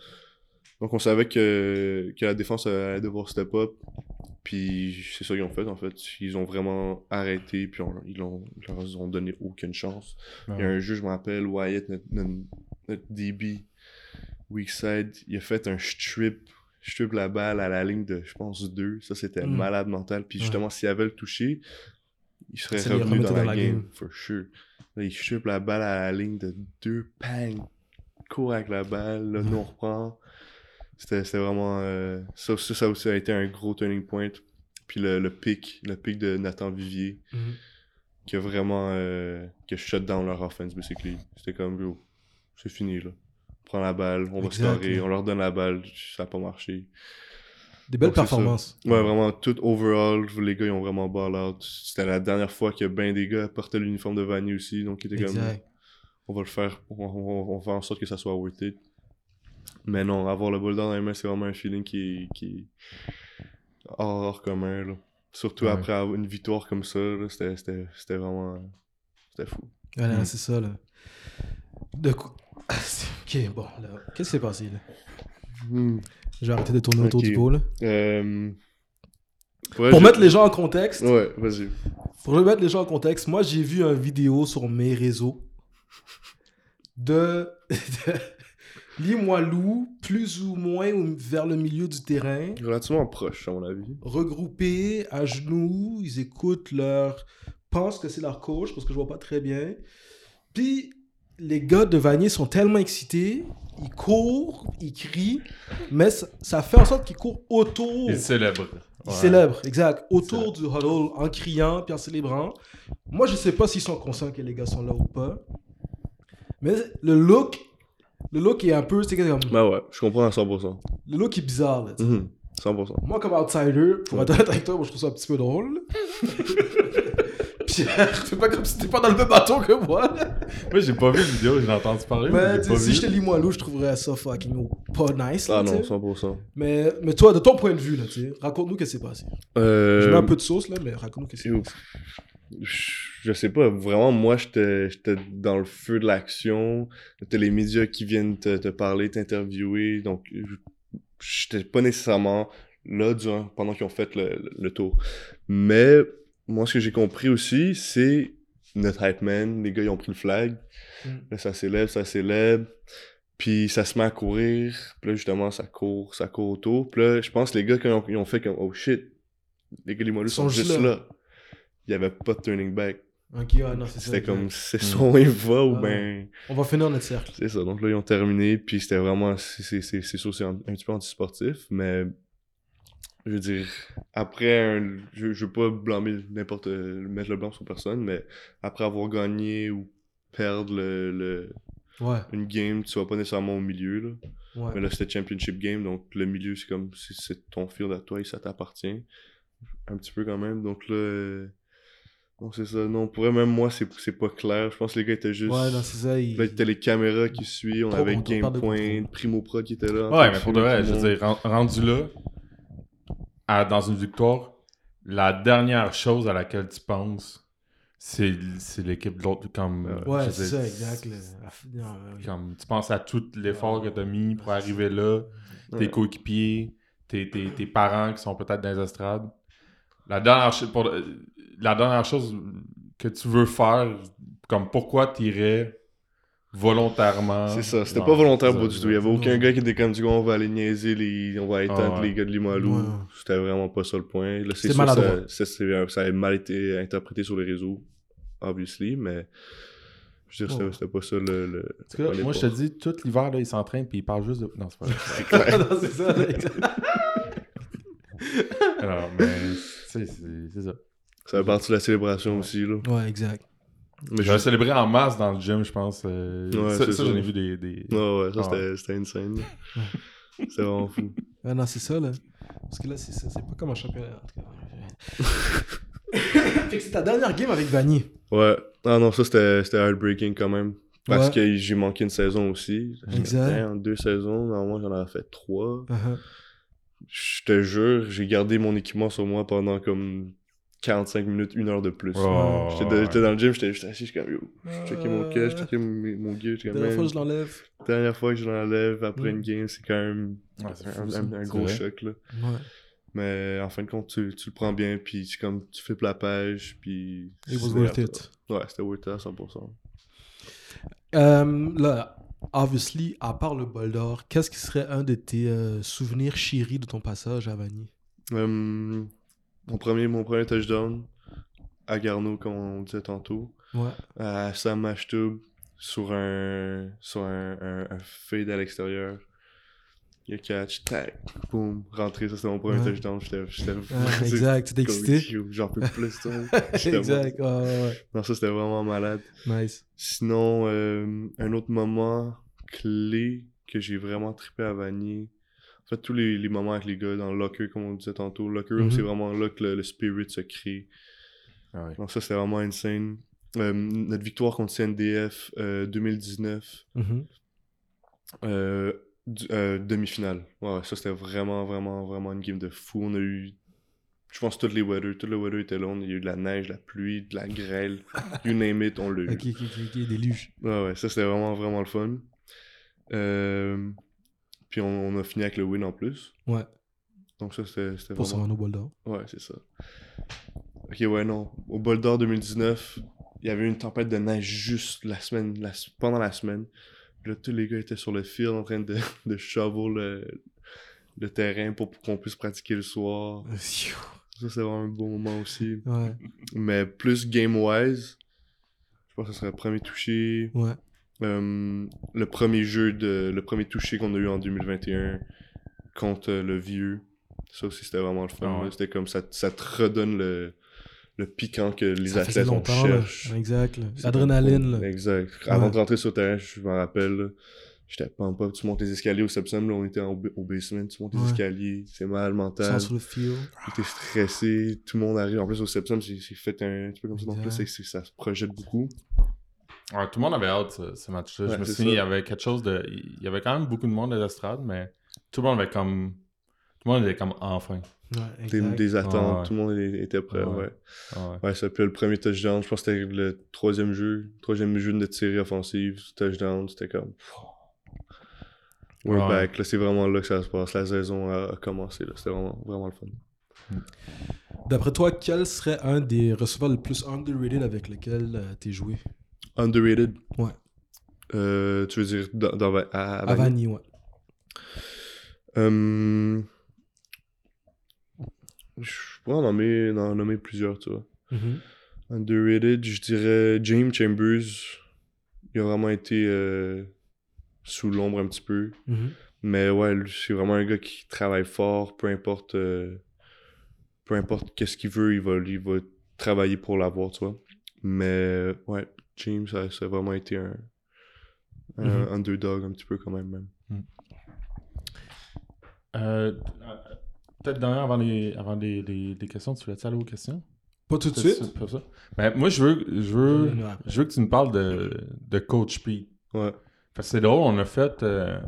[0.82, 3.72] Donc on savait que, que la défense allait devoir step up.
[4.44, 5.94] Puis c'est ça qu'ils ont fait en fait.
[6.20, 10.18] Ils ont vraiment arrêté, puis on- ils, ont, ils leur ont donné aucune chance.
[10.48, 12.30] Il y a un jeu, je me rappelle, Wyatt, notre, notre,
[12.90, 13.66] notre DB,
[14.50, 16.50] weak side, il a fait un strip,
[16.82, 19.00] strip la balle à la ligne de, je pense, 2.
[19.02, 19.56] Ça, c'était Mm.
[19.56, 20.24] malade mental.
[20.26, 21.62] Puis justement, s'il avait le touché,
[22.54, 23.90] il serait Ça revenu dans la, game, game.
[23.94, 24.46] for sure.
[24.96, 27.60] Là, il strip la balle à la ligne de 2, bang,
[28.30, 29.50] court avec la balle, là, Mm.
[29.50, 30.20] nous on reprend.
[30.98, 31.80] C'était vraiment...
[31.82, 34.30] euh, ça, ça, ça aussi a été un gros turning point.
[34.88, 37.20] Puis le, le pic, le pic de Nathan Vivier,
[38.28, 41.18] qui a vraiment euh, qui a shut down leur offense basically.
[41.38, 42.06] C'était comme yo,
[42.56, 43.10] c'est fini là.
[43.66, 45.82] On prend la balle, on va scorer, on leur donne la balle,
[46.16, 46.86] ça a pas marché.
[47.90, 48.78] Des belles Donc, performances.
[48.86, 51.62] Ouais, vraiment tout overall, les gars ils ont vraiment ball out.
[51.64, 55.14] C'était la dernière fois que ben des gars portaient l'uniforme de Vanny aussi, donc ils
[55.14, 55.38] étaient comme
[56.28, 58.62] on va le faire, on, on- on va faire en sorte que ça soit worth
[58.62, 58.78] it.
[59.86, 62.68] Mais non, avoir le ball dans les mains, c'est vraiment un feeling qui est, qui
[63.98, 64.84] hors, hors commun.
[64.86, 64.94] Là.
[65.34, 65.72] Surtout Ouais.
[65.72, 67.00] après une victoire comme ça,
[67.30, 68.60] c'était, vraiment.
[69.32, 69.62] C'était fou.
[69.98, 70.26] Voilà, Mm.
[70.26, 70.70] c'est ça, là.
[71.96, 72.36] De quoi...
[72.70, 73.66] Ok, bon.
[74.16, 74.80] Qu'est-ce qui s'est passé, là?
[76.42, 77.60] Je vais arrêter de tourner autour du pot, là.
[77.84, 78.52] Euh,
[79.80, 81.70] ouais, Pour mettre les gens en contexte, Ouais, vas-y.
[82.24, 85.42] pour mettre les gens en contexte, moi, j'ai vu une vidéo sur mes réseaux
[86.98, 87.50] de...
[87.70, 88.14] de
[89.00, 93.84] Limoilou, plus ou moins vers le milieu du terrain, Relativement proche, à mon avis.
[94.02, 97.26] regroupés à genoux, ils écoutent leur...
[97.70, 99.74] pensent que c'est leur coach, parce que je vois pas très bien.
[100.54, 100.94] Puis,
[101.40, 103.46] les gars de Vanier sont tellement excités,
[103.82, 105.42] ils courent, ils crient,
[105.92, 108.10] mais ça, ça fait en sorte qu'ils courent autour.
[108.10, 108.68] Il célèbre.
[108.74, 109.14] Ils Ouais.
[109.14, 112.54] célèbrent, exact, autour du huddle, en criant, puis en célébrant.
[113.12, 115.38] Moi, je sais pas s'ils sont conscients que les gars sont là ou pas.
[116.62, 117.60] Mais le look,
[118.32, 120.78] le look est un peu, c'est comme, Bah ouais, je comprends à 100%.
[121.08, 121.94] le look est bizarre, là.
[122.00, 122.30] Mhm,
[122.60, 122.96] 100%.
[123.04, 125.38] Moi, comme outsider, pour être honnête avec toi, moi, je trouve ça un petit peu
[125.38, 125.82] drôle.
[127.84, 130.14] Pierre, c'est pas comme si t'es pas dans le même bateau que moi.
[130.72, 132.30] Moi, j'ai pas vu la vidéo, j'ai entendu parler.
[132.32, 132.94] Mais pas si vu.
[132.94, 135.48] je te lis moi je trouverais ça fucking pas nice.
[135.48, 135.90] Là, Ah non, sais.
[135.90, 136.38] 100%.
[136.56, 138.04] mais, mais toi, de ton point de vue, là,
[138.42, 139.26] raconte-nous qu'est-ce qui s'est passé.
[139.58, 141.76] Euh, Je mets un peu de sauce, là, mais raconte-nous qu'est-ce qui s'est passé.
[143.24, 146.88] je sais pas, vraiment, moi, j'étais dans le feu de l'action.
[147.30, 150.02] T'as les médias qui viennent te, te parler, t'interviewer.
[150.02, 150.56] Donc, je-
[151.20, 152.50] j'étais pas nécessairement
[152.86, 154.96] là durant, pendant qu'ils ont fait le, le- le tour.
[155.48, 155.98] Mais,
[156.48, 158.34] moi, ce que j'ai compris aussi, c'est
[158.76, 159.64] notre hype man.
[159.64, 160.56] Les gars, ils ont pris le flag.
[161.06, 161.10] Mm.
[161.32, 162.66] Là, ça s'élève, ça s'élève.
[163.38, 164.74] Puis ça se met à courir.
[165.02, 166.90] Puis là, justement, ça court, ça court autour.
[166.90, 168.74] Puis là, je pense que les gars, quand ils ont, ils ont fait comme, oh
[168.74, 169.02] shit,
[169.86, 170.90] les gars, les moelleux Ils sont sont, juste là.
[170.90, 171.08] là.
[171.88, 172.98] Il y avait pas de turning back.
[173.34, 174.06] Ok, ouais, non, c'est ça.
[174.06, 176.28] C'était comme, c'est soit il va ou ben.
[176.48, 177.32] On va finir notre cercle.
[177.38, 177.60] C'est ça.
[177.64, 178.58] Donc là, ils ont terminé.
[178.58, 179.36] Puis c'était vraiment.
[179.36, 181.66] C'est c'est- c'est- c'est sûr, c'est un, un petit peu antisportif.
[181.70, 182.06] Mais.
[183.26, 183.66] Je veux dire,
[184.14, 184.98] après un.
[185.14, 186.68] Je, je veux pas blâmer n'importe.
[186.68, 188.02] mettre le blanc sur personne.
[188.02, 188.24] Mais
[188.62, 189.90] après avoir gagné ou
[190.32, 191.54] perdre le, le-
[192.02, 194.00] Ouais, une game, tu vas pas nécessairement au milieu.
[194.02, 194.10] Là.
[194.58, 194.72] ouais.
[194.76, 198.00] Mais là, c'était Championship Game, donc le milieu, c'est comme, c'est- c'est ton field à
[198.00, 199.02] toi et ça t'appartient.
[199.88, 200.62] Un petit peu quand même.
[200.62, 201.48] Donc là, euh,
[202.42, 202.86] donc c'est ça.
[202.86, 204.70] Non, pour vrai, même moi, c'est c'est pas clair.
[204.72, 205.54] Je pense que les gars étaient juste.
[205.54, 206.20] Ouais, non, c'est ça.
[206.20, 209.04] il- Là, t'as les caméras qui suivent, on Trop avait Game Point.
[209.12, 210.10] Primo Pro qui était là.
[210.12, 212.10] Ouais, mais pour de vrai, je veux dire, ren- rendu là,
[213.48, 214.52] à- dans une victoire,
[215.06, 217.48] la dernière chose à laquelle tu penses,
[218.00, 219.48] c'est c'est l'équipe de l'autre.
[219.54, 221.06] Comme, euh, Ouais, c'est ça, exact.
[221.74, 221.84] non,
[222.18, 222.24] oui.
[222.24, 225.22] Comme, tu penses à tout l'effort que tu as mis pour arriver là,
[225.72, 225.90] tes Ouais.
[225.90, 226.76] coéquipiers,
[227.08, 229.30] tes, tes, tes parents qui sont peut-être dans les estrades.
[230.08, 231.26] La dernière, pour, euh,
[231.60, 232.36] la dernière chose
[232.98, 233.98] que tu veux faire,
[234.48, 235.80] comme pourquoi tu irais
[236.56, 237.48] volontairement.
[237.50, 238.88] C'est ça, c'était pas volontaire ça, du tout.
[238.88, 239.38] Il y avait aucun Non.
[239.40, 241.38] gars qui était comme du coup, on va aller niaiser, les...
[241.40, 242.08] on va éteindre Ah ouais.
[242.08, 242.78] les gars de Limoilou.
[242.78, 242.84] Ouais.
[243.18, 244.40] C'était vraiment pas ça le point.
[244.40, 245.24] Là, c'est C'était sûr, maladroit.
[245.28, 247.84] ça, ça, a mal été interprété sur les réseaux,
[248.42, 249.28] obviously, mais
[250.30, 251.48] je veux dire, c'était- pas ça le.
[251.48, 251.66] le...
[251.80, 254.04] Parce que là, pas moi, je te dis, tout l'hiver, là, ils s'entraînent puis ils
[254.04, 254.52] parlent juste de.
[254.58, 255.58] Non, c'est pas vrai.
[255.70, 256.16] non, c'est ça.
[258.80, 259.28] Alors, mais,
[259.88, 260.74] sais, c'est c'est ça.
[261.26, 262.76] Ça fait partie de la célébration aussi, là.
[262.88, 263.44] Ouais, exact.
[264.12, 264.44] Mais J'avais je...
[264.44, 266.04] célébré en masse dans le gym, je pense.
[266.06, 267.06] euh, Ouais, ça, c'est ça, ça.
[267.06, 267.58] j'en ai vu des.
[267.58, 267.86] des...
[267.92, 269.38] Ouais, ouais, ça, Ah c'était insane.
[270.38, 271.14] C'était vraiment fou.
[271.46, 272.12] Ah non, c'est ça, là.
[272.64, 274.08] Parce que là, c'est ça, c'est pas comme un championnat.
[274.22, 275.24] en tout cas.
[276.70, 278.04] fait que c'est ta dernière game avec Vanny.
[278.32, 278.58] Ouais.
[278.84, 280.74] Ah non, ça, c'était c'était heartbreaking quand même.
[281.08, 281.34] Parce Ouais.
[281.34, 283.00] que j'ai manqué une saison aussi.
[283.16, 283.64] Exact.
[283.66, 285.86] En deux saisons, normalement, j'en avais fait trois.
[285.88, 286.18] Uh-huh.
[287.08, 290.34] Je te jure, j'ai gardé mon équipement sur moi pendant comme
[290.86, 292.14] 45 minutes, une heure de plus.
[292.16, 293.04] Oh, J'étais ouais.
[293.06, 294.40] j'étais dans le gym, j'étais juste assis, je suis comme yo.
[294.66, 297.62] Je checkais mon cash, je checkais mon, gear, j'étais comme Dernière fois que je l'enlève.
[297.88, 299.36] dernière fois que je l'enlève après Mm.
[299.36, 301.76] une game, c'est quand même Ouais, fou, un, gros vrai.
[301.76, 302.12] choc là.
[302.42, 302.58] Ouais.
[303.14, 306.02] Mais en fin de compte, tu, tu le prends bien, puis tu, comme, tu flippes
[306.02, 307.32] la page, puis...
[307.48, 308.32] It was worth it.
[308.50, 309.70] Ouais, c'était worth it à 100%.
[311.16, 312.18] Euh, là,
[312.54, 316.80] obviously, à part le bol d'or, qu'est-ce qui serait un de tes euh, souvenirs chéris
[316.80, 317.90] de ton passage à Vanny
[318.34, 319.04] Euh,
[319.68, 321.06] mon, premier, mon premier touchdown
[321.88, 323.90] à Garneau, comme on disait tantôt, Ouais.
[324.18, 325.38] à Sam Mashtub
[325.78, 329.20] sur un, sur un, un, un fade à l'extérieur.
[330.28, 331.20] Il a catch, tac,
[331.52, 332.86] boum, rentré, ça c'était mon premier Ouais.
[332.86, 333.20] touchdown.
[333.22, 335.20] J'étais Ah, exact, tu t'es excité?
[335.52, 336.20] J'en peux plus.
[336.74, 339.22] J'étais exact, ouais, ouais, Non, ça c'était vraiment malade.
[339.46, 339.86] Nice.
[339.96, 342.36] Sinon, euh, un autre moment
[342.72, 345.28] clé que j'ai vraiment trippé à Vanier.
[345.86, 348.14] En fait, tous les, les moments avec les gars dans le locker, comme on disait
[348.14, 348.50] tantôt.
[348.50, 348.92] Locker room, Mhm.
[348.92, 350.88] c'est vraiment là que le, le spirit se crée.
[351.74, 351.92] Ah.
[351.98, 353.18] Donc ça, c'était vraiment insane.
[353.58, 357.26] Euh, notre victoire contre CNDF euh, 2019, Mhm.
[358.44, 358.94] euh,
[359.28, 360.46] du- euh, demi-finale.
[360.62, 363.04] Ouais, ça c'était vraiment, vraiment, vraiment une game de fou.
[363.04, 363.52] On a eu,
[364.32, 365.16] je pense, toutes les weather.
[365.18, 366.00] Tout le weather était long.
[366.02, 368.00] Il y a eu de la neige, de la pluie, de la grêle.
[368.46, 369.30] you name it, on l'a eu.
[369.30, 370.52] Ok, ok, ok, ok, déluge.
[370.62, 372.18] Ouais, ouais, ça c'était vraiment, vraiment le fun.
[373.14, 373.90] Euh,
[374.76, 376.34] puis on, on a fini avec le win en plus.
[376.48, 376.66] Ouais,
[377.40, 378.44] Donc ça c'était c'était pour se vraiment...
[378.44, 378.92] rendre au bol d'or.
[379.06, 379.54] Ouais, c'est ça.
[380.84, 381.50] Ok, ouais, non.
[381.70, 383.00] Au Bol d'Or 2019,
[383.42, 386.66] il y avait une tempête de neige juste la semaine, la- pendant la semaine.
[387.24, 390.44] Puis là, tous les gars étaient sur le field en train de, de shovel le,
[391.18, 393.46] le terrain pour, pour qu'on puisse pratiquer le soir.
[393.56, 395.82] Ça, c'est vraiment un bon moment aussi.
[395.86, 396.12] Ouais,
[396.54, 398.18] Mais plus game-wise,
[399.08, 400.52] je pense que ce serait le premier touché.
[400.54, 400.74] ouais.
[401.22, 405.20] Euh, le premier jeu de le premier touché qu'on a eu en 2021
[405.96, 407.00] contre le vieux
[407.54, 408.72] ça aussi c'était vraiment le fun Ah ouais.
[408.72, 410.54] c'était comme ça ça te redonne le
[411.18, 412.86] le piquant que les Ça athlètes on là.
[412.86, 413.86] cherche Exact, là.
[413.96, 415.52] C'est L'adrénaline, exact Ouais.
[415.54, 417.30] avant de rentrer sur le terrain je me rappelle
[417.88, 421.02] j'étais pas pas tu montes les escaliers au Sepsum là on était au basement tu
[421.02, 423.00] montes les escaliers c'est mal mental Sans sur le
[423.74, 427.08] t'es stressé tout le monde arrive en plus au Sepsum c'est fait un petit peu
[427.08, 427.68] comme ça donc là Exact.
[427.86, 428.90] ça se projette beaucoup
[429.94, 431.46] Ouais, tout le monde avait hâte, ce, ce match-là.
[431.46, 432.84] Ouais, je me souviens, il y avait quelque chose de.
[432.90, 434.92] Il y avait quand même beaucoup de monde à l'estrade, mais
[435.32, 436.16] tout le monde avait comme.
[436.80, 437.82] Tout le monde était comme enfin.
[438.16, 439.48] Ouais, des, attentes Ah ouais.
[439.48, 440.58] tout le monde était prêt Ah ouais.
[440.58, 440.70] ouais
[441.16, 441.38] Ah ouais.
[441.44, 442.62] Ouais, ça le premier touchdown.
[442.62, 444.32] Je pense que c'était le troisième jeu.
[444.42, 446.02] Troisième jeu de notre série offensive.
[446.16, 447.14] Touchdown, c'était comme.
[449.04, 449.28] We're Ouais.
[449.28, 449.58] back.
[449.58, 450.74] Là, c'est vraiment là que ça se passe.
[450.74, 452.06] La saison a, commencé.
[452.06, 452.14] là.
[452.16, 453.08] C'était vraiment, vraiment le fun.
[454.68, 458.98] D'après toi, quel serait un des receveurs le plus underrated avec lequel euh, t'es joué?
[459.58, 460.16] Underrated.
[460.38, 460.52] Ouais.
[461.34, 463.36] Euh, tu veux dire dans, dans, à, à?
[463.36, 463.82] Vanny, ouais.
[465.58, 466.42] Euh,
[468.78, 468.92] Je
[469.24, 471.06] pourrais en nommer, en nommer plusieurs, tu vois.
[471.32, 471.60] Mhm.
[472.10, 474.44] Underrated, je dirais James Chambers.
[475.54, 476.84] Il a vraiment été euh,
[477.64, 478.72] sous l'ombre un petit peu.
[478.88, 479.12] Mhm.
[479.44, 482.98] Mais ouais, lui, c'est vraiment un gars qui travaille fort, peu importe euh,
[484.06, 485.78] peu importe qu'est-ce qu'il veut, il va, il va
[486.18, 487.40] travailler pour l'avoir, tu vois.
[487.84, 488.88] Mais ouais,
[489.18, 490.56] James, ça, ça a vraiment été un,
[491.78, 492.08] un Mhm.
[492.14, 493.28] underdog un petit peu quand même.
[493.70, 493.84] même.
[495.96, 496.76] Euh, euh,
[497.44, 500.42] Peut-être dernière avant les, avant les, les, les questions, tu voulais aller aux questions?
[500.88, 501.54] Pas tout de suite.
[501.58, 501.82] pas ça.
[502.18, 503.52] Ben, moi, je veux, je, veux,
[503.86, 504.90] je veux que tu me parles de,
[505.22, 506.10] de Coach P.
[506.34, 506.52] Ouais.
[506.94, 508.40] Parce que c'est drôle, on a fait, euh,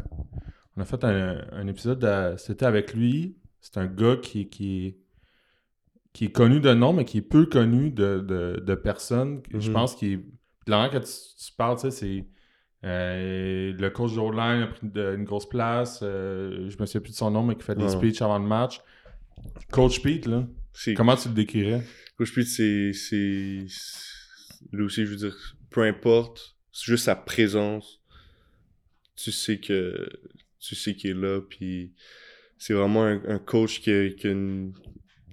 [0.76, 3.38] on a fait un, un épisode, c'était avec lui.
[3.62, 4.98] C'est un gars qui, qui, est,
[6.14, 9.42] qui est connu de nom, mais qui est peu connu de, de, de personnes.
[9.52, 9.74] Je Mhm.
[9.74, 10.24] pense qu'il
[10.68, 11.12] La manière que tu,
[11.46, 12.26] tu parles, tu sais, c'est.
[12.84, 16.00] euh, le coach de O-line a pris de- une grosse place.
[16.04, 17.90] euh, je me souviens plus de son nom, mais qui fait des Ouais.
[17.90, 18.80] speeches avant le match.
[19.72, 20.48] Coach Pete, là,
[20.96, 21.82] comment tu le décrirais?
[22.18, 22.92] Coach Pete, c'est,
[24.72, 25.36] lui aussi, je veux dire,
[25.70, 28.02] peu importe, c'est juste sa présence,
[29.16, 30.08] tu sais que,
[30.60, 31.94] tu sais qu'il est là, puis
[32.58, 34.74] c'est vraiment un, un coach qui a, qui a une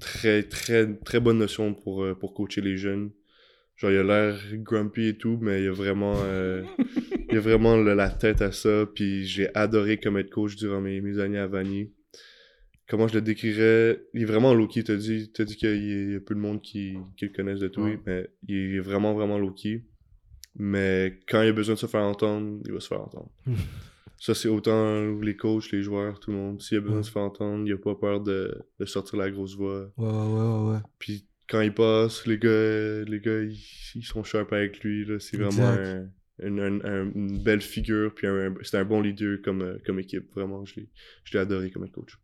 [0.00, 3.10] très, très, très bonne notion pour, euh, pour coacher les jeunes.
[3.76, 6.62] Genre, il a l'air grumpy et tout, mais il a vraiment, euh,
[7.30, 10.80] il a vraiment le- la tête à ça, puis j'ai adoré comme être coach durant
[10.80, 11.92] mes, mes années à Vanier.
[12.88, 14.02] Comment je le décrirais?
[14.12, 14.84] Il est vraiment low-key.
[14.84, 17.24] T'as dit, t'as dit qu'il y, a- il y a peu de monde qui, qui
[17.26, 17.98] le connaissent de tout, Ouais.
[18.06, 19.82] mais il est vraiment, vraiment low-key.
[20.56, 23.30] Mais quand il a besoin de se faire entendre, il va se faire entendre.
[24.20, 26.62] Ça, c'est autant les coachs, les joueurs, tout le monde.
[26.62, 27.02] S'il a besoin Ouais.
[27.02, 29.90] de se faire entendre, il a pas peur de, de sortir la grosse voix.
[29.98, 30.72] Ouais, ouais, ouais, ouais.
[30.74, 30.78] ouais.
[30.98, 33.58] Puis quand il passe, les gars, les gars ils,
[33.94, 35.04] ils sont sharp avec lui.
[35.04, 35.18] là.
[35.18, 36.08] C'est vraiment un-
[36.42, 38.12] une, un- un- une belle figure.
[38.14, 40.32] Puis un- c'est un bon leader comme, euh, comme équipe.
[40.34, 40.88] Vraiment, je l'ai
[41.24, 42.18] je l'ai adoré comme coach.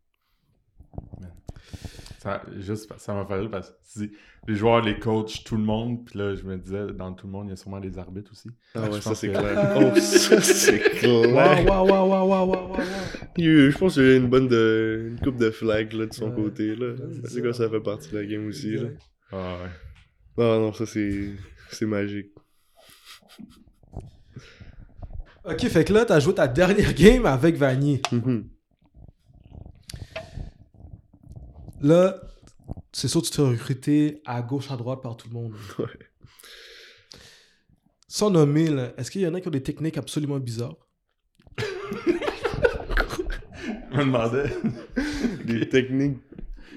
[2.19, 4.11] Ça, juste, ça m'a fait rire parce que tu dis,
[4.47, 6.05] les joueurs, les coachs, tout le monde.
[6.05, 8.31] Puis là, je me disais, dans tout le monde, il y a sûrement des arbitres
[8.31, 8.49] aussi.
[8.75, 9.75] Ah Je ouais, ça pense c'est que- clair.
[9.95, 11.33] Oh, ça c'est clair.
[11.33, 12.75] Waouh, waouh, waouh, waouh, waouh,
[13.37, 16.13] Je pense qu'il y a eu une bonne de, une coupe de flag là, de
[16.13, 16.35] son Ouais.
[16.43, 16.75] côté.
[16.75, 16.93] Là.
[17.25, 18.75] C'est quoi ça fait partie de la game aussi.
[18.75, 18.89] Là.
[19.31, 19.69] Ah ouais.
[20.37, 21.33] Non, non, ça c'est
[21.71, 22.31] c'est magique.
[25.43, 28.01] Ok, fait que là, t'as joué ta dernière game avec Vanier.
[28.11, 28.47] Mhm.
[31.81, 32.21] Là,
[32.91, 35.53] c'est sûr que tu te fais recruter à gauche, à droite par tout le monde.
[35.79, 35.87] Ouais.
[38.07, 40.75] Sans nommer, là, est-ce qu'il y en a qui ont des techniques absolument bizarres?
[43.91, 44.49] Je me demandais.
[45.45, 46.17] Des techniques.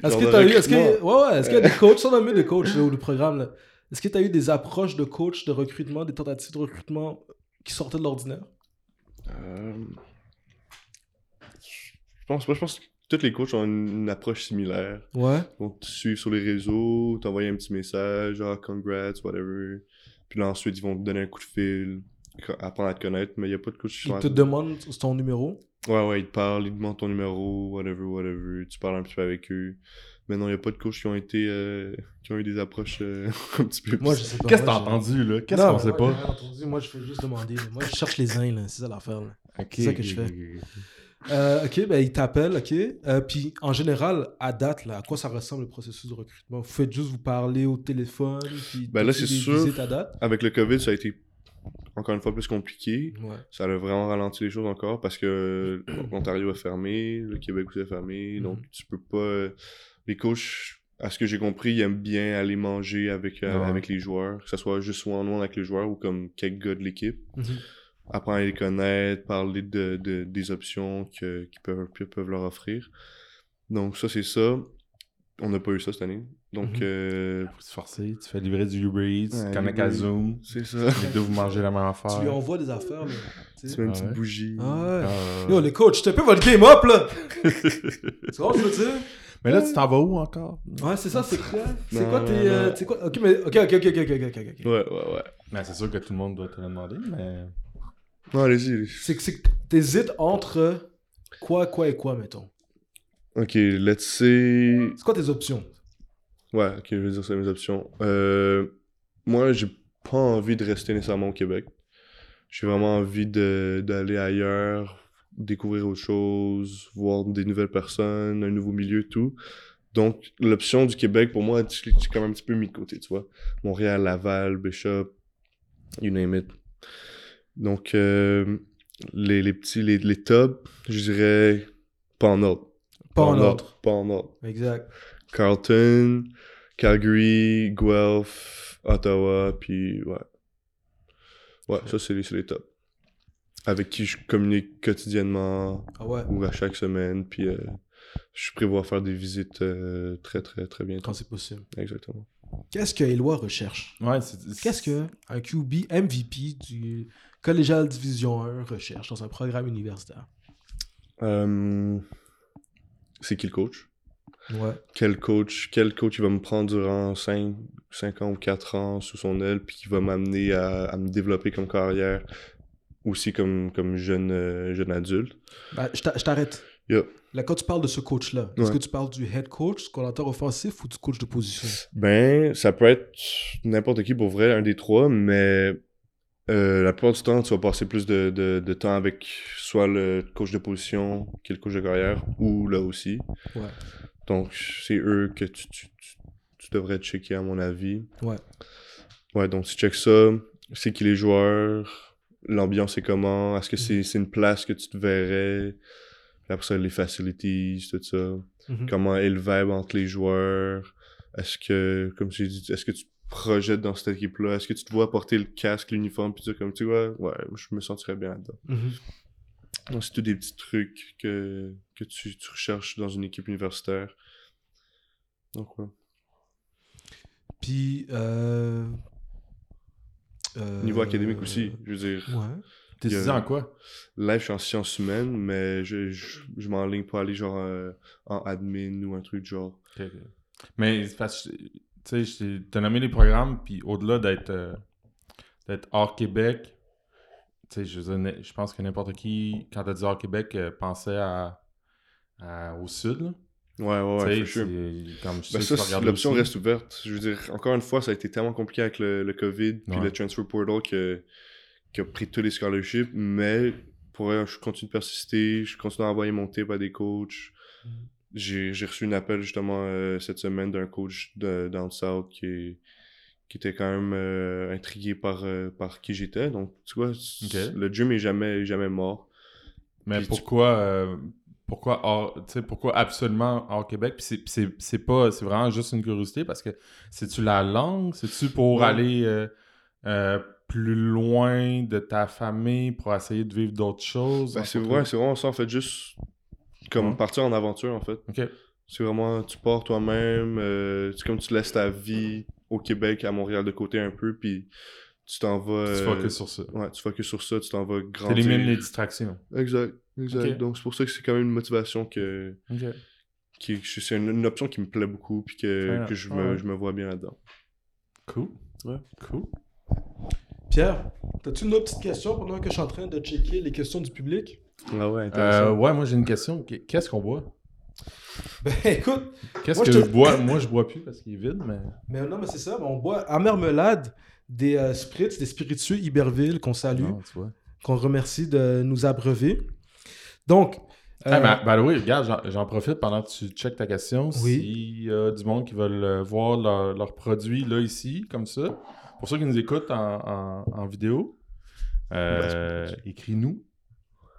[0.04, 1.98] Est-ce que de t'as eu, est-ce que, ouais, ouais, est-ce qu'il y a des coachs,
[1.98, 3.50] sans nommer des coachs là, ou le programme, là,
[3.90, 7.24] est-ce que t'as eu des approches de coach, de recrutement, des tentatives de recrutement
[7.64, 8.44] qui sortaient de l'ordinaire?
[9.30, 9.72] Euh,
[11.60, 12.54] Je pense pas.
[12.54, 15.00] Je pense que tous les coachs ont une, une approche similaire.
[15.14, 15.38] Ouais.
[15.38, 19.78] Ils vont te suivre sur les réseaux, t'envoyer un petit message, genre congrats, whatever.
[20.28, 22.02] Puis là, ensuite, ils vont te donner un coup de fil,
[22.58, 25.14] apprendre à te connaître, mais il n'y a pas de coach Ils te demandent ton
[25.14, 25.60] numéro?
[25.88, 28.66] Ouais, ouais, ils te parlent, ils te demandent ton numéro, whatever, whatever.
[28.68, 29.76] Tu parles un petit peu avec eux.
[30.28, 31.46] Mais non, il n'y a pas de coachs qui ont été.
[31.48, 33.28] euh, qui ont eu des approches euh,
[33.58, 33.98] un petit peu.
[34.00, 34.48] Moi, je sais pas.
[34.48, 35.40] Qu'est-ce que t'as entendu, là?
[35.42, 36.04] Qu'est-ce Non, qu'on sait pas?
[36.26, 36.64] entendu.
[36.64, 37.56] Moi, je fais juste demander.
[37.56, 37.62] là.
[37.72, 38.62] Moi, je cherche les uns, là.
[38.68, 39.36] C'est ça l'affaire, là.
[39.70, 40.34] C'est ça que je fais.
[41.30, 42.72] Euh, ok, ben il t'appelle, ok.
[43.06, 46.58] Euh, puis en général, à date, là, à quoi ça ressemble le processus de recrutement?
[46.60, 49.66] Vous faites juste vous parler au téléphone, puis Ben là, c'est sûr.
[49.80, 50.14] à date?
[50.20, 51.14] Avec le COVID, ça a été
[51.96, 53.14] encore une fois plus compliqué.
[53.22, 53.36] Ouais.
[53.50, 57.80] Ça a vraiment ralenti les choses encore parce que l'Ontario a fermé, le Québec aussi
[57.80, 58.40] a fermé.
[58.40, 58.64] Donc, Mhm.
[58.72, 59.18] tu peux pas.
[59.18, 59.50] euh,
[60.06, 63.64] Les coachs, à ce que j'ai compris, ils aiment bien aller manger avec, euh, Ouais.
[63.66, 66.74] avec les joueurs, que ce soit juste one-on-one avec les joueurs ou comme quelques gars
[66.74, 67.20] de l'équipe.
[67.36, 67.44] Mhm.
[68.10, 72.90] apprendre à les connaître, parler de, de- des options qu'ils peuvent, qu'ils peuvent leur offrir.
[73.70, 74.58] Donc ça, c'est ça.
[75.40, 76.22] On n'a pas eu ça cette année.
[76.54, 79.90] Donc euh, Faut se forcer, tu fais livrer du Uber Eats, Ouais, tu connectes à.
[79.90, 80.78] Zoom, c'est ça.
[80.78, 82.16] les deux vous mangez la même affaire.
[82.16, 83.12] Tu lui envoies des affaires, là.
[83.60, 84.12] tu mets une Ah petite ouais.
[84.14, 84.56] bougie.
[84.60, 85.04] Ah ouais.
[85.06, 87.06] Ah, Yo, les coachs, t'as peu votre game up, là
[87.44, 88.94] Tu vois, je veux dire?
[89.44, 90.58] Mais là, tu t'en vas où encore?
[90.82, 91.60] Ouais, c'est ça, c'est quoi?
[91.92, 92.32] C'est Non, quoi tes.
[92.32, 92.38] non.
[92.46, 93.04] euh, c'est quoi?
[93.04, 93.40] Ok, mais.
[93.42, 94.64] Ok, ok, ok, ok, ok, ok, ok.
[94.64, 95.24] Ouais, ouais, ouais.
[95.52, 97.44] Ben, c'est sûr que tout le monde doit te le demander, mais.
[98.32, 98.86] Non, allez-y.
[98.86, 100.88] C'est que c'est que t'hésites entre
[101.40, 102.48] quoi, quoi et quoi, mettons.
[103.36, 104.92] Ok, let's say...
[104.96, 105.62] C'est quoi tes options?
[106.54, 107.90] Ouais, ok, je vais dire ça mes options.
[108.00, 108.68] Euh,
[109.26, 109.66] moi, j'ai
[110.08, 111.64] pas envie de rester nécessairement au Québec.
[112.48, 119.08] J'ai vraiment envie d'aller ailleurs, découvrir autre chose, voir des nouvelles personnes, un nouveau milieu,
[119.08, 119.34] tout.
[119.94, 123.00] Donc, l'option du Québec, pour moi, l'ai quand même un petit peu mis de côté,
[123.00, 123.26] tu vois.
[123.64, 125.12] Montréal, Laval, Bishop,
[126.00, 126.46] you name it.
[127.56, 128.58] Donc, euh,
[129.12, 131.66] les, les petits, les, les tops, je dirais
[132.20, 132.68] pas en ordre.
[133.12, 133.76] Pas en ordre.
[133.82, 134.36] Pas en ordre.
[134.44, 134.88] Exact.
[135.34, 136.24] Carlton,
[136.76, 140.18] Calgary, Guelph, Ottawa, puis ouais.
[141.68, 142.64] Ouais, ça c'est les, c'est les tops.
[143.66, 147.58] Avec qui je communique quotidiennement Ah ouais, ou à chaque semaine, puis euh,
[148.34, 151.02] je prévois faire des visites euh, très très très bientôt.
[151.06, 151.62] quand c'est possible.
[151.76, 152.26] Exactement.
[152.70, 153.96] Qu'est-ce que Eloi recherche?
[154.00, 154.18] Ouais,
[154.62, 157.08] Qu'est-ce que un QB MVP du
[157.42, 160.28] Collégial Division 1 recherche dans un programme universitaire?
[161.22, 161.98] Euh,
[163.22, 163.88] c'est qui le coach?
[164.52, 164.72] Ouais.
[164.94, 167.54] Quel coach, quel coach il va me prendre durant 5,
[167.90, 171.08] 5 ans ou 4 ans sous son aile, puis qui va m'amener à, à me
[171.08, 172.22] développer comme carrière,
[173.04, 175.36] aussi comme, comme jeune, euh, jeune adulte.
[175.74, 176.62] Ben, je t'a- je t'arrête.
[177.32, 178.72] Là, quand tu parles de ce coach-là, est-ce Ouais.
[178.74, 181.66] que tu parles du head coach, coordinateur offensif ou du coach de position?
[181.94, 183.08] Ben, ça peut être
[183.64, 185.72] n'importe qui pour vrai, un des trois, mais
[186.50, 189.26] euh, la plupart du temps, tu vas passer plus de, de, de temps avec
[189.56, 193.18] soit le coach de position, qui est le coach de carrière, ou là aussi.
[193.54, 193.68] Ouais.
[194.26, 196.16] Donc, c'est eux que tu, tu, tu,
[196.58, 198.04] tu devrais checker, à mon avis.
[198.22, 198.36] Ouais.
[199.34, 200.30] Ouais, donc tu checkes ça,
[200.72, 202.16] c'est qui les joueurs,
[202.46, 205.74] l'ambiance est comment, est-ce que c'est c'est une place que tu te verrais,
[206.48, 208.88] après ça, les facilities, tout ça Mhm.
[208.88, 210.94] comment est le vibe entre les joueurs?
[211.36, 213.04] Est-ce que, comme j'ai dit, est-ce que tu
[213.34, 214.54] projettes dans cette équipe-là?
[214.54, 217.36] Est-ce que tu te vois porter le casque, l'uniforme, puis dire comme tu vois, ouais,
[217.56, 218.58] je me sentirais bien là-dedans.
[218.68, 218.92] Mhm.
[219.90, 224.14] Donc, c'est tous des petits trucs que, que tu, tu recherches dans une équipe universitaire.
[225.52, 225.86] Donc, ouais.
[227.60, 228.86] Puis, euh,
[230.56, 232.28] Euh, Niveau académique aussi, je veux dire.
[232.36, 232.54] Ouais.
[233.00, 233.76] T'es étudiant en quoi?
[234.16, 237.90] Là, je suis en sciences humaines, mais je, je, je m'enligne pour aller genre euh,
[238.26, 239.80] en admin ou un truc genre.
[239.96, 240.20] Ok, ok.
[240.78, 241.54] Mais parce que,
[242.04, 244.74] tu sais, t'as nommé les programmes, puis au-delà d'être euh,
[245.92, 246.76] hors Québec,
[247.70, 251.60] tu sais, je, pense que n'importe qui, quand t'as dit hors Québec, euh, pensait à,
[252.40, 253.32] à- au sud, là.
[253.80, 254.62] Ouais, ouais, ouais, c'est
[255.20, 257.00] comme je Ben ça, l'option reste ouverte.
[257.04, 259.72] Je veux dire, encore une fois, ça a été tellement compliqué avec le, le COVID
[259.80, 260.04] puis Ouais.
[260.04, 261.24] le transfer portal que,
[261.92, 263.74] qui a pris tous les scholarships, mais
[264.12, 267.50] pour je continue de persister, je continue à envoyer mon tape à des coachs.
[268.34, 272.78] J'ai reçu un appel justement euh, cette semaine d'un coach de, down south qui,
[273.54, 276.50] était quand même euh, intrigué par, euh, par qui j'étais.
[276.50, 279.28] Donc, tu vois, le dream est jamais, jamais mort.
[280.06, 281.08] Mais Puis pourquoi,
[281.66, 284.14] pourquoi, hors- pourquoi absolument hors Québec?
[284.18, 284.42] Puis
[284.78, 286.76] c'est- pas, c'est vraiment juste une curiosité parce que
[287.10, 288.14] c'est-tu la langue?
[288.14, 288.86] C'est-tu pour Ouais.
[288.86, 289.46] aller
[290.68, 294.54] plus loin de ta famille pour essayer de vivre d'autres choses?
[294.54, 296.16] Ben, c'est vrai, c'est vraiment ça, en fait, juste
[296.90, 297.16] comme Ouais.
[297.16, 298.18] partir en aventure, en fait.
[298.86, 303.32] C'est vraiment, tu pars toi-même, euh, c'est comme tu laisses ta vie au Québec, à
[303.32, 304.68] Montréal de côté un peu, puis
[305.24, 305.86] tu t'en vas.
[305.86, 306.62] Tu euh, focuses sur ça.
[306.74, 308.36] Ouais, tu focuses sur ça, tu t'en vas grandir.
[308.36, 309.38] T'élimines les distractions.
[309.56, 310.58] Exact, exact.
[310.58, 312.58] Donc c'est pour ça que c'est quand même une motivation que.
[312.70, 312.78] Ok.
[313.58, 316.58] qui c'est une, une option qui me plaît beaucoup, puis que, Ah, que je, me,
[316.58, 317.38] je me vois bien là-dedans.
[318.26, 318.48] Cool.
[318.84, 318.98] Ouais.
[319.30, 319.44] Cool.
[320.70, 321.10] Pierre,
[321.46, 324.00] as-tu une autre petite question pendant que je suis en train de checker les questions
[324.00, 324.58] du public?
[324.98, 326.62] Ah ouais, Euh, ouais, moi j'ai une question.
[326.62, 327.42] Qu- Qu'est-ce qu'on boit?
[328.64, 329.32] Ben écoute,
[329.64, 330.36] Qu'est-ce Moi, que je bois?
[330.38, 331.78] Moi je bois plus parce qu'il est vide, mais.
[332.08, 334.14] mais non, mais c'est ça, on boit à marmelade
[334.48, 337.50] des euh, spritz, des spiritueux Iberville qu'on salue, vois.
[337.84, 339.62] qu'on remercie de nous abreuver.
[340.46, 340.80] Donc,
[341.24, 344.28] Ah, euh, ben, ben oui, regarde, j'en- profite pendant que tu checkes ta question.
[344.42, 344.54] Oui.
[344.60, 348.44] S'il y a du monde qui veulent euh, voir leur- leurs produits là, ici, comme
[348.46, 348.78] ça,
[349.18, 351.38] pour ceux qui nous écoutent en, en- en vidéo,
[352.12, 353.62] euh, écris-nous.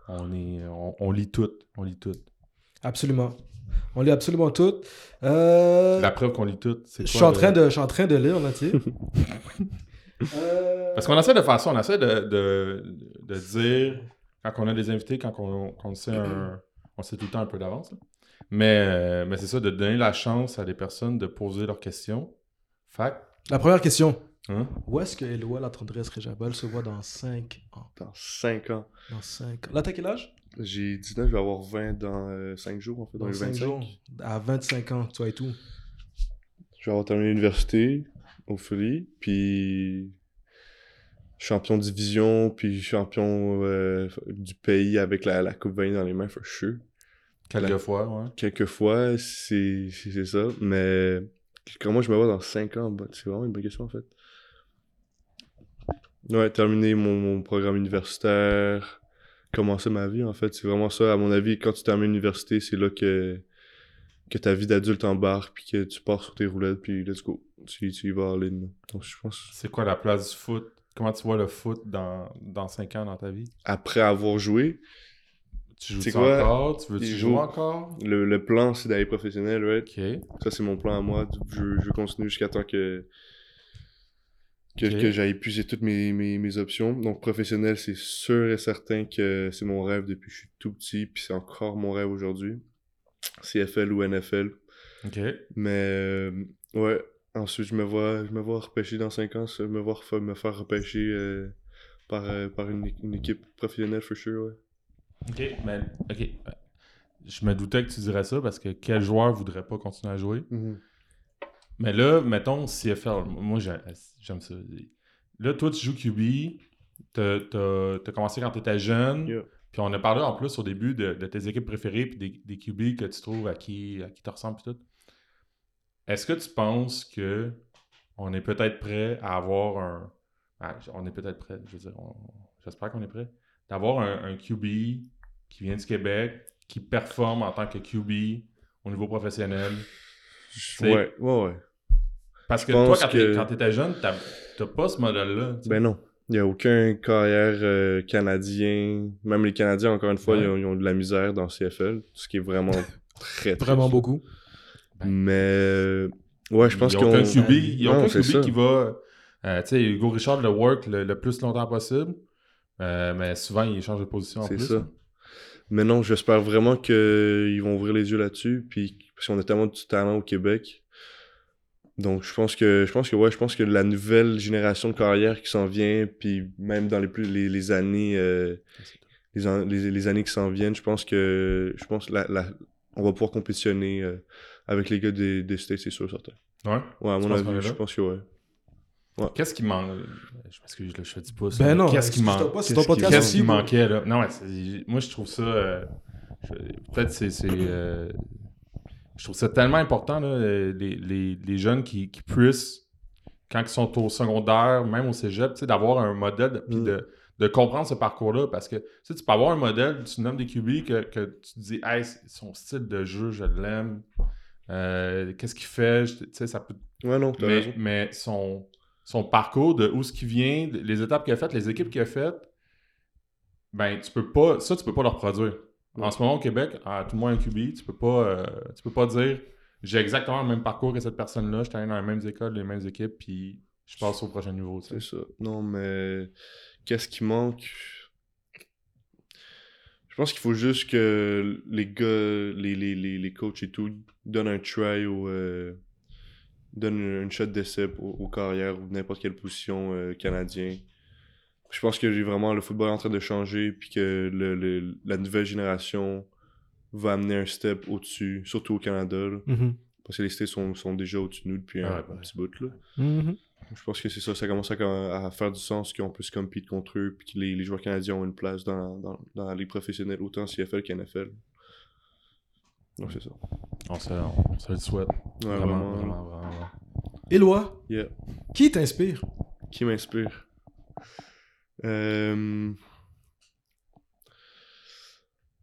[0.08, 1.52] On, est, on, on lit tout.
[1.78, 2.14] On lit tout.
[2.84, 3.32] absolument.
[3.96, 4.76] On lit absolument tout.
[5.24, 7.88] Euh, La preuve qu'on lit tout, c'est je suis en train de, je suis en
[7.88, 8.72] train de lire, là, tu.
[10.38, 12.84] Euh, Parce qu'on essaie de faire ça, on essaie de, de,
[13.22, 14.00] de dire,
[14.44, 16.62] quand on a des invités, quand on, qu'on sait un...
[16.98, 17.94] On sait tout le temps un peu d'avance.
[18.50, 22.34] Mais, mais c'est ça, de donner la chance à des personnes de poser leurs questions.
[22.90, 23.22] Fac,
[23.52, 24.16] La première question.
[24.50, 24.68] Hein?
[24.88, 27.90] Où est-ce que Eloi, la tendresse Réjabal, se voit dans 5 ans?
[27.98, 28.88] Dans 5 ans.
[29.12, 29.72] Dans 5 ans.
[29.74, 30.34] Là, t'as quel âge?
[30.60, 33.46] J'ai 19, je vais avoir 20 dans 5 jours, en fait, dans, Dans les 5
[33.48, 33.66] 25.
[33.66, 33.84] jours?
[34.20, 35.52] À 25 ans, tu vois et tout.
[36.80, 38.06] Je vais avoir terminé l'université
[38.48, 40.12] au Philly, puis
[41.38, 46.14] champion de division, puis champion euh, du pays avec la, la Coupe Vanier dans les
[46.14, 46.76] mains, for sure.
[47.50, 48.30] Quelquefois, ouais.
[48.36, 49.90] Quelquefois, c'est
[50.26, 51.20] ça, mais
[51.80, 54.06] comment je me vois dans 5 ans, bah, c'est vraiment une bonne question en fait.
[56.30, 59.00] Ouais, terminer mon, mon programme universitaire,
[59.54, 61.14] commencer ma vie en fait, c'est vraiment ça.
[61.14, 63.40] À mon avis, quand tu termines l'université, c'est là que,
[64.32, 67.44] que ta vie d'adulte embarque, puis que tu pars sur tes roulettes, puis let's go.
[67.68, 68.70] Tu, tu y vas in.
[68.94, 70.68] Donc je pense, C'est quoi la place du foot?
[70.96, 73.50] Comment tu vois le foot dans, dans 5 ans dans ta vie?
[73.66, 74.80] après avoir joué,
[75.80, 76.38] Tu joues quoi?
[76.42, 76.78] encore?
[76.86, 77.38] Tu veux-tu Il jouer joue.
[77.38, 77.98] encore?
[78.04, 79.88] le, le plan c'est d'aller professionnel, right?
[80.42, 81.28] Ça, c'est mon plan à moi.
[81.52, 83.06] Je, je continue jusqu'à temps que,
[84.78, 85.02] que, Ok.
[85.02, 86.94] que j'aille épuiser toutes mes, mes, mes options.
[86.94, 90.74] Donc, professionnel, c'est sûr et certain que c'est mon rêve depuis que je suis tout
[90.74, 92.60] petit, puis c'est encore mon rêve aujourd'hui.
[93.42, 94.52] CFL ou NFL.
[95.06, 95.20] Ok.
[95.56, 96.44] Mais, euh,
[96.74, 97.02] ouais.
[97.36, 100.58] Ensuite, je me vois, je me vois repêcher dans 5 ans, me voir me faire
[100.58, 101.50] repêcher euh,
[102.08, 104.54] par, euh, par une, une équipe professionnelle, for sure, ouais.
[105.30, 105.80] Ok, mais
[106.10, 106.30] ok.
[107.26, 110.18] Je me doutais que tu dirais ça parce que quel joueur voudrait pas continuer à
[110.18, 110.44] jouer?
[111.80, 113.78] Mais là, mettons CFL, moi j'ai-
[114.20, 114.56] j'aime ça.
[115.40, 116.60] Là, toi, tu joues QB,
[117.14, 119.44] t'as commencé quand t'étais jeune, Yeah.
[119.72, 122.42] puis on a parlé en plus au début de, de tes équipes préférées, puis des,
[122.46, 124.80] des QB que tu trouves à qui, à qui te ressemblent, puis tout.
[126.08, 127.54] Est-ce que tu penses que
[128.18, 130.14] on est peut-être prêt à avoir un.
[130.62, 131.94] ah, on est peut-être prêt, je veux dire,
[132.64, 133.30] j'espère qu'on est prêt,
[133.70, 134.64] d'avoir un, un QB
[135.50, 138.44] qui vient du Québec, qui performe en tant que QB
[138.86, 139.74] au niveau professionnel.
[140.58, 141.56] C'est- Ouais, ouais, ouais.
[142.48, 144.14] Parce que toi, quand que- t'étais jeune, t'as
[144.58, 145.58] t'as pas ce modèle-là.
[145.62, 145.70] tu.
[145.70, 145.98] Ben non.
[146.30, 149.10] Il n'y a aucun carrière euh, canadien.
[149.24, 150.44] Même les Canadiens, encore une fois, Ouais.
[150.44, 152.02] ils, ont, ils ont de la misère dans CFL.
[152.14, 152.72] Ce qui est vraiment
[153.20, 153.66] très, très.
[153.68, 154.24] Vraiment beaucoup.
[155.06, 155.32] Mais.
[155.34, 156.10] euh,
[156.52, 157.10] Ouais, je pense Il y a qu'on.
[157.10, 158.96] aucun QB, il y a Non, aucun c'est QB qui va.
[159.46, 162.14] euh, tu sais, Hugo Richard le work le, le plus longtemps possible.
[162.82, 164.68] Euh, mais souvent, il change de position en C'est plus.
[164.68, 164.88] ça.
[165.70, 168.66] Mais non, j'espère vraiment qu'ils vont ouvrir les yeux là-dessus.
[168.70, 170.84] Puis, parce qu'on a tellement de talent au Québec.
[171.98, 174.94] Donc, je pense que, je pense que, ouais, je pense que la nouvelle génération de
[174.98, 178.58] carrière qui s'en vient, puis même dans les plus, les, les années, euh,
[179.34, 182.48] les, an- les, les années qui s'en viennent, je pense que, je pense la, la,
[182.98, 184.18] on va pouvoir compétitionner euh,
[184.68, 186.34] avec les gars des, des States, c'est sûr, certain.
[186.66, 186.82] Ouais.
[187.00, 188.18] Ouais, à mon avis, je pense que ouais.
[189.34, 189.92] Qu'est-ce qui manque
[190.50, 191.58] Je m'excuse, je fais du pouce.
[191.58, 194.04] Ben mais non, Qu'est-ce qui manque pas, c'est Qu'est-ce qui- manquait là?
[194.06, 194.28] Non, ouais,
[194.88, 195.42] moi je trouve ça.
[195.44, 195.86] euh,
[196.94, 197.30] Peut-être c'est.
[197.32, 198.10] c'est, euh,
[199.18, 202.84] je trouve ça tellement important, là, euh, les, les, les jeunes qui, qui puissent,
[203.50, 206.84] quand ils sont au secondaire, même au cégep, tu sais, d'avoir un modèle, puis Mm.
[206.84, 207.10] de,
[207.40, 208.48] de comprendre ce parcours-là.
[208.48, 208.76] Parce que
[209.08, 212.04] tu peux avoir un modèle, tu nommes des QB que, que tu te dis, hey,
[212.28, 214.02] son style de jeu, je l'aime.
[214.70, 218.68] Euh, Qu'est-ce qu'il fait Tu sais, ça peut Ouais, non, mais, mais son,
[219.06, 222.02] son parcours de où ce qui vient, les étapes qu'il a faites, les équipes qu'il
[222.02, 222.52] a faites,
[223.72, 224.60] ben tu peux pas.
[224.60, 225.56] Ça, tu peux pas le reproduire.
[225.98, 228.46] En ce moment au Québec, à tout le moins un QB, tu peux pas euh,
[228.76, 229.40] tu peux pas dire
[229.84, 232.54] j'ai exactement le même parcours que cette personne-là, je suis allé dans les mêmes écoles,
[232.56, 234.82] les mêmes équipes, puis je passe au prochain niveau.
[234.82, 235.18] C'est ça.
[235.40, 236.32] Non, mais
[236.86, 237.70] qu'est-ce qui manque?
[240.10, 242.06] Je pense qu'il faut juste que les gars,
[242.56, 243.92] les, les, les, les coachs et tout,
[244.26, 245.74] donnent un try ou euh,
[246.76, 250.78] donnent une shot d'essai aux, aux carrières ou n'importe quelle position euh, canadien.
[251.72, 254.56] Je pense que j'ai vraiment le football est en train de changer puis que le,
[254.56, 256.26] le- la nouvelle génération
[256.94, 259.18] va amener un step au-dessus, surtout au Canada.
[259.18, 259.40] là.
[259.48, 259.76] Mhm.
[260.06, 262.36] parce que les States sont, sont déjà au-dessus de nous depuis un, ouais, un petit
[262.38, 262.52] bout.
[262.62, 262.68] Là.
[262.98, 263.36] Mhm.
[263.76, 266.68] Je pense que c'est ça, ça commence à, à faire du sens qu'on puisse compete
[266.68, 269.56] contre eux, puis que les, les joueurs canadiens ont une place dans, dans, dans la
[269.56, 271.32] ligue professionnelle, autant CFL qu'NFL.
[273.00, 273.30] Donc c'est ça.
[273.90, 275.10] On se, on se le souhaite.
[275.44, 275.92] Ouais, vraiment, vraiment.
[275.96, 276.70] vraiment, vraiment, vraiment.
[277.30, 278.06] Éloi, Yeah.
[278.54, 279.22] qui t'inspire?
[279.72, 280.48] Qui m'inspire?
[281.84, 282.74] Euh,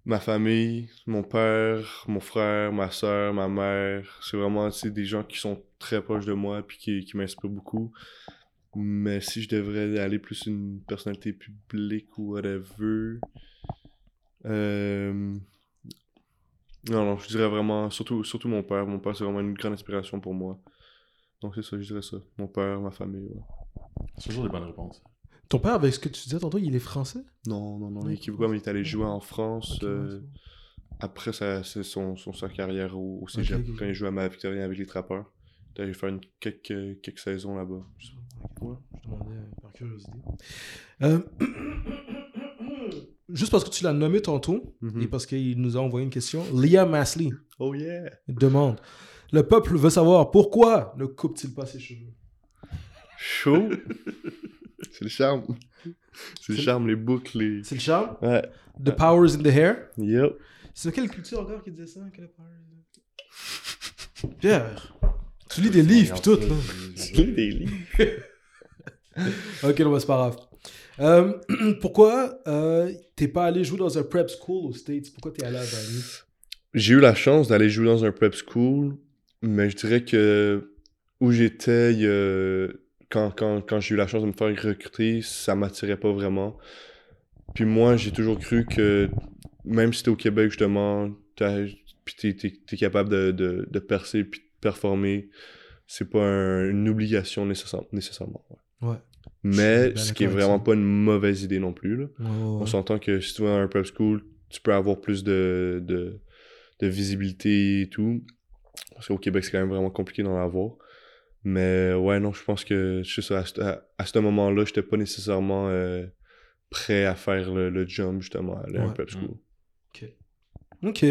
[0.05, 4.19] Ma famille, mon père, mon frère, ma soeur, ma mère.
[4.21, 7.93] C'est vraiment des gens qui sont très proches de moi puis qui, qui m'inspirent beaucoup.
[8.75, 13.21] Mais si je devrais aller plus une personnalité publique ou whatever.
[14.45, 15.37] Euh...
[16.91, 18.87] Non, non, je dirais vraiment, surtout, surtout mon père.
[18.87, 20.59] Mon père, c'est vraiment une grande inspiration pour moi.
[21.41, 22.17] Donc c'est ça, je dirais ça.
[22.39, 23.43] Mon père, ma famille, ouais.
[24.19, 25.03] C'est toujours des bonnes réponses.
[25.49, 27.21] Ton père, avec ce que tu disais tantôt, il est français?
[27.47, 28.01] Non, non, non.
[28.03, 29.79] Oui, Il est québécois, mais il est allé jouer en France.
[29.83, 30.21] Euh,
[31.01, 34.65] après sa, son, son, sa carrière au, au cégep, quand il jouait à ma Victorien
[34.65, 35.33] avec les trappeurs.
[35.77, 37.85] Il allé faire une, quelques, quelques saisons là-bas.
[38.61, 40.13] Ouais, je demandais euh, par curiosité.
[41.03, 41.21] Euh,
[43.33, 45.03] Juste parce que tu l'as nommé tantôt, Mhm.
[45.03, 48.11] et parce qu'il nous a envoyé une question, Liam Masley Oh yeah!
[48.29, 48.81] demande
[49.33, 52.13] Le peuple veut savoir pourquoi ne coupe-t-il pas ses cheveux?
[53.19, 53.69] Chaud!
[54.93, 55.45] c'est le charme.
[56.41, 57.65] C'est le charme, les boucles, les...
[57.65, 58.17] C'est le charme?
[58.21, 58.43] Ouais.
[58.85, 59.89] The powers in the hair?
[59.97, 60.37] Yep.
[60.75, 64.95] C'est quelle culture encore qui disait ça que le power is Pierre,
[65.51, 66.47] tu lis des livres pis tout, là.
[67.25, 67.73] des livres.
[69.63, 70.37] Ok, non, bah, c'est pas grave.
[71.01, 71.33] Euh,
[71.81, 75.13] pourquoi euh, t'es pas allé jouer dans un prep school aux States?
[75.13, 76.03] Pourquoi t'es allé à Bali
[76.75, 78.97] J'ai eu la chance d'aller jouer dans un prep school,
[79.43, 80.71] mais je dirais que
[81.21, 81.97] où j'étais,
[83.09, 86.57] quand, quand, quand j'ai eu la chance de me faire recruter, ça m'attirait pas vraiment.
[87.55, 89.09] Puis moi, j'ai toujours cru que
[89.65, 94.41] même si t'es au Québec, justement, puis t'es, t'es capable de, de, de percer puis
[94.41, 95.29] de performer,
[95.87, 98.45] c'est pas un- une obligation nécessaire- nécessairement.
[98.51, 98.89] ouais.
[98.89, 98.97] Ouais.
[99.43, 101.97] Mais ce qui est vraiment pas une mauvaise idée non plus.
[101.97, 102.05] Là.
[102.21, 102.33] Ouais, ouais,
[102.63, 105.83] On s'entend que si tu vas dans un prep school, tu peux avoir plus de,
[105.85, 106.21] de,
[106.81, 108.23] de visibilité et tout.
[108.95, 110.73] Parce qu'au Québec, c'est quand même vraiment compliqué d'en avoir.
[111.45, 114.83] Mais ouais, non, je pense que je sais à, ce- à- à ce moment-là, j'étais
[114.83, 116.07] pas nécessairement euh,
[116.71, 119.31] prêt à faire le, le jump, justement, à aller à un prep school.
[120.85, 121.05] Ok.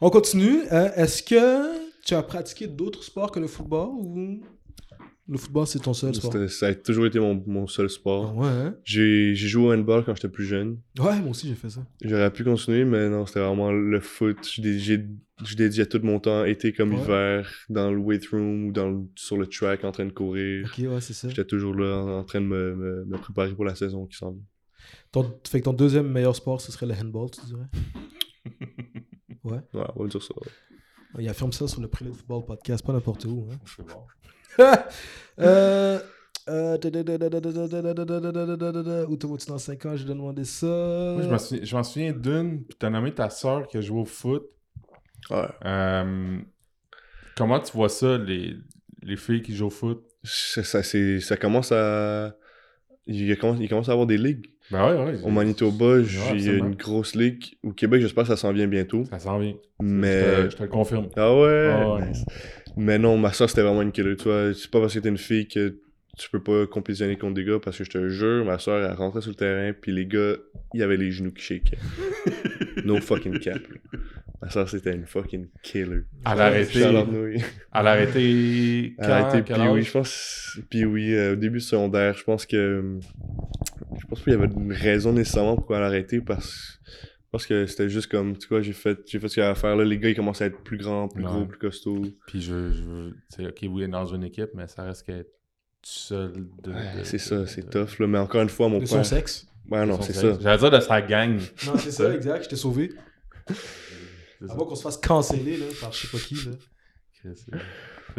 [0.00, 0.60] On continue.
[0.72, 4.40] Euh, Est-ce que tu as pratiqué d'autres sports que le football ou
[5.28, 8.36] le football c'est ton seul sport Ça a toujours été mon, mon seul Ah sport.
[8.36, 8.76] Ouais, hein?
[8.84, 10.78] J'ai j'ai joué au handball quand j'étais plus jeune.
[10.98, 11.84] Ouais, moi aussi j'ai fait ça.
[12.02, 14.38] J'aurais pu continuer, mais non, c'était vraiment le foot.
[14.42, 15.04] J'ai-
[15.56, 17.00] dédiais tout mon temps, été comme Ouais.
[17.02, 20.66] hiver, dans le weight room ou dans le- sur le track en train de courir.
[20.66, 21.28] Ok, ouais, c'est ça.
[21.28, 24.16] J'étais toujours là en, en train de me, me- me préparer pour la saison qui
[24.16, 24.42] s'en vient.
[25.12, 27.66] Ton, fait que ton deuxième meilleur sport ce serait le handball, tu dirais?
[29.44, 29.60] Ouais.
[29.74, 30.34] Ouais, on va dire ça.
[30.36, 31.22] ouais.
[31.22, 33.46] Il affirme ça sur le Prélé de Football podcast, pas n'importe où.
[33.50, 33.56] Hein
[34.60, 35.98] euh,
[36.48, 36.78] euh...
[39.06, 39.94] Où te tu dans 5 ans?
[40.06, 40.66] Demandé ça.
[40.66, 42.64] Je m'en souviens, d'une.
[42.64, 44.44] Puis t'as nommé ta soeur qui a joué au foot.
[45.30, 45.46] Ouais.
[47.36, 48.56] Comment tu vois ça, les,
[49.02, 50.04] les filles qui jouent au foot?
[50.24, 52.34] Ça, commence à.
[53.06, 54.46] Il commence, à avoir des ligues.
[54.70, 56.00] Ben Au Manitoba,
[56.34, 57.56] il y a une grosse ligue.
[57.62, 59.04] Au Québec, j'espère que ça s'en vient bientôt.
[59.06, 59.54] Ça s'en vient.
[59.80, 60.50] Mais...
[60.50, 61.08] Je, te, le confirme.
[61.16, 62.12] Ah ouais?
[62.78, 64.16] Mais non, ma soeur, c'était vraiment une killer.
[64.16, 65.78] Tu vois, c'est pas parce que t'es une fille que
[66.16, 68.96] tu peux pas compétitionner contre des gars, parce que je te jure, ma soeur, elle
[68.96, 70.34] rentrait sur le terrain, puis les gars,
[70.74, 71.78] il y avait les genoux qui shakaient.
[72.84, 73.60] no fucking cap.
[74.40, 76.02] Ma soeur, c'était une fucking killer.
[76.24, 76.80] Elle a arrêté.
[76.80, 76.96] Elle
[77.72, 78.94] a arrêté.
[78.96, 80.58] Elle a puis oui, je pense.
[80.70, 82.98] Puis oui, euh, au début secondaire, je pense que.
[84.00, 86.78] Je pense qu'il y avait une raison nécessairement pourquoi elle a arrêté parce,
[87.30, 89.52] parce que c'était juste comme, tu vois, j'ai fait, j'ai fait ce qu'il y avait
[89.52, 89.76] à faire.
[89.76, 91.30] Là, les gars, ils commençaient à être plus grands, plus Ouais.
[91.30, 92.06] gros, plus costauds.
[92.26, 93.10] Puis je, je veux.
[93.30, 95.30] Tu sais, ok, oui, elle est dans une équipe, mais ça reste qu'elle est
[95.82, 96.46] seule.
[96.62, 97.98] De, Ouais, de- c'est ça, de- c'est tough.
[97.98, 98.06] Là.
[98.06, 98.88] Mais encore une fois, mon De père.
[98.88, 99.46] son sexe.
[99.70, 100.38] Ouais, non, c'est ça.
[100.40, 101.38] J'allais dire de sa gang.
[101.66, 102.44] Non, c'est ça, exact.
[102.44, 102.92] Je t'ai sauvé.
[104.48, 106.34] Avant qu'on se fasse canceller là, par je sais pas qui.
[106.34, 106.52] Là.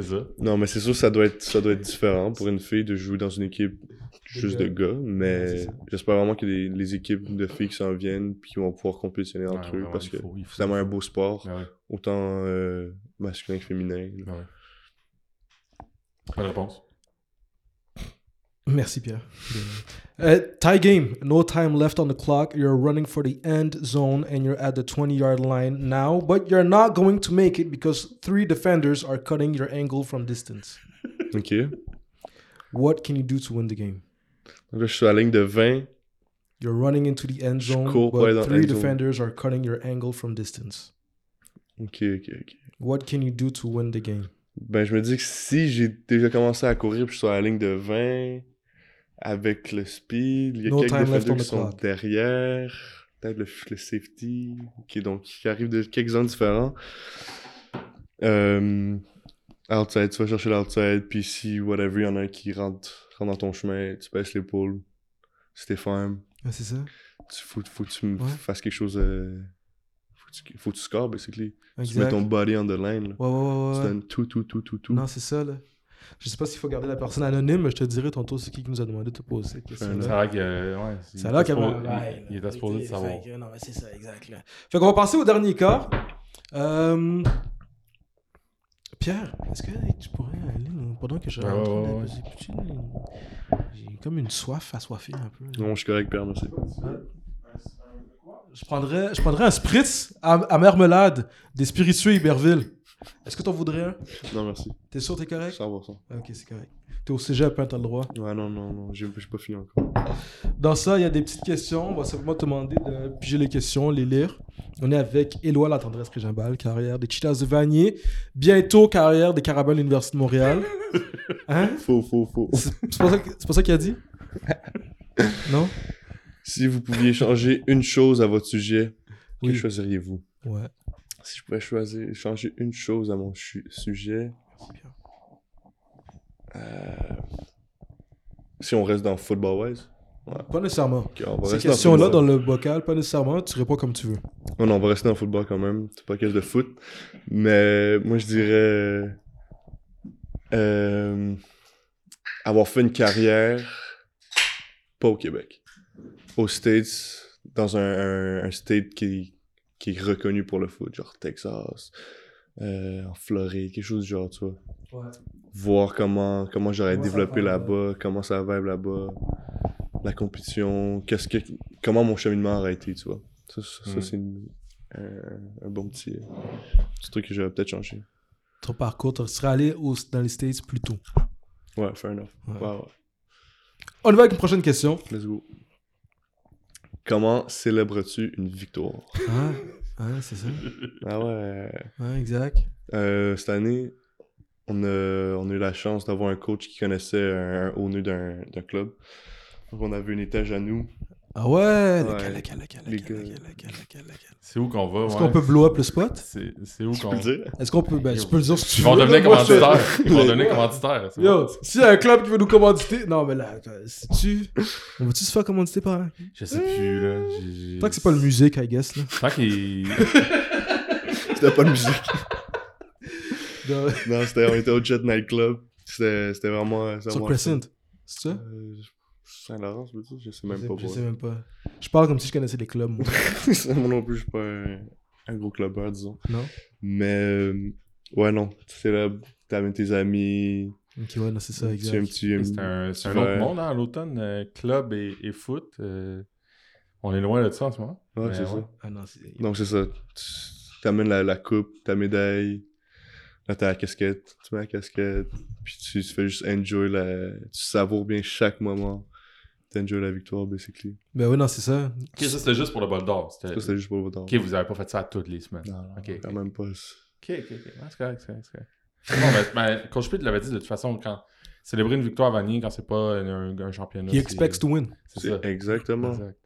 [0.02, 0.28] C'est ça.
[0.40, 2.96] Non, mais c'est sûr, ça doit être, ça doit être différent pour une fille de
[2.96, 3.80] jouer dans une équipe
[4.26, 4.94] juste de gars.
[5.02, 8.72] Mais j'espère vraiment que les, les équipes de filles qui s'en viennent puis qui vont
[8.72, 12.44] pouvoir compétitionner entre Ouais, eux vraiment, parce que c'est tellement un beau sport, Ouais, autant
[12.46, 14.10] euh, masculin que féminin.
[16.36, 16.82] Bonne réponse.
[18.70, 19.22] Merci Pierre.
[20.22, 21.16] Uh, tie game.
[21.22, 22.54] No time left on the clock.
[22.54, 26.50] You're running for the end zone and you're at the 20 yard line now, but
[26.50, 30.78] you're not going to make it because three defenders are cutting your angle from distance.
[31.34, 31.70] Ok.
[32.74, 34.02] What can you do to win the game?
[34.72, 35.88] Donc là, je suis à la ligne de 20.
[36.62, 38.76] You're running into the end Je zone, cours pour aller but dans three end zone.
[38.76, 40.92] defenders are cutting your angle from distance.
[41.80, 42.56] Ok, ok, ok.
[42.80, 44.28] What can you do to win the game?
[44.60, 47.32] Ben, je me dis que si j'ai déjà commencé à courir puis je suis à
[47.32, 48.42] la ligne de 20,
[49.22, 51.82] avec le speed, il y a No quelques on qui sont clock.
[51.82, 56.74] derrière, peut-être le, le safety, qui, donc, qui arrive de quelques zones différents.
[58.24, 58.98] Euh,
[59.70, 63.10] outside, tu vas chercher l'outside, puis si, whatever, il y en a un qui rentre,
[63.18, 64.82] rentre dans ton chemin, tu baisses l'épaule,
[65.68, 66.78] t'es ferme, Ah, c'est ça?
[67.30, 68.30] tu, faut, faut que tu Ouais.
[68.40, 69.38] fasses quelque chose, euh,
[70.16, 71.54] faut, que tu, faut que tu scores, basically.
[71.76, 72.04] Tu Exact.
[72.06, 73.16] mets ton body on the line, là.
[73.20, 73.84] Ouais, ouais, ouais, tu ouais.
[73.88, 74.94] donnes tout, tout, tout, tout, tout.
[74.94, 75.58] Non, c'est ça, là.
[76.18, 78.50] Je sais pas s'il faut garder la personne anonyme, mais je te dirai tantôt c'est
[78.52, 79.88] qui qui nous a demandé de te poser cette question.
[81.32, 81.56] L'air était qu'il
[82.32, 83.12] il- était supposé de savoir.
[83.38, 84.30] Non, mais c'est ça, exact.
[84.30, 84.38] Là.
[84.72, 85.90] Fait qu'on va passer au dernier cas.
[86.54, 87.24] Euh,
[89.00, 91.94] Pierre, est-ce que tu pourrais aller là, pendant que je rentre ouais, là,
[93.54, 95.46] ouais, j'ai comme une soif assoiffée un peu.
[95.46, 95.52] là.
[95.60, 96.48] Non, je suis correct, Père, merci.
[98.54, 102.72] Je prendrais, je prendrais un spritz à, à marmelade des spiritueux Iberville.
[103.26, 103.96] Est-ce que t'en voudrais un?
[104.34, 104.72] Non, merci.
[104.90, 105.58] T'es sûr t'es correct?
[105.58, 105.92] 100%.
[105.92, 106.70] Ok, c'est correct.
[107.06, 108.06] T'es au cégep, hein, t'as le droit.
[108.18, 109.94] Ouais, non, non, non, j'ai pas fini encore.
[110.58, 111.90] Dans ça, il y a des petites questions.
[111.90, 114.38] On va simplement te demander de piger les questions, les lire.
[114.82, 117.96] On est avec Éloi La Tendresse Prégimbal, carrière des Cheetahs de Vanier.
[118.36, 120.62] Bientôt, carrière des Carabins de l'Université de Montréal.
[121.48, 121.68] Hein?
[121.78, 122.50] Faux, faux, faux.
[122.54, 123.96] C'est pas ça ça qu'il a dit?
[125.52, 125.68] Non?
[126.44, 128.96] Si vous pouviez changer une chose à votre sujet,
[129.44, 130.22] que choisiriez-vous?
[130.46, 130.68] Ouais.
[131.30, 134.32] Si je pouvais choisir, changer une chose à mon sujet,
[136.56, 136.60] euh,
[138.60, 139.90] si on reste dans football wise,
[140.52, 141.00] Pas nécessairement.
[141.00, 143.42] ok, on va Ces dans questions-là dans le bocal, pas nécessairement.
[143.42, 144.18] Tu réponds comme tu veux.
[144.58, 145.88] Non, non, on va rester dans le football quand même.
[145.96, 146.68] C'est pas quelque de foot.
[147.30, 149.16] Mais moi, je dirais.
[150.54, 151.36] euh,
[152.44, 153.60] avoir fait une carrière.
[155.00, 155.62] Pas au Québec.
[156.38, 157.26] Aux States,
[157.56, 159.36] dans un, un, un state qui,
[159.80, 161.92] qui est reconnu pour le foot, genre Texas,
[162.62, 164.56] euh, en Floride, quelque chose du genre, tu vois.
[164.92, 165.12] Ouais.
[165.54, 169.08] Voir comment, comment j'aurais développé là-bas, comment ça vibe là-bas,
[170.04, 171.38] la compétition, qu'est-ce que,
[171.84, 173.22] comment mon cheminement aurait été, tu vois.
[173.48, 174.02] Ça, ça, ça, Mm.
[174.02, 174.18] c'est
[174.96, 176.20] un, un bon petit, euh,
[177.00, 178.02] petit truc que j'aurais peut-être changé.
[178.62, 180.98] Ton parcours, tu serais allé au- dans les States plus tôt.
[181.78, 182.28] Ouais, fair enough.
[182.48, 182.54] Ouais.
[182.60, 182.88] Ouais, ouais.
[184.04, 185.00] On y va avec une prochaine question.
[185.12, 185.44] Let's go.
[187.10, 189.02] Comment célèbres-tu une victoire?
[189.28, 189.52] Ah,
[189.98, 190.48] ah c'est ça.
[191.08, 191.72] Ah ouais.
[192.00, 192.60] Ouais, exact.
[192.94, 193.96] Euh, cette année,
[194.68, 198.04] on a, on a eu la chance d'avoir un coach qui connaissait un, un owner
[198.04, 198.92] d'un d'un club.
[199.72, 200.88] Donc on avait un étage à nous.
[201.36, 204.04] Ah ouais, lequel, lequel, lequel, lequel.
[204.42, 205.20] C'est où qu'on va, Est-ce ouais?
[205.20, 206.12] qu'on peut blow up le spot?
[206.16, 207.12] C'est c'est où qu'on.
[207.14, 207.46] le?
[207.60, 208.00] Est-ce qu'on peut.
[208.00, 210.00] Ben, tu peux le dire si tu Ils vont veux, devenir je- commanditaires.
[210.06, 211.10] Ils vont devenir commanditaires.
[211.18, 213.06] Yo, s'il y a un club qui veut nous commanditer.
[213.06, 214.48] Non, mais là, si tu.
[215.00, 216.10] On va-tu se faire commanditer par un.
[216.34, 217.20] Je sais plus, là.
[217.80, 219.04] Tant que c'est pas le musique, I guess, là.
[219.22, 219.88] Tant qu'il.
[221.36, 222.04] C'était pas de musique.
[223.70, 225.58] Non, c'était, on était au Jet Nightclub.
[225.86, 227.00] C'était, c'était vraiment.
[227.00, 227.60] c'était Sur Crescent.
[228.06, 228.38] C'est ça?
[229.30, 230.18] Saint-Laurent, je veux dire?
[230.24, 230.74] Je sais même je, pas.
[230.78, 231.44] je sais même pas.
[231.80, 233.06] Je parle comme si je connaissais les clubs, moi.
[233.76, 234.80] moi non plus, je suis pas un,
[235.28, 236.18] un gros clubbeur, disons.
[236.30, 236.46] non?
[236.82, 237.14] Mais.
[237.14, 237.74] euh,
[238.16, 238.50] ouais, non.
[238.68, 240.72] Tu célèbres, t'amènes tes amis.
[241.00, 242.06] Ok, ouais, non, c'est ça, exact.
[242.08, 244.18] C'est un, autre monde, hein, à l'automne.
[244.20, 245.72] euh, club et, et foot.
[245.80, 246.24] euh,
[247.04, 248.04] on est loin de ça en ce moment.
[248.18, 248.46] Ouais, c'est ouais.
[248.62, 248.70] ça.
[248.82, 249.40] Ah non, c'est.
[249.40, 249.86] Donc, c'est ça.
[249.86, 252.66] Tu t'amènes la, la coupe, ta médaille,
[253.48, 255.28] Là, t'as la casquette, tu mets la casquette,
[255.64, 257.32] puis tu, tu fais juste enjoy la.
[257.52, 259.08] Tu savoures bien chaque moment.
[259.72, 260.98] T'enjoy la victoire, basically.
[261.14, 261.92] Ben oui, non, c'est ça.
[262.16, 263.32] Ok, ça c'était juste pour le bol d'or.
[263.32, 265.64] c'était- Ça, c'est juste pour votre Ok, vous avez pas fait ça toutes les semaines.
[265.68, 266.36] Non, non, Ok, quand ok.
[266.36, 266.64] même pas.
[266.64, 266.70] Ok,
[267.30, 267.50] ok, ok.
[267.52, 268.70] Ouais, c'est correct, c'est correct, c'est correct.
[269.12, 271.22] Non, mais, mais Coach Pitt l'avait dit de toute façon, quand
[271.64, 274.12] célébrer une victoire à Vanier quand c'est pas un, un championnat.
[274.12, 274.88] He expects to win.
[275.08, 275.40] C'est ça.
[275.44, 276.14] Exactement.
[276.14, 276.40] Exact.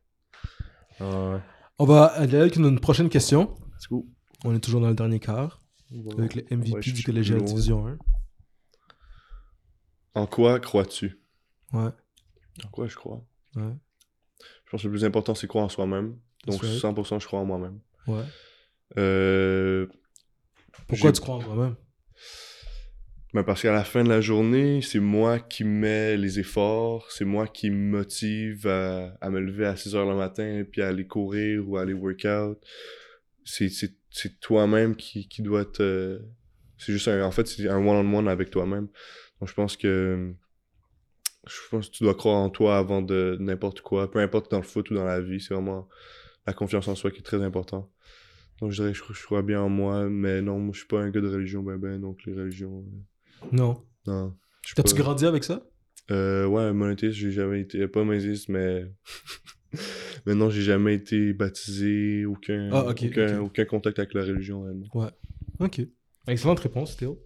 [1.00, 1.40] Ah.
[1.80, 3.56] On va aller avec une prochaine question.
[3.74, 4.06] Let's go.
[4.44, 5.62] On est toujours dans le dernier quart
[6.18, 7.42] avec le MVP Ouais, du collégial.
[7.42, 7.98] Division 1.
[10.16, 11.20] En quoi crois-tu?
[11.72, 11.90] Ouais,
[12.66, 13.26] En quoi je crois
[13.56, 13.64] ouais,
[14.66, 16.18] Je pense que le plus important, c'est croire en soi-même.
[16.46, 16.82] Donc, right.
[16.82, 17.80] 100% je crois en moi-même.
[18.08, 18.24] ouais.
[18.98, 19.88] Euh,
[20.88, 21.76] Pourquoi tu crois en toi-même?
[23.34, 27.26] Ben parce qu'à la fin de la journée, c'est moi qui mets les efforts, c'est
[27.26, 30.90] moi qui me motive à, à me lever à 6 heures le matin, puis à
[30.90, 32.60] aller courir ou à aller workout.
[33.44, 33.72] C'est,
[34.40, 36.22] toi-même qui, qui doit te...
[36.78, 37.24] C'est juste un...
[37.24, 38.88] En fait, c'est un one-on-one avec toi-même.
[39.40, 40.36] Donc, je pense que...
[41.48, 44.58] Je pense que tu dois croire en toi avant de n'importe quoi, peu importe dans
[44.58, 45.42] le foot ou dans la vie.
[45.42, 45.88] C'est vraiment
[46.48, 47.92] la confiance en soi qui est très important.
[48.62, 50.88] Donc, je dirais que je, je crois bien en moi, mais non, moi, je suis
[50.88, 52.86] pas un gars de religion, ben ben, donc les religions...
[53.44, 53.84] euh, Non.
[54.08, 54.34] non.
[54.76, 55.66] T'as-tu grandi avec ça?
[56.12, 57.86] Euh, ouais, monothéiste, j'ai jamais été.
[57.88, 58.86] Pas monothéiste, mais.
[60.26, 64.62] mais non, j'ai jamais été baptisé, aucun, Ah, aucun, aucun contact avec la religion.
[64.62, 65.12] vraiment.
[65.60, 65.82] Ok.
[66.28, 67.20] Excellente réponse, Théo.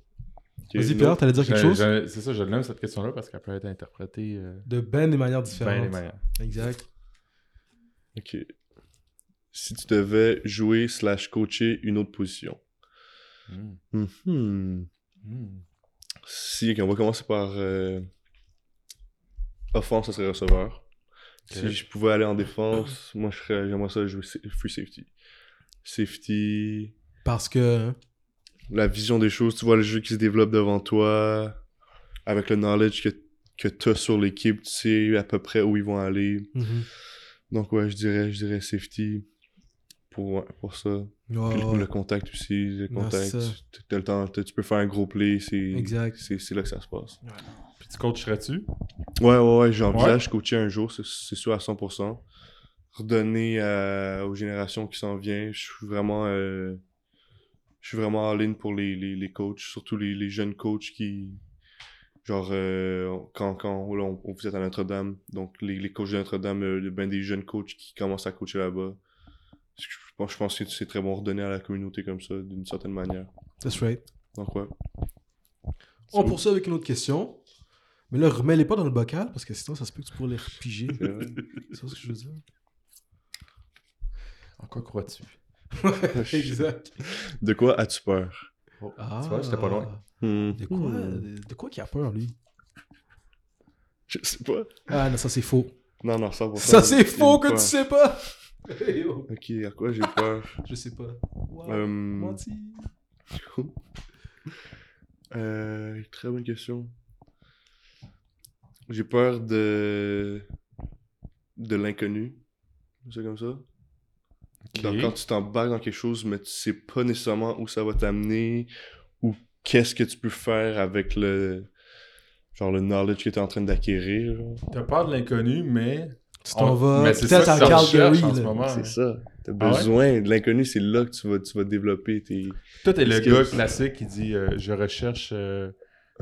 [0.73, 0.95] Vas-y.
[0.95, 1.77] Pierre, t'allais dire quelque chose?
[2.07, 5.17] C'est ça, je l'aime cette question-là parce qu'elle peut être interprétée euh, De ben des
[5.17, 5.83] manières différentes.
[5.83, 6.19] des manières.
[6.41, 6.87] Exact.
[8.17, 8.37] Ok.
[9.51, 12.59] Si tu devais jouer slash coacher une autre position.
[13.49, 13.73] Mm.
[14.25, 14.87] Mhm.
[15.23, 15.59] Mm.
[16.25, 17.51] Si, ok, on va commencer par.
[17.55, 18.01] euh,
[19.73, 20.83] Offense, ça serait receveur.
[21.49, 25.05] Si je pouvais aller en défense, moi, je serais- j'aimerais ça jouer free safety.
[25.83, 26.93] Safety.
[27.23, 27.93] Parce que.
[28.69, 31.55] La vision des choses, tu vois le jeu qui se développe devant toi,
[32.25, 33.09] avec le knowledge que,
[33.57, 36.49] que tu as sur l'équipe, tu sais à peu près où ils vont aller.
[36.53, 36.83] Mhm.
[37.51, 39.25] Donc ouais, je dirais, je dirais safety
[40.09, 40.89] pour, pour ça.
[40.89, 41.77] Ouais, Puis ouais.
[41.77, 43.35] Le contact aussi, le contact,
[43.71, 46.17] tu t'as le temps, t'as- tu peux faire un gros play, c'est Exact.
[46.17, 47.19] c'est c'est là que ça se passe.
[47.79, 48.65] Puis tu coacherais-tu?
[49.21, 52.21] Ouais, ouais, ouais, j'envisage coacher un jour, c'est c'est sûr à 100%.
[52.93, 56.25] Redonner à- aux générations qui s'en viennent, je suis vraiment...
[56.25, 56.75] euh,
[57.87, 60.91] je suis vraiment en ligne pour les, les, les coachs, surtout les, les jeunes coachs
[60.93, 61.29] qui...
[62.25, 66.17] Genre, euh, quand, quand là, on, on visite à Notre-Dame, donc les, les coachs de
[66.17, 68.93] Notre-Dame, euh, ben des jeunes coachs qui commencent à coacher là-bas.
[69.77, 69.87] Je
[70.17, 72.91] pense, je pense que c'est très bon redonner à la communauté comme ça, d'une certaine
[72.91, 73.25] manière.
[73.61, 74.01] That's right.
[74.35, 74.67] Donc ouais.
[76.11, 77.39] On poursuit avec une autre question.
[78.11, 80.13] Mais là, remets-les pas dans le bocal parce que sinon, ça se peut que tu
[80.13, 80.89] pourrais les repiger.
[80.99, 81.25] C'est vrai.
[81.71, 82.31] C'est ça ce que je veux dire.
[84.59, 85.23] En quoi crois-tu?
[86.33, 86.91] Exact.
[87.41, 88.53] De quoi as-tu peur?
[88.81, 89.19] Oh, Ah.
[89.23, 90.01] Tu vois, j'étais pas loin.
[90.21, 90.51] Hmm.
[90.53, 91.35] De quoi, Hmm.
[91.47, 92.27] de, quoi qu'il a peur, lui?
[94.07, 94.63] Je sais pas.
[94.87, 95.67] Ah, non, ça c'est faux.
[96.03, 96.57] Non, non, 100%.
[96.57, 97.57] Ça c'est faux que peur.
[97.57, 98.17] tu sais pas
[98.81, 99.25] Hey, yo.
[99.29, 100.43] Ok, à quoi j'ai peur?
[100.69, 101.07] Je sais pas.
[101.33, 102.51] Wow, Euh, menti.
[105.35, 106.87] euh, très bonne question.
[108.89, 110.41] J'ai peur de
[111.57, 112.35] de l'inconnu.
[113.11, 113.57] C'est comme ça.
[114.83, 117.93] Donc, quand tu t'embarques dans quelque chose, mais tu sais pas nécessairement où ça va
[117.93, 118.67] t'amener
[119.21, 121.65] ou qu'est-ce que tu peux faire avec le
[122.53, 124.37] genre le knowledge que tu es en train d'acquérir.
[124.71, 126.09] T'as peur de l'inconnu, mais.
[126.43, 128.23] Tu t'en on- vas peut-être Calgary.
[128.23, 128.67] en moment.
[128.67, 129.17] C'est ça.
[129.43, 129.69] T'as Ah ouais?
[129.77, 132.47] besoin de l'inconnu, c'est là que tu vas, tu vas développer tes.
[132.83, 135.71] Toi, t'es le gars classique qui dit euh, Je recherche euh,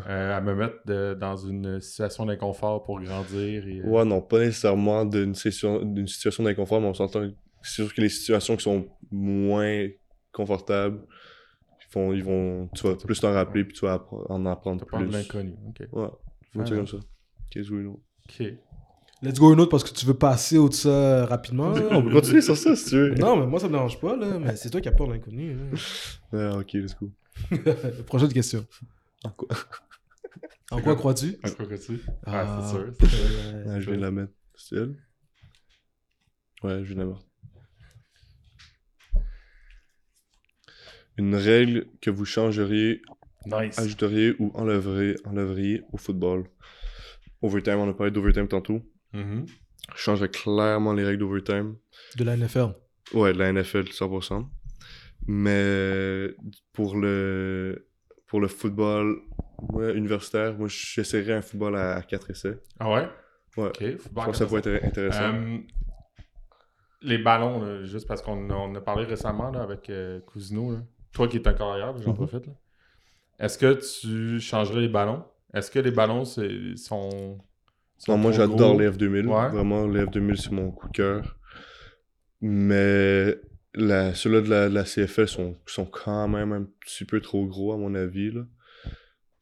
[0.08, 3.68] euh, à me mettre de- dans une situation d'inconfort pour grandir.
[3.68, 7.28] Et, euh, Ouais, non, pas nécessairement d'une d'une situation d'inconfort, mais on s'entend.
[7.66, 9.88] C'est sûr que les situations qui sont moins
[10.32, 11.02] confortables,
[11.82, 14.82] ils vont, ils vont, tu vas plus t'en rappeler puis tu vas appre- en apprendre
[14.86, 15.14] T'as peur de plus.
[15.14, 15.56] l'inconnu.
[15.70, 15.80] Ok.
[15.92, 16.08] Ouais,
[16.54, 16.64] faut Ah.
[16.64, 16.98] dire comme ça.
[17.50, 18.44] Qu'est-ce que vous Ok.
[19.22, 21.70] Let's go une autre parce que tu veux passer au de ça rapidement.
[21.72, 21.82] là.
[21.92, 23.14] On peut continuer sur ça si tu veux.
[23.16, 24.38] Non, mais moi ça me dérange pas, là.
[24.40, 25.56] Mais c'est toi qui as peur de l'inconnu.
[26.34, 27.10] Ah, ok, let's go.
[28.08, 28.66] Prochaine question.
[29.24, 29.48] En quoi?
[30.72, 31.38] En quoi crois-tu?
[31.44, 32.80] À quoi que tu Ah, Ah, c'est sûr.
[33.54, 34.34] euh, Ah, Je vais la mettre.
[34.56, 34.96] C'est elle?
[36.64, 37.24] Ouais, je vais la mettre.
[41.18, 43.02] Une règle que vous changeriez
[43.46, 43.78] Nice.
[43.80, 46.46] ajouteriez ou enlèveriez, enlèveriez au football.
[47.42, 48.82] Overtime, on a parlé d'overtime tantôt.
[49.14, 49.22] Je
[49.96, 51.76] changerais clairement les règles d'overtime.
[52.18, 52.74] De la NFL.
[53.14, 54.48] Ouais, de la NFL, 100%.
[55.28, 56.36] Mais
[56.74, 57.88] pour le,
[58.28, 59.22] pour le football
[59.74, 62.58] ouais, universitaire, moi, j'essaierais un football à 4 essais.
[62.80, 63.08] Ah ouais?
[63.58, 63.72] Ouais.
[63.80, 65.34] Je pense que ça pourrait être intéressant.
[65.34, 65.58] Euh,
[67.02, 70.72] les ballons, là, juste parce qu'on on a parlé récemment là, avec euh, Cousino.
[70.74, 70.80] là.
[71.16, 72.16] Toi qui es un carrière, j'en Mhm.
[72.16, 72.46] profite.
[72.46, 72.54] là.
[73.40, 75.24] Est-ce que tu changerais les ballons?
[75.54, 77.40] Est-ce que les ballons sont.
[77.98, 79.26] sont Non, moi, j'adore les F2000.
[79.28, 79.50] Ouais.
[79.50, 81.38] Vraiment, les F2000, c'est mon coup de cœur.
[82.42, 83.40] Mais
[84.14, 87.74] ceux-là de la, de la CFL sont, sont quand même un petit peu trop gros,
[87.74, 88.32] à mon avis.
[88.32, 88.46] Là.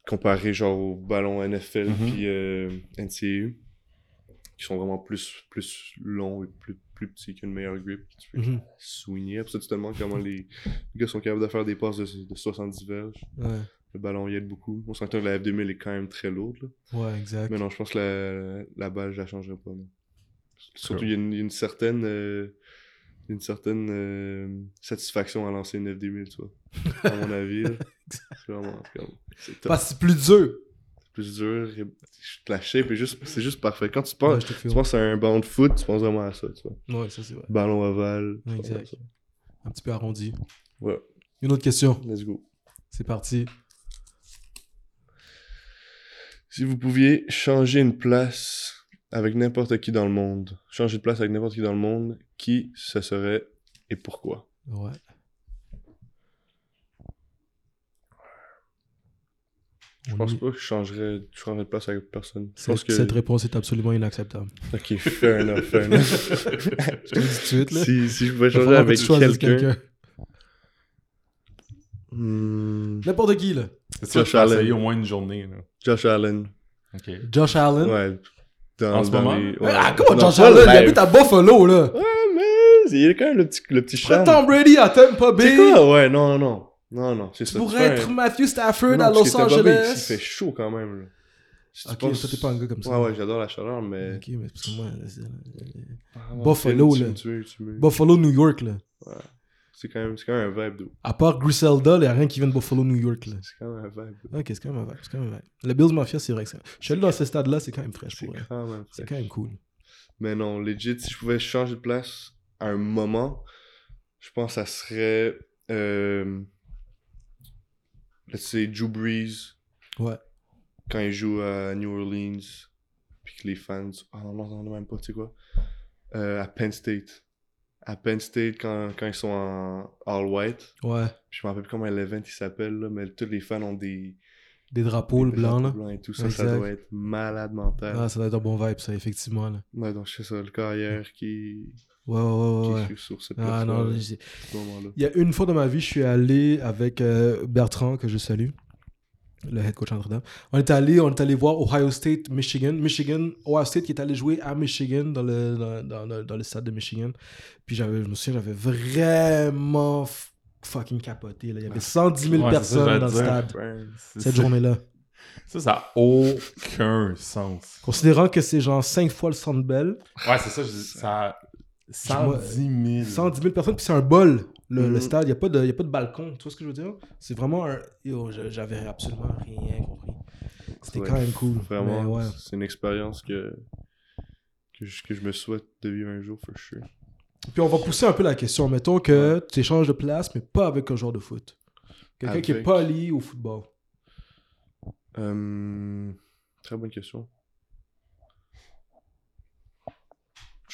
[0.06, 1.94] Comparé genre aux ballons NFL Mhm.
[2.12, 3.54] puis euh, NCAU,
[4.58, 8.00] qui sont vraiment plus, plus longs et plus, plus petits, qui ont une meilleure grip.
[8.08, 8.60] que Tu peux Mhm.
[8.78, 9.38] swinguer.
[9.38, 11.96] Après ça, tu te demandes comment les, les gars sont capables de faire des passes
[11.98, 13.24] de, de 70 verges.
[13.38, 13.58] Ouais,
[13.94, 14.82] Le ballon y aide beaucoup.
[14.86, 16.56] On s'entend que la F2000 est quand même très lourde.
[16.92, 16.98] là.
[17.00, 17.50] ouais, exact.
[17.50, 19.70] Mais non, je pense que la, la balle, je la changerais pas.
[19.70, 19.88] non.
[20.76, 22.56] Surtout, il y, a une- il y a une certaine, euh,
[23.28, 26.50] une certaine euh, satisfaction à lancer une F2000, tu vois.
[27.10, 27.64] À mon avis.
[28.10, 29.68] C'est vraiment comme- c'est top.
[29.68, 30.54] Parce que c'est plus dur.
[31.14, 31.68] Plus dur.
[32.48, 33.88] La shape est juste, c'est juste parfait.
[33.88, 36.48] Quand tu penses, tu penses à un ballon de foot, tu penses vraiment à ça,
[36.48, 37.02] tu vois.
[37.02, 37.44] Ouais, ça c'est vrai.
[37.48, 38.40] Ballon ovale.
[38.46, 38.88] Ouais, exact.
[38.88, 38.96] ça.
[39.64, 40.32] Un petit peu arrondi.
[40.80, 40.98] Ouais,
[41.40, 42.00] Une autre question.
[42.04, 42.42] let's go.
[42.90, 43.46] C'est parti.
[46.50, 48.74] Si vous pouviez changer une place
[49.10, 52.18] avec n'importe qui dans le monde, changer de place avec n'importe qui dans le monde,
[52.36, 53.44] qui ce serait
[53.90, 54.48] et pourquoi?
[54.66, 54.90] Ouais.
[60.08, 62.50] Je pense pas que je changerais, je changerais de place avec personne.
[62.54, 62.92] Je Cette, pense que...
[62.92, 64.48] cette réponse est absolument inacceptable.
[64.74, 65.98] Ok, fair enough, fair enough.
[66.02, 67.84] Je te le dis tout de suite, là.
[67.84, 69.76] si, si je pouvais changer que avec quelqu'un...
[72.12, 73.62] Hmm, N'importe qui, là.
[74.02, 74.72] C'est ça, Josh Allen.
[74.72, 75.42] au moins une journée.
[75.50, 75.56] Là.
[75.84, 76.46] Josh Allen.
[76.94, 77.10] Ok.
[77.32, 77.90] Josh Allen?
[77.90, 78.18] Ouais.
[78.78, 79.36] Dans, En ce dans moment?
[79.36, 79.72] les- ouais.
[79.72, 80.64] Ah, comment Josh Allen?
[80.66, 81.92] Il habite à Buffalo, là.
[81.94, 82.00] Ouais,
[82.36, 84.22] mais il est quand même le petit, le petit chat.
[84.22, 85.44] Tom Brady à Tampa Bay.
[85.56, 85.92] C'est quoi?
[85.92, 86.38] Ouais, non, non.
[86.38, 87.66] Non, non, c'est Tu ça.
[87.68, 89.92] fais être un- Matthew Stafford Non, à Los Angeles.
[89.94, 91.00] Il fait chaud quand même.
[91.00, 91.06] Là.
[91.72, 92.90] Si Ok, penses- toi, t'es pas un gars comme ça.
[93.00, 94.16] Ouais, ouais, j'adore la chaleur, mais.
[94.16, 95.20] Ok, mais parce que moi, c'est-
[96.14, 97.06] Ah, Buffalo, là.
[97.14, 98.76] tu tu Buffalo, New York, là.
[99.76, 100.92] C'est quand, même- c'est quand même un vibe, d'eau.
[101.02, 103.34] À part Griselda, il n'y a rien qui vient de Buffalo, New York, là.
[103.42, 104.16] C'est quand même un vibe.
[104.22, 104.38] d'où.
[104.38, 104.98] Ok, c'est quand même un vibe.
[105.02, 105.44] C'est quand même un vibe.
[105.64, 106.58] Le Bills Mafia, c'est vrai que ça.
[106.78, 108.44] Je suis allé dans ce stade-là, c'est quand même fraîche C'est pour vrai.
[108.48, 109.50] quand même C'est quand même cool.
[110.20, 112.30] Mais non, legit, si je pouvais changer de place
[112.60, 113.42] à un moment,
[114.20, 115.36] je pense que ça serait.
[115.72, 116.40] Euh,
[118.28, 119.54] let's say Drew Brees,
[119.98, 120.16] Ouais.
[120.90, 122.40] quand il joue à New Orleans,
[123.22, 123.90] puis que les fans.
[124.12, 125.34] Ah non, non, non, même pas, tu sais quoi.
[126.14, 127.24] Euh, à Penn State.
[127.86, 130.74] À Penn State, quand, quand ils sont en all white.
[130.82, 131.06] Ouais.
[131.30, 133.74] Puis je me rappelle plus comment l'event il s'appelle, là, mais tous les fans ont
[133.74, 134.16] des.
[134.72, 135.84] Des drapeaux, le des blanc, drapeaux là.
[135.84, 136.30] blancs et tout ça.
[136.30, 137.94] Ça doit être malade mental.
[137.98, 139.62] Ah, ça doit être un bon vibe, ça, effectivement, là.
[139.74, 141.72] Ouais, donc je sais ça, le carrière qui.
[142.06, 142.96] Ouais, ouais, ouais, ouais.
[142.96, 144.90] sur ce Ah non, moment-là.
[144.96, 148.08] il y a une fois dans ma vie, je suis allé avec euh, Bertrand, que
[148.08, 148.50] je salue,
[149.50, 150.20] le head coach Notre-Dame.
[150.52, 152.72] On est allé, on est allé voir Ohio State, Michigan.
[152.74, 156.42] Michigan, Ohio State qui est allé jouer à Michigan, dans le, dans, dans- dans- le
[156.42, 157.10] stade de Michigan.
[157.64, 160.06] Puis j'avais, je me souviens, j'avais vraiment
[160.62, 161.52] fucking capoté.
[161.52, 161.60] Là.
[161.60, 163.52] Il y avait 110 000 Ouais, ça, personnes dans le stade
[164.18, 164.76] cette journée-là.
[165.46, 167.78] Ça, ça a aucun sens.
[167.82, 169.96] Considérant que c'est genre 5 fois le Centre Bell,
[170.28, 171.36] Ouais, c'est ça, je dis, ça.
[171.90, 173.04] 110 000.
[173.04, 174.40] 110 000 personnes, puis c'est un bol,
[174.70, 175.00] le, le Mhm.
[175.00, 175.22] stade.
[175.24, 176.34] Il n'y a, pas de- y a pas de balcon.
[176.38, 176.94] Tu vois ce que je veux dire?
[177.20, 177.78] C'est vraiment un.
[178.50, 180.12] J'avais absolument rien compris.
[180.82, 181.52] C'était Ouais, quand même cool.
[181.58, 182.24] Vraiment, ouais.
[182.38, 183.54] c'est une expérience que,
[184.78, 186.84] que, je, que je me souhaite de vivre un jour, for sure.
[187.52, 188.68] Puis on va pousser un peu la question.
[188.68, 191.58] Mettons que tu échanges de place, mais pas avec un joueur de foot.
[192.18, 193.62] Quelqu'un qui est Avec- pas lié au football.
[195.18, 196.12] Euh,
[196.62, 197.28] très bonne question.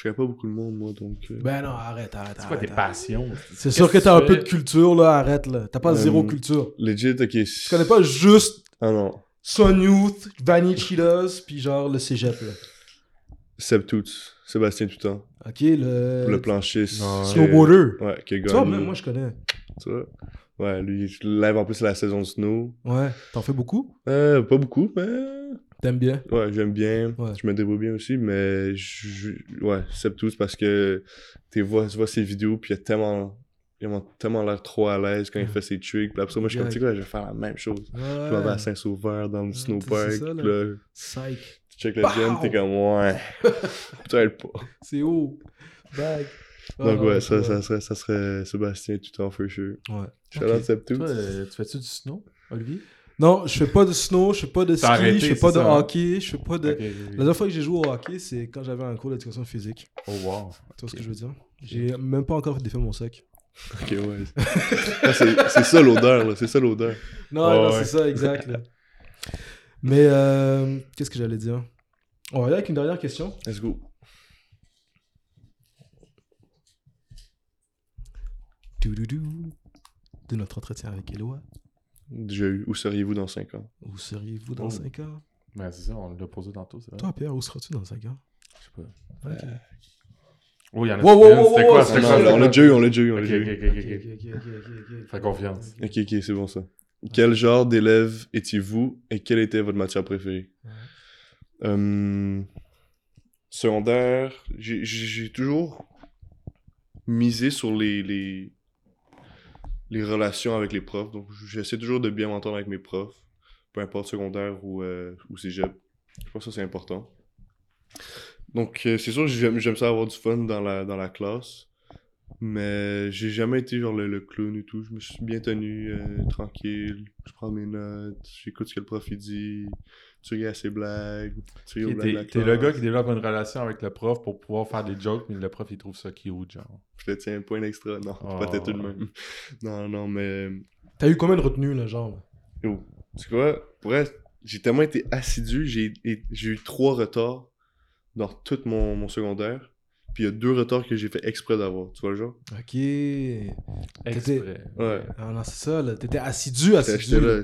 [0.00, 1.18] Je connais pas beaucoup de monde, moi, donc.
[1.30, 2.36] euh, Ben non, arrête, arrête.
[2.38, 3.28] C'est quoi tes passions?
[3.54, 5.18] C'est sûr que t'as un peu de culture, là.
[5.18, 5.66] Arrête, là.
[5.70, 6.72] T'as pas Euh, zéro culture.
[6.78, 7.28] Legit, ok.
[7.28, 9.12] Tu connais pas juste Ah non.
[9.42, 12.52] Son Youth, Vanny Cheetahs, puis genre le cégep, là.
[13.58, 14.08] Seb Toots,
[14.46, 16.24] Sébastien Toutan, Ok, le.
[16.30, 17.02] le planchiste.
[17.24, 17.90] Snowboarder.
[18.00, 19.34] Ouais, qui Tu vois, même moi, je connais.
[19.82, 20.06] Tu vois?
[20.58, 22.74] Ouais, lui, je lève en plus la saison de snow.
[22.86, 23.08] Ouais.
[23.34, 23.94] T'en fais beaucoup?
[24.08, 25.06] Euh, pas beaucoup, mais.
[25.82, 26.22] T'aimes bien?
[26.30, 27.14] Ouais, j'aime bien.
[27.18, 27.32] Ouais.
[27.40, 28.74] Je me débrouille bien aussi, mais.
[28.74, 29.30] Je...
[29.60, 31.02] Ouais, Seb Toots parce que
[31.50, 33.38] tu vois, tu vois ses vidéos, puis il a tellement.
[33.82, 36.12] Il a tellement l'air trop à l'aise quand il fait ses tricks.
[36.12, 37.56] Puis après ça, moi, je suis comme, tu sais quoi, je vais faire la même
[37.56, 37.78] chose.
[37.94, 38.00] Ouais.
[38.02, 40.10] Je m'en vais à Saint-Sauveur dans le snowpark.
[40.12, 40.34] c'est ça, là.
[40.34, 41.62] puis là, Psych.
[41.70, 43.16] tu check le gym, t'es comme, ouais.
[44.10, 44.60] Peut-être pas.
[44.82, 45.38] C'est haut.
[45.96, 46.26] Bag.
[46.78, 47.42] Ah, Donc, non, ouais, ça, ouais.
[47.42, 49.76] ça, serait, ça serait Sébastien tout en feu sure.
[49.88, 50.06] Ouais.
[50.30, 50.68] Shout Ok.
[50.68, 50.84] out.
[50.84, 52.80] Toi, euh, tu fais-tu du snow, Olivier?
[53.20, 55.48] Non, je fais pas de snow, je fais pas de ski, arrêté, je fais pas
[55.50, 55.78] de ça, hein?
[55.78, 56.70] hockey, je fais pas de.
[56.70, 59.90] La dernière fois que j'ai joué au hockey, c'est quand j'avais un cours d'éducation physique.
[60.06, 60.50] Oh wow.
[60.78, 61.34] Tu vois ce que je veux dire?
[61.60, 63.22] J'ai même pas encore défait mon sac.
[63.74, 64.24] Ok, ouais.
[65.12, 66.34] C'est ça l'odeur, là.
[66.34, 66.96] C'est ça l'odeur.
[67.30, 67.84] Non, non, ouais.
[67.84, 68.46] c'est ça, exact.
[68.46, 68.60] là.
[69.82, 71.62] Mais, euh, qu'est-ce que j'allais dire?
[72.32, 73.34] On va aller avec une dernière question.
[73.46, 73.78] Let's go.
[78.80, 79.50] Doudou.
[80.30, 81.42] De notre entretien avec Eloa.
[82.10, 82.64] Déjà eu.
[82.66, 83.70] Où seriez-vous dans 5 ans?
[83.82, 84.70] Où seriez-vous dans Oh.
[84.70, 85.22] 5 ans?
[85.56, 86.96] Ben, c'est ça, on l'a posé tantôt, vrai.
[86.96, 88.18] Toi, Pierre, où seras-tu dans 5 ans?
[88.60, 88.70] Je sais
[89.22, 89.30] pas.
[89.30, 89.38] Ok.
[90.72, 91.84] Oh, il y en a Wow, wow, C'était quoi?
[91.84, 92.38] C'était on quoi?
[92.38, 95.06] l'a déjà eu, on l'a déjà eu, on ok.
[95.08, 95.74] Fais confiance.
[95.82, 96.64] Ok, ok, c'est bon ça.
[97.12, 100.50] Quel genre d'élève étiez-vous et quelle était votre matière préférée?
[101.64, 102.40] Euh,
[103.48, 105.84] secondaire, j'ai toujours
[107.06, 108.52] misé sur les, les,
[109.90, 111.10] les relations avec les profs.
[111.10, 113.16] Donc, j'essaie toujours de bien m'entendre avec mes profs,
[113.72, 115.72] peu importe secondaire ou, euh, ou cégep.
[116.26, 117.10] Je pense que ça, c'est important.
[118.54, 121.66] Donc, euh, c'est sûr j'aime ça avoir du fun dans la, classe.
[122.40, 124.82] Mais j'ai jamais été genre le, le clown et tout.
[124.82, 127.04] Je me suis bien tenu, euh, tranquille.
[127.26, 129.66] Je prends mes notes, j'écoute ce que le prof dit.
[130.22, 131.34] Tu ris à ses blagues.
[131.66, 134.84] Tu ris T'es le gars qui développe une relation avec le prof pour pouvoir faire
[134.84, 136.80] des jokes, mais le prof il trouve ça cute, genre.
[136.98, 137.98] Je te tiens un point extra.
[138.00, 138.38] Non, Oh.
[138.38, 139.08] peut-être tout de même.
[139.62, 140.50] Non, non, mais.
[140.98, 142.20] T'as eu combien de retenues, là, genre?
[142.62, 142.84] Yo,
[143.16, 143.58] tu sais quoi?
[143.80, 144.04] Pour vrai,
[144.44, 145.94] j'ai tellement été assidu, j'ai
[146.48, 147.48] eu trois retards
[148.14, 149.70] dans tout mon, mon secondaire.
[150.12, 151.92] Puis il y a deux retards que j'ai fait exprès d'avoir.
[151.92, 152.34] Tu vois le genre?
[152.58, 152.74] Ok.
[154.04, 154.64] Exprès.
[154.76, 155.02] Ouais.
[155.16, 155.94] Ah non, c'est ça, là.
[155.94, 156.98] T'étais assidu, assidu.
[157.04, 157.42] J'étais là.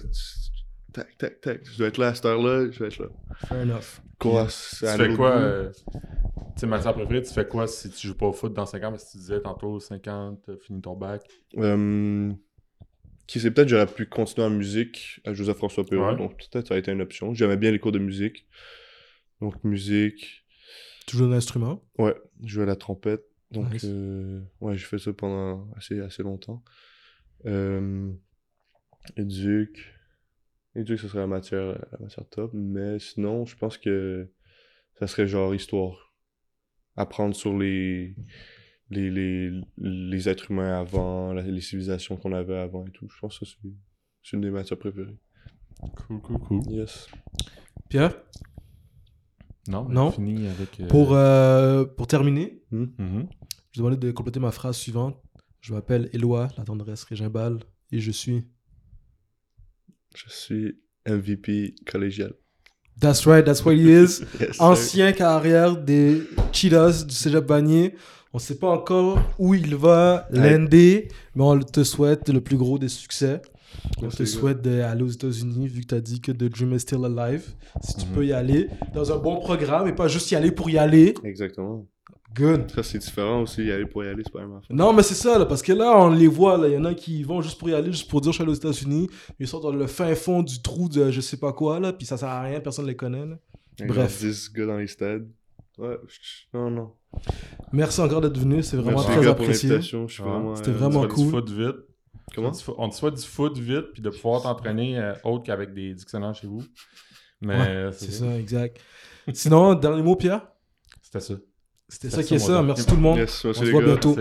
[0.97, 1.61] Tac, tac, tac.
[1.71, 3.07] Je dois être là à cette heure-là, je dois être là.
[3.47, 4.01] Fair enough.
[4.19, 4.47] Quoi?
[4.47, 5.37] Tu fais quoi?
[5.37, 8.65] euh, Tu sais, matière préférée, tu fais quoi si tu joues pas au foot dans
[8.65, 8.91] 5 ans?
[8.91, 11.23] Parce que tu disais tantôt 5 ans, t'as fini ton bac.
[11.59, 12.33] Euh,
[13.27, 16.17] qui c'est peut-être j'aurais pu continuer en musique à Joseph François Perrault, Ouais.
[16.17, 17.35] donc peut-être ça a été une option.
[17.35, 18.47] J'aimais bien les cours de musique.
[19.43, 20.47] Donc musique,
[21.07, 21.83] Tu joues un instrument?
[21.99, 23.23] Ouais, je jouais à la trompette.
[23.51, 23.85] Donc Nice.
[23.85, 26.65] euh, ouais, j'ai fait ça pendant assez, assez longtemps.
[27.45, 28.11] Euh,
[29.17, 29.93] éduc.
[30.77, 34.31] Éduc, ce serait la matière, la matière top, mais sinon, je pense que
[34.99, 36.15] ça serait genre histoire.
[36.97, 38.15] Apprendre sur les,
[38.91, 43.09] les, les, les êtres humains avant, la- les civilisations qu'on avait avant et tout.
[43.09, 43.45] Je pense que
[44.23, 45.19] c'est une des matières préférées.
[45.97, 46.61] Cool, cool, cool.
[46.71, 47.09] Yes.
[47.91, 48.15] Pierre,
[49.69, 50.09] Non, Non.
[50.11, 50.81] avec.
[50.81, 53.29] euh, pour, euh, pour terminer, mhm.
[53.73, 55.21] je demandais de compléter ma phrase suivante.
[55.61, 57.59] Je m'appelle Éloi, la tendresse Régimbal,
[57.93, 58.45] et je suis.
[60.17, 62.33] Je suis MVP collégial.
[63.01, 64.23] That's right, that's what he is.
[64.41, 64.63] Yes, sir.
[64.65, 66.23] Ancien carrière des
[66.53, 67.95] Cheetahs du Cégep Bagné.
[68.33, 72.79] On sait pas encore où il va l'ender, mais on te souhaite le plus gros
[72.79, 73.41] des succès.
[74.03, 76.81] On te souhaite d'aller aux États-Unis, vu que tu as dit que The Dream is
[76.81, 77.43] still alive.
[77.83, 78.13] Si tu Mhm.
[78.15, 81.15] peux y aller dans un bon programme et pas juste y aller pour y aller.
[81.25, 81.87] Exactement.
[82.35, 82.71] Good.
[82.71, 83.65] Ça, c'est différent aussi.
[83.65, 84.77] Y aller pour y aller, c'est pas la même affaire.
[84.77, 86.69] Non, mais c'est ça, là, parce que là, on les voit, là.
[86.69, 88.43] Il y en a qui vont juste pour y aller, juste pour dire je suis
[88.43, 89.09] allé aux États-Unis.
[89.39, 92.05] Ils sont dans le fin fond du trou de je sais pas quoi, là, puis
[92.07, 93.39] ça sert à rien, personne les connaît, là.
[93.87, 94.21] Bref.
[94.23, 95.29] genre 10 gars dans les stades.
[95.79, 95.97] Ouais,
[96.55, 96.93] non, non.
[97.73, 99.69] Merci encore d'être venu, c'est vraiment Merci, très gars, apprécié.
[99.69, 100.09] l'invitation.
[100.09, 100.31] Je suis Ouais.
[100.31, 100.57] vraiment.
[100.57, 101.25] C'était euh, vraiment On cool.
[101.25, 101.77] du foot vite.
[102.35, 102.53] Comment?
[102.79, 106.35] On te souhaite- du foot vite, puis de pouvoir t'entraîner euh, autre qu'avec des dictionnaires
[106.35, 106.63] chez vous.
[107.41, 108.25] Mais Ouais, euh, C'est ça.
[108.25, 108.81] ça, exact.
[109.33, 110.47] Sinon, dernier mot, Pierre?
[111.03, 111.35] C'était ça.
[111.89, 112.63] C'était C'est ça qui est ça.
[112.63, 113.19] Merci tout le monde.
[113.19, 113.87] Yes, On se voit gars.
[113.87, 114.17] bientôt.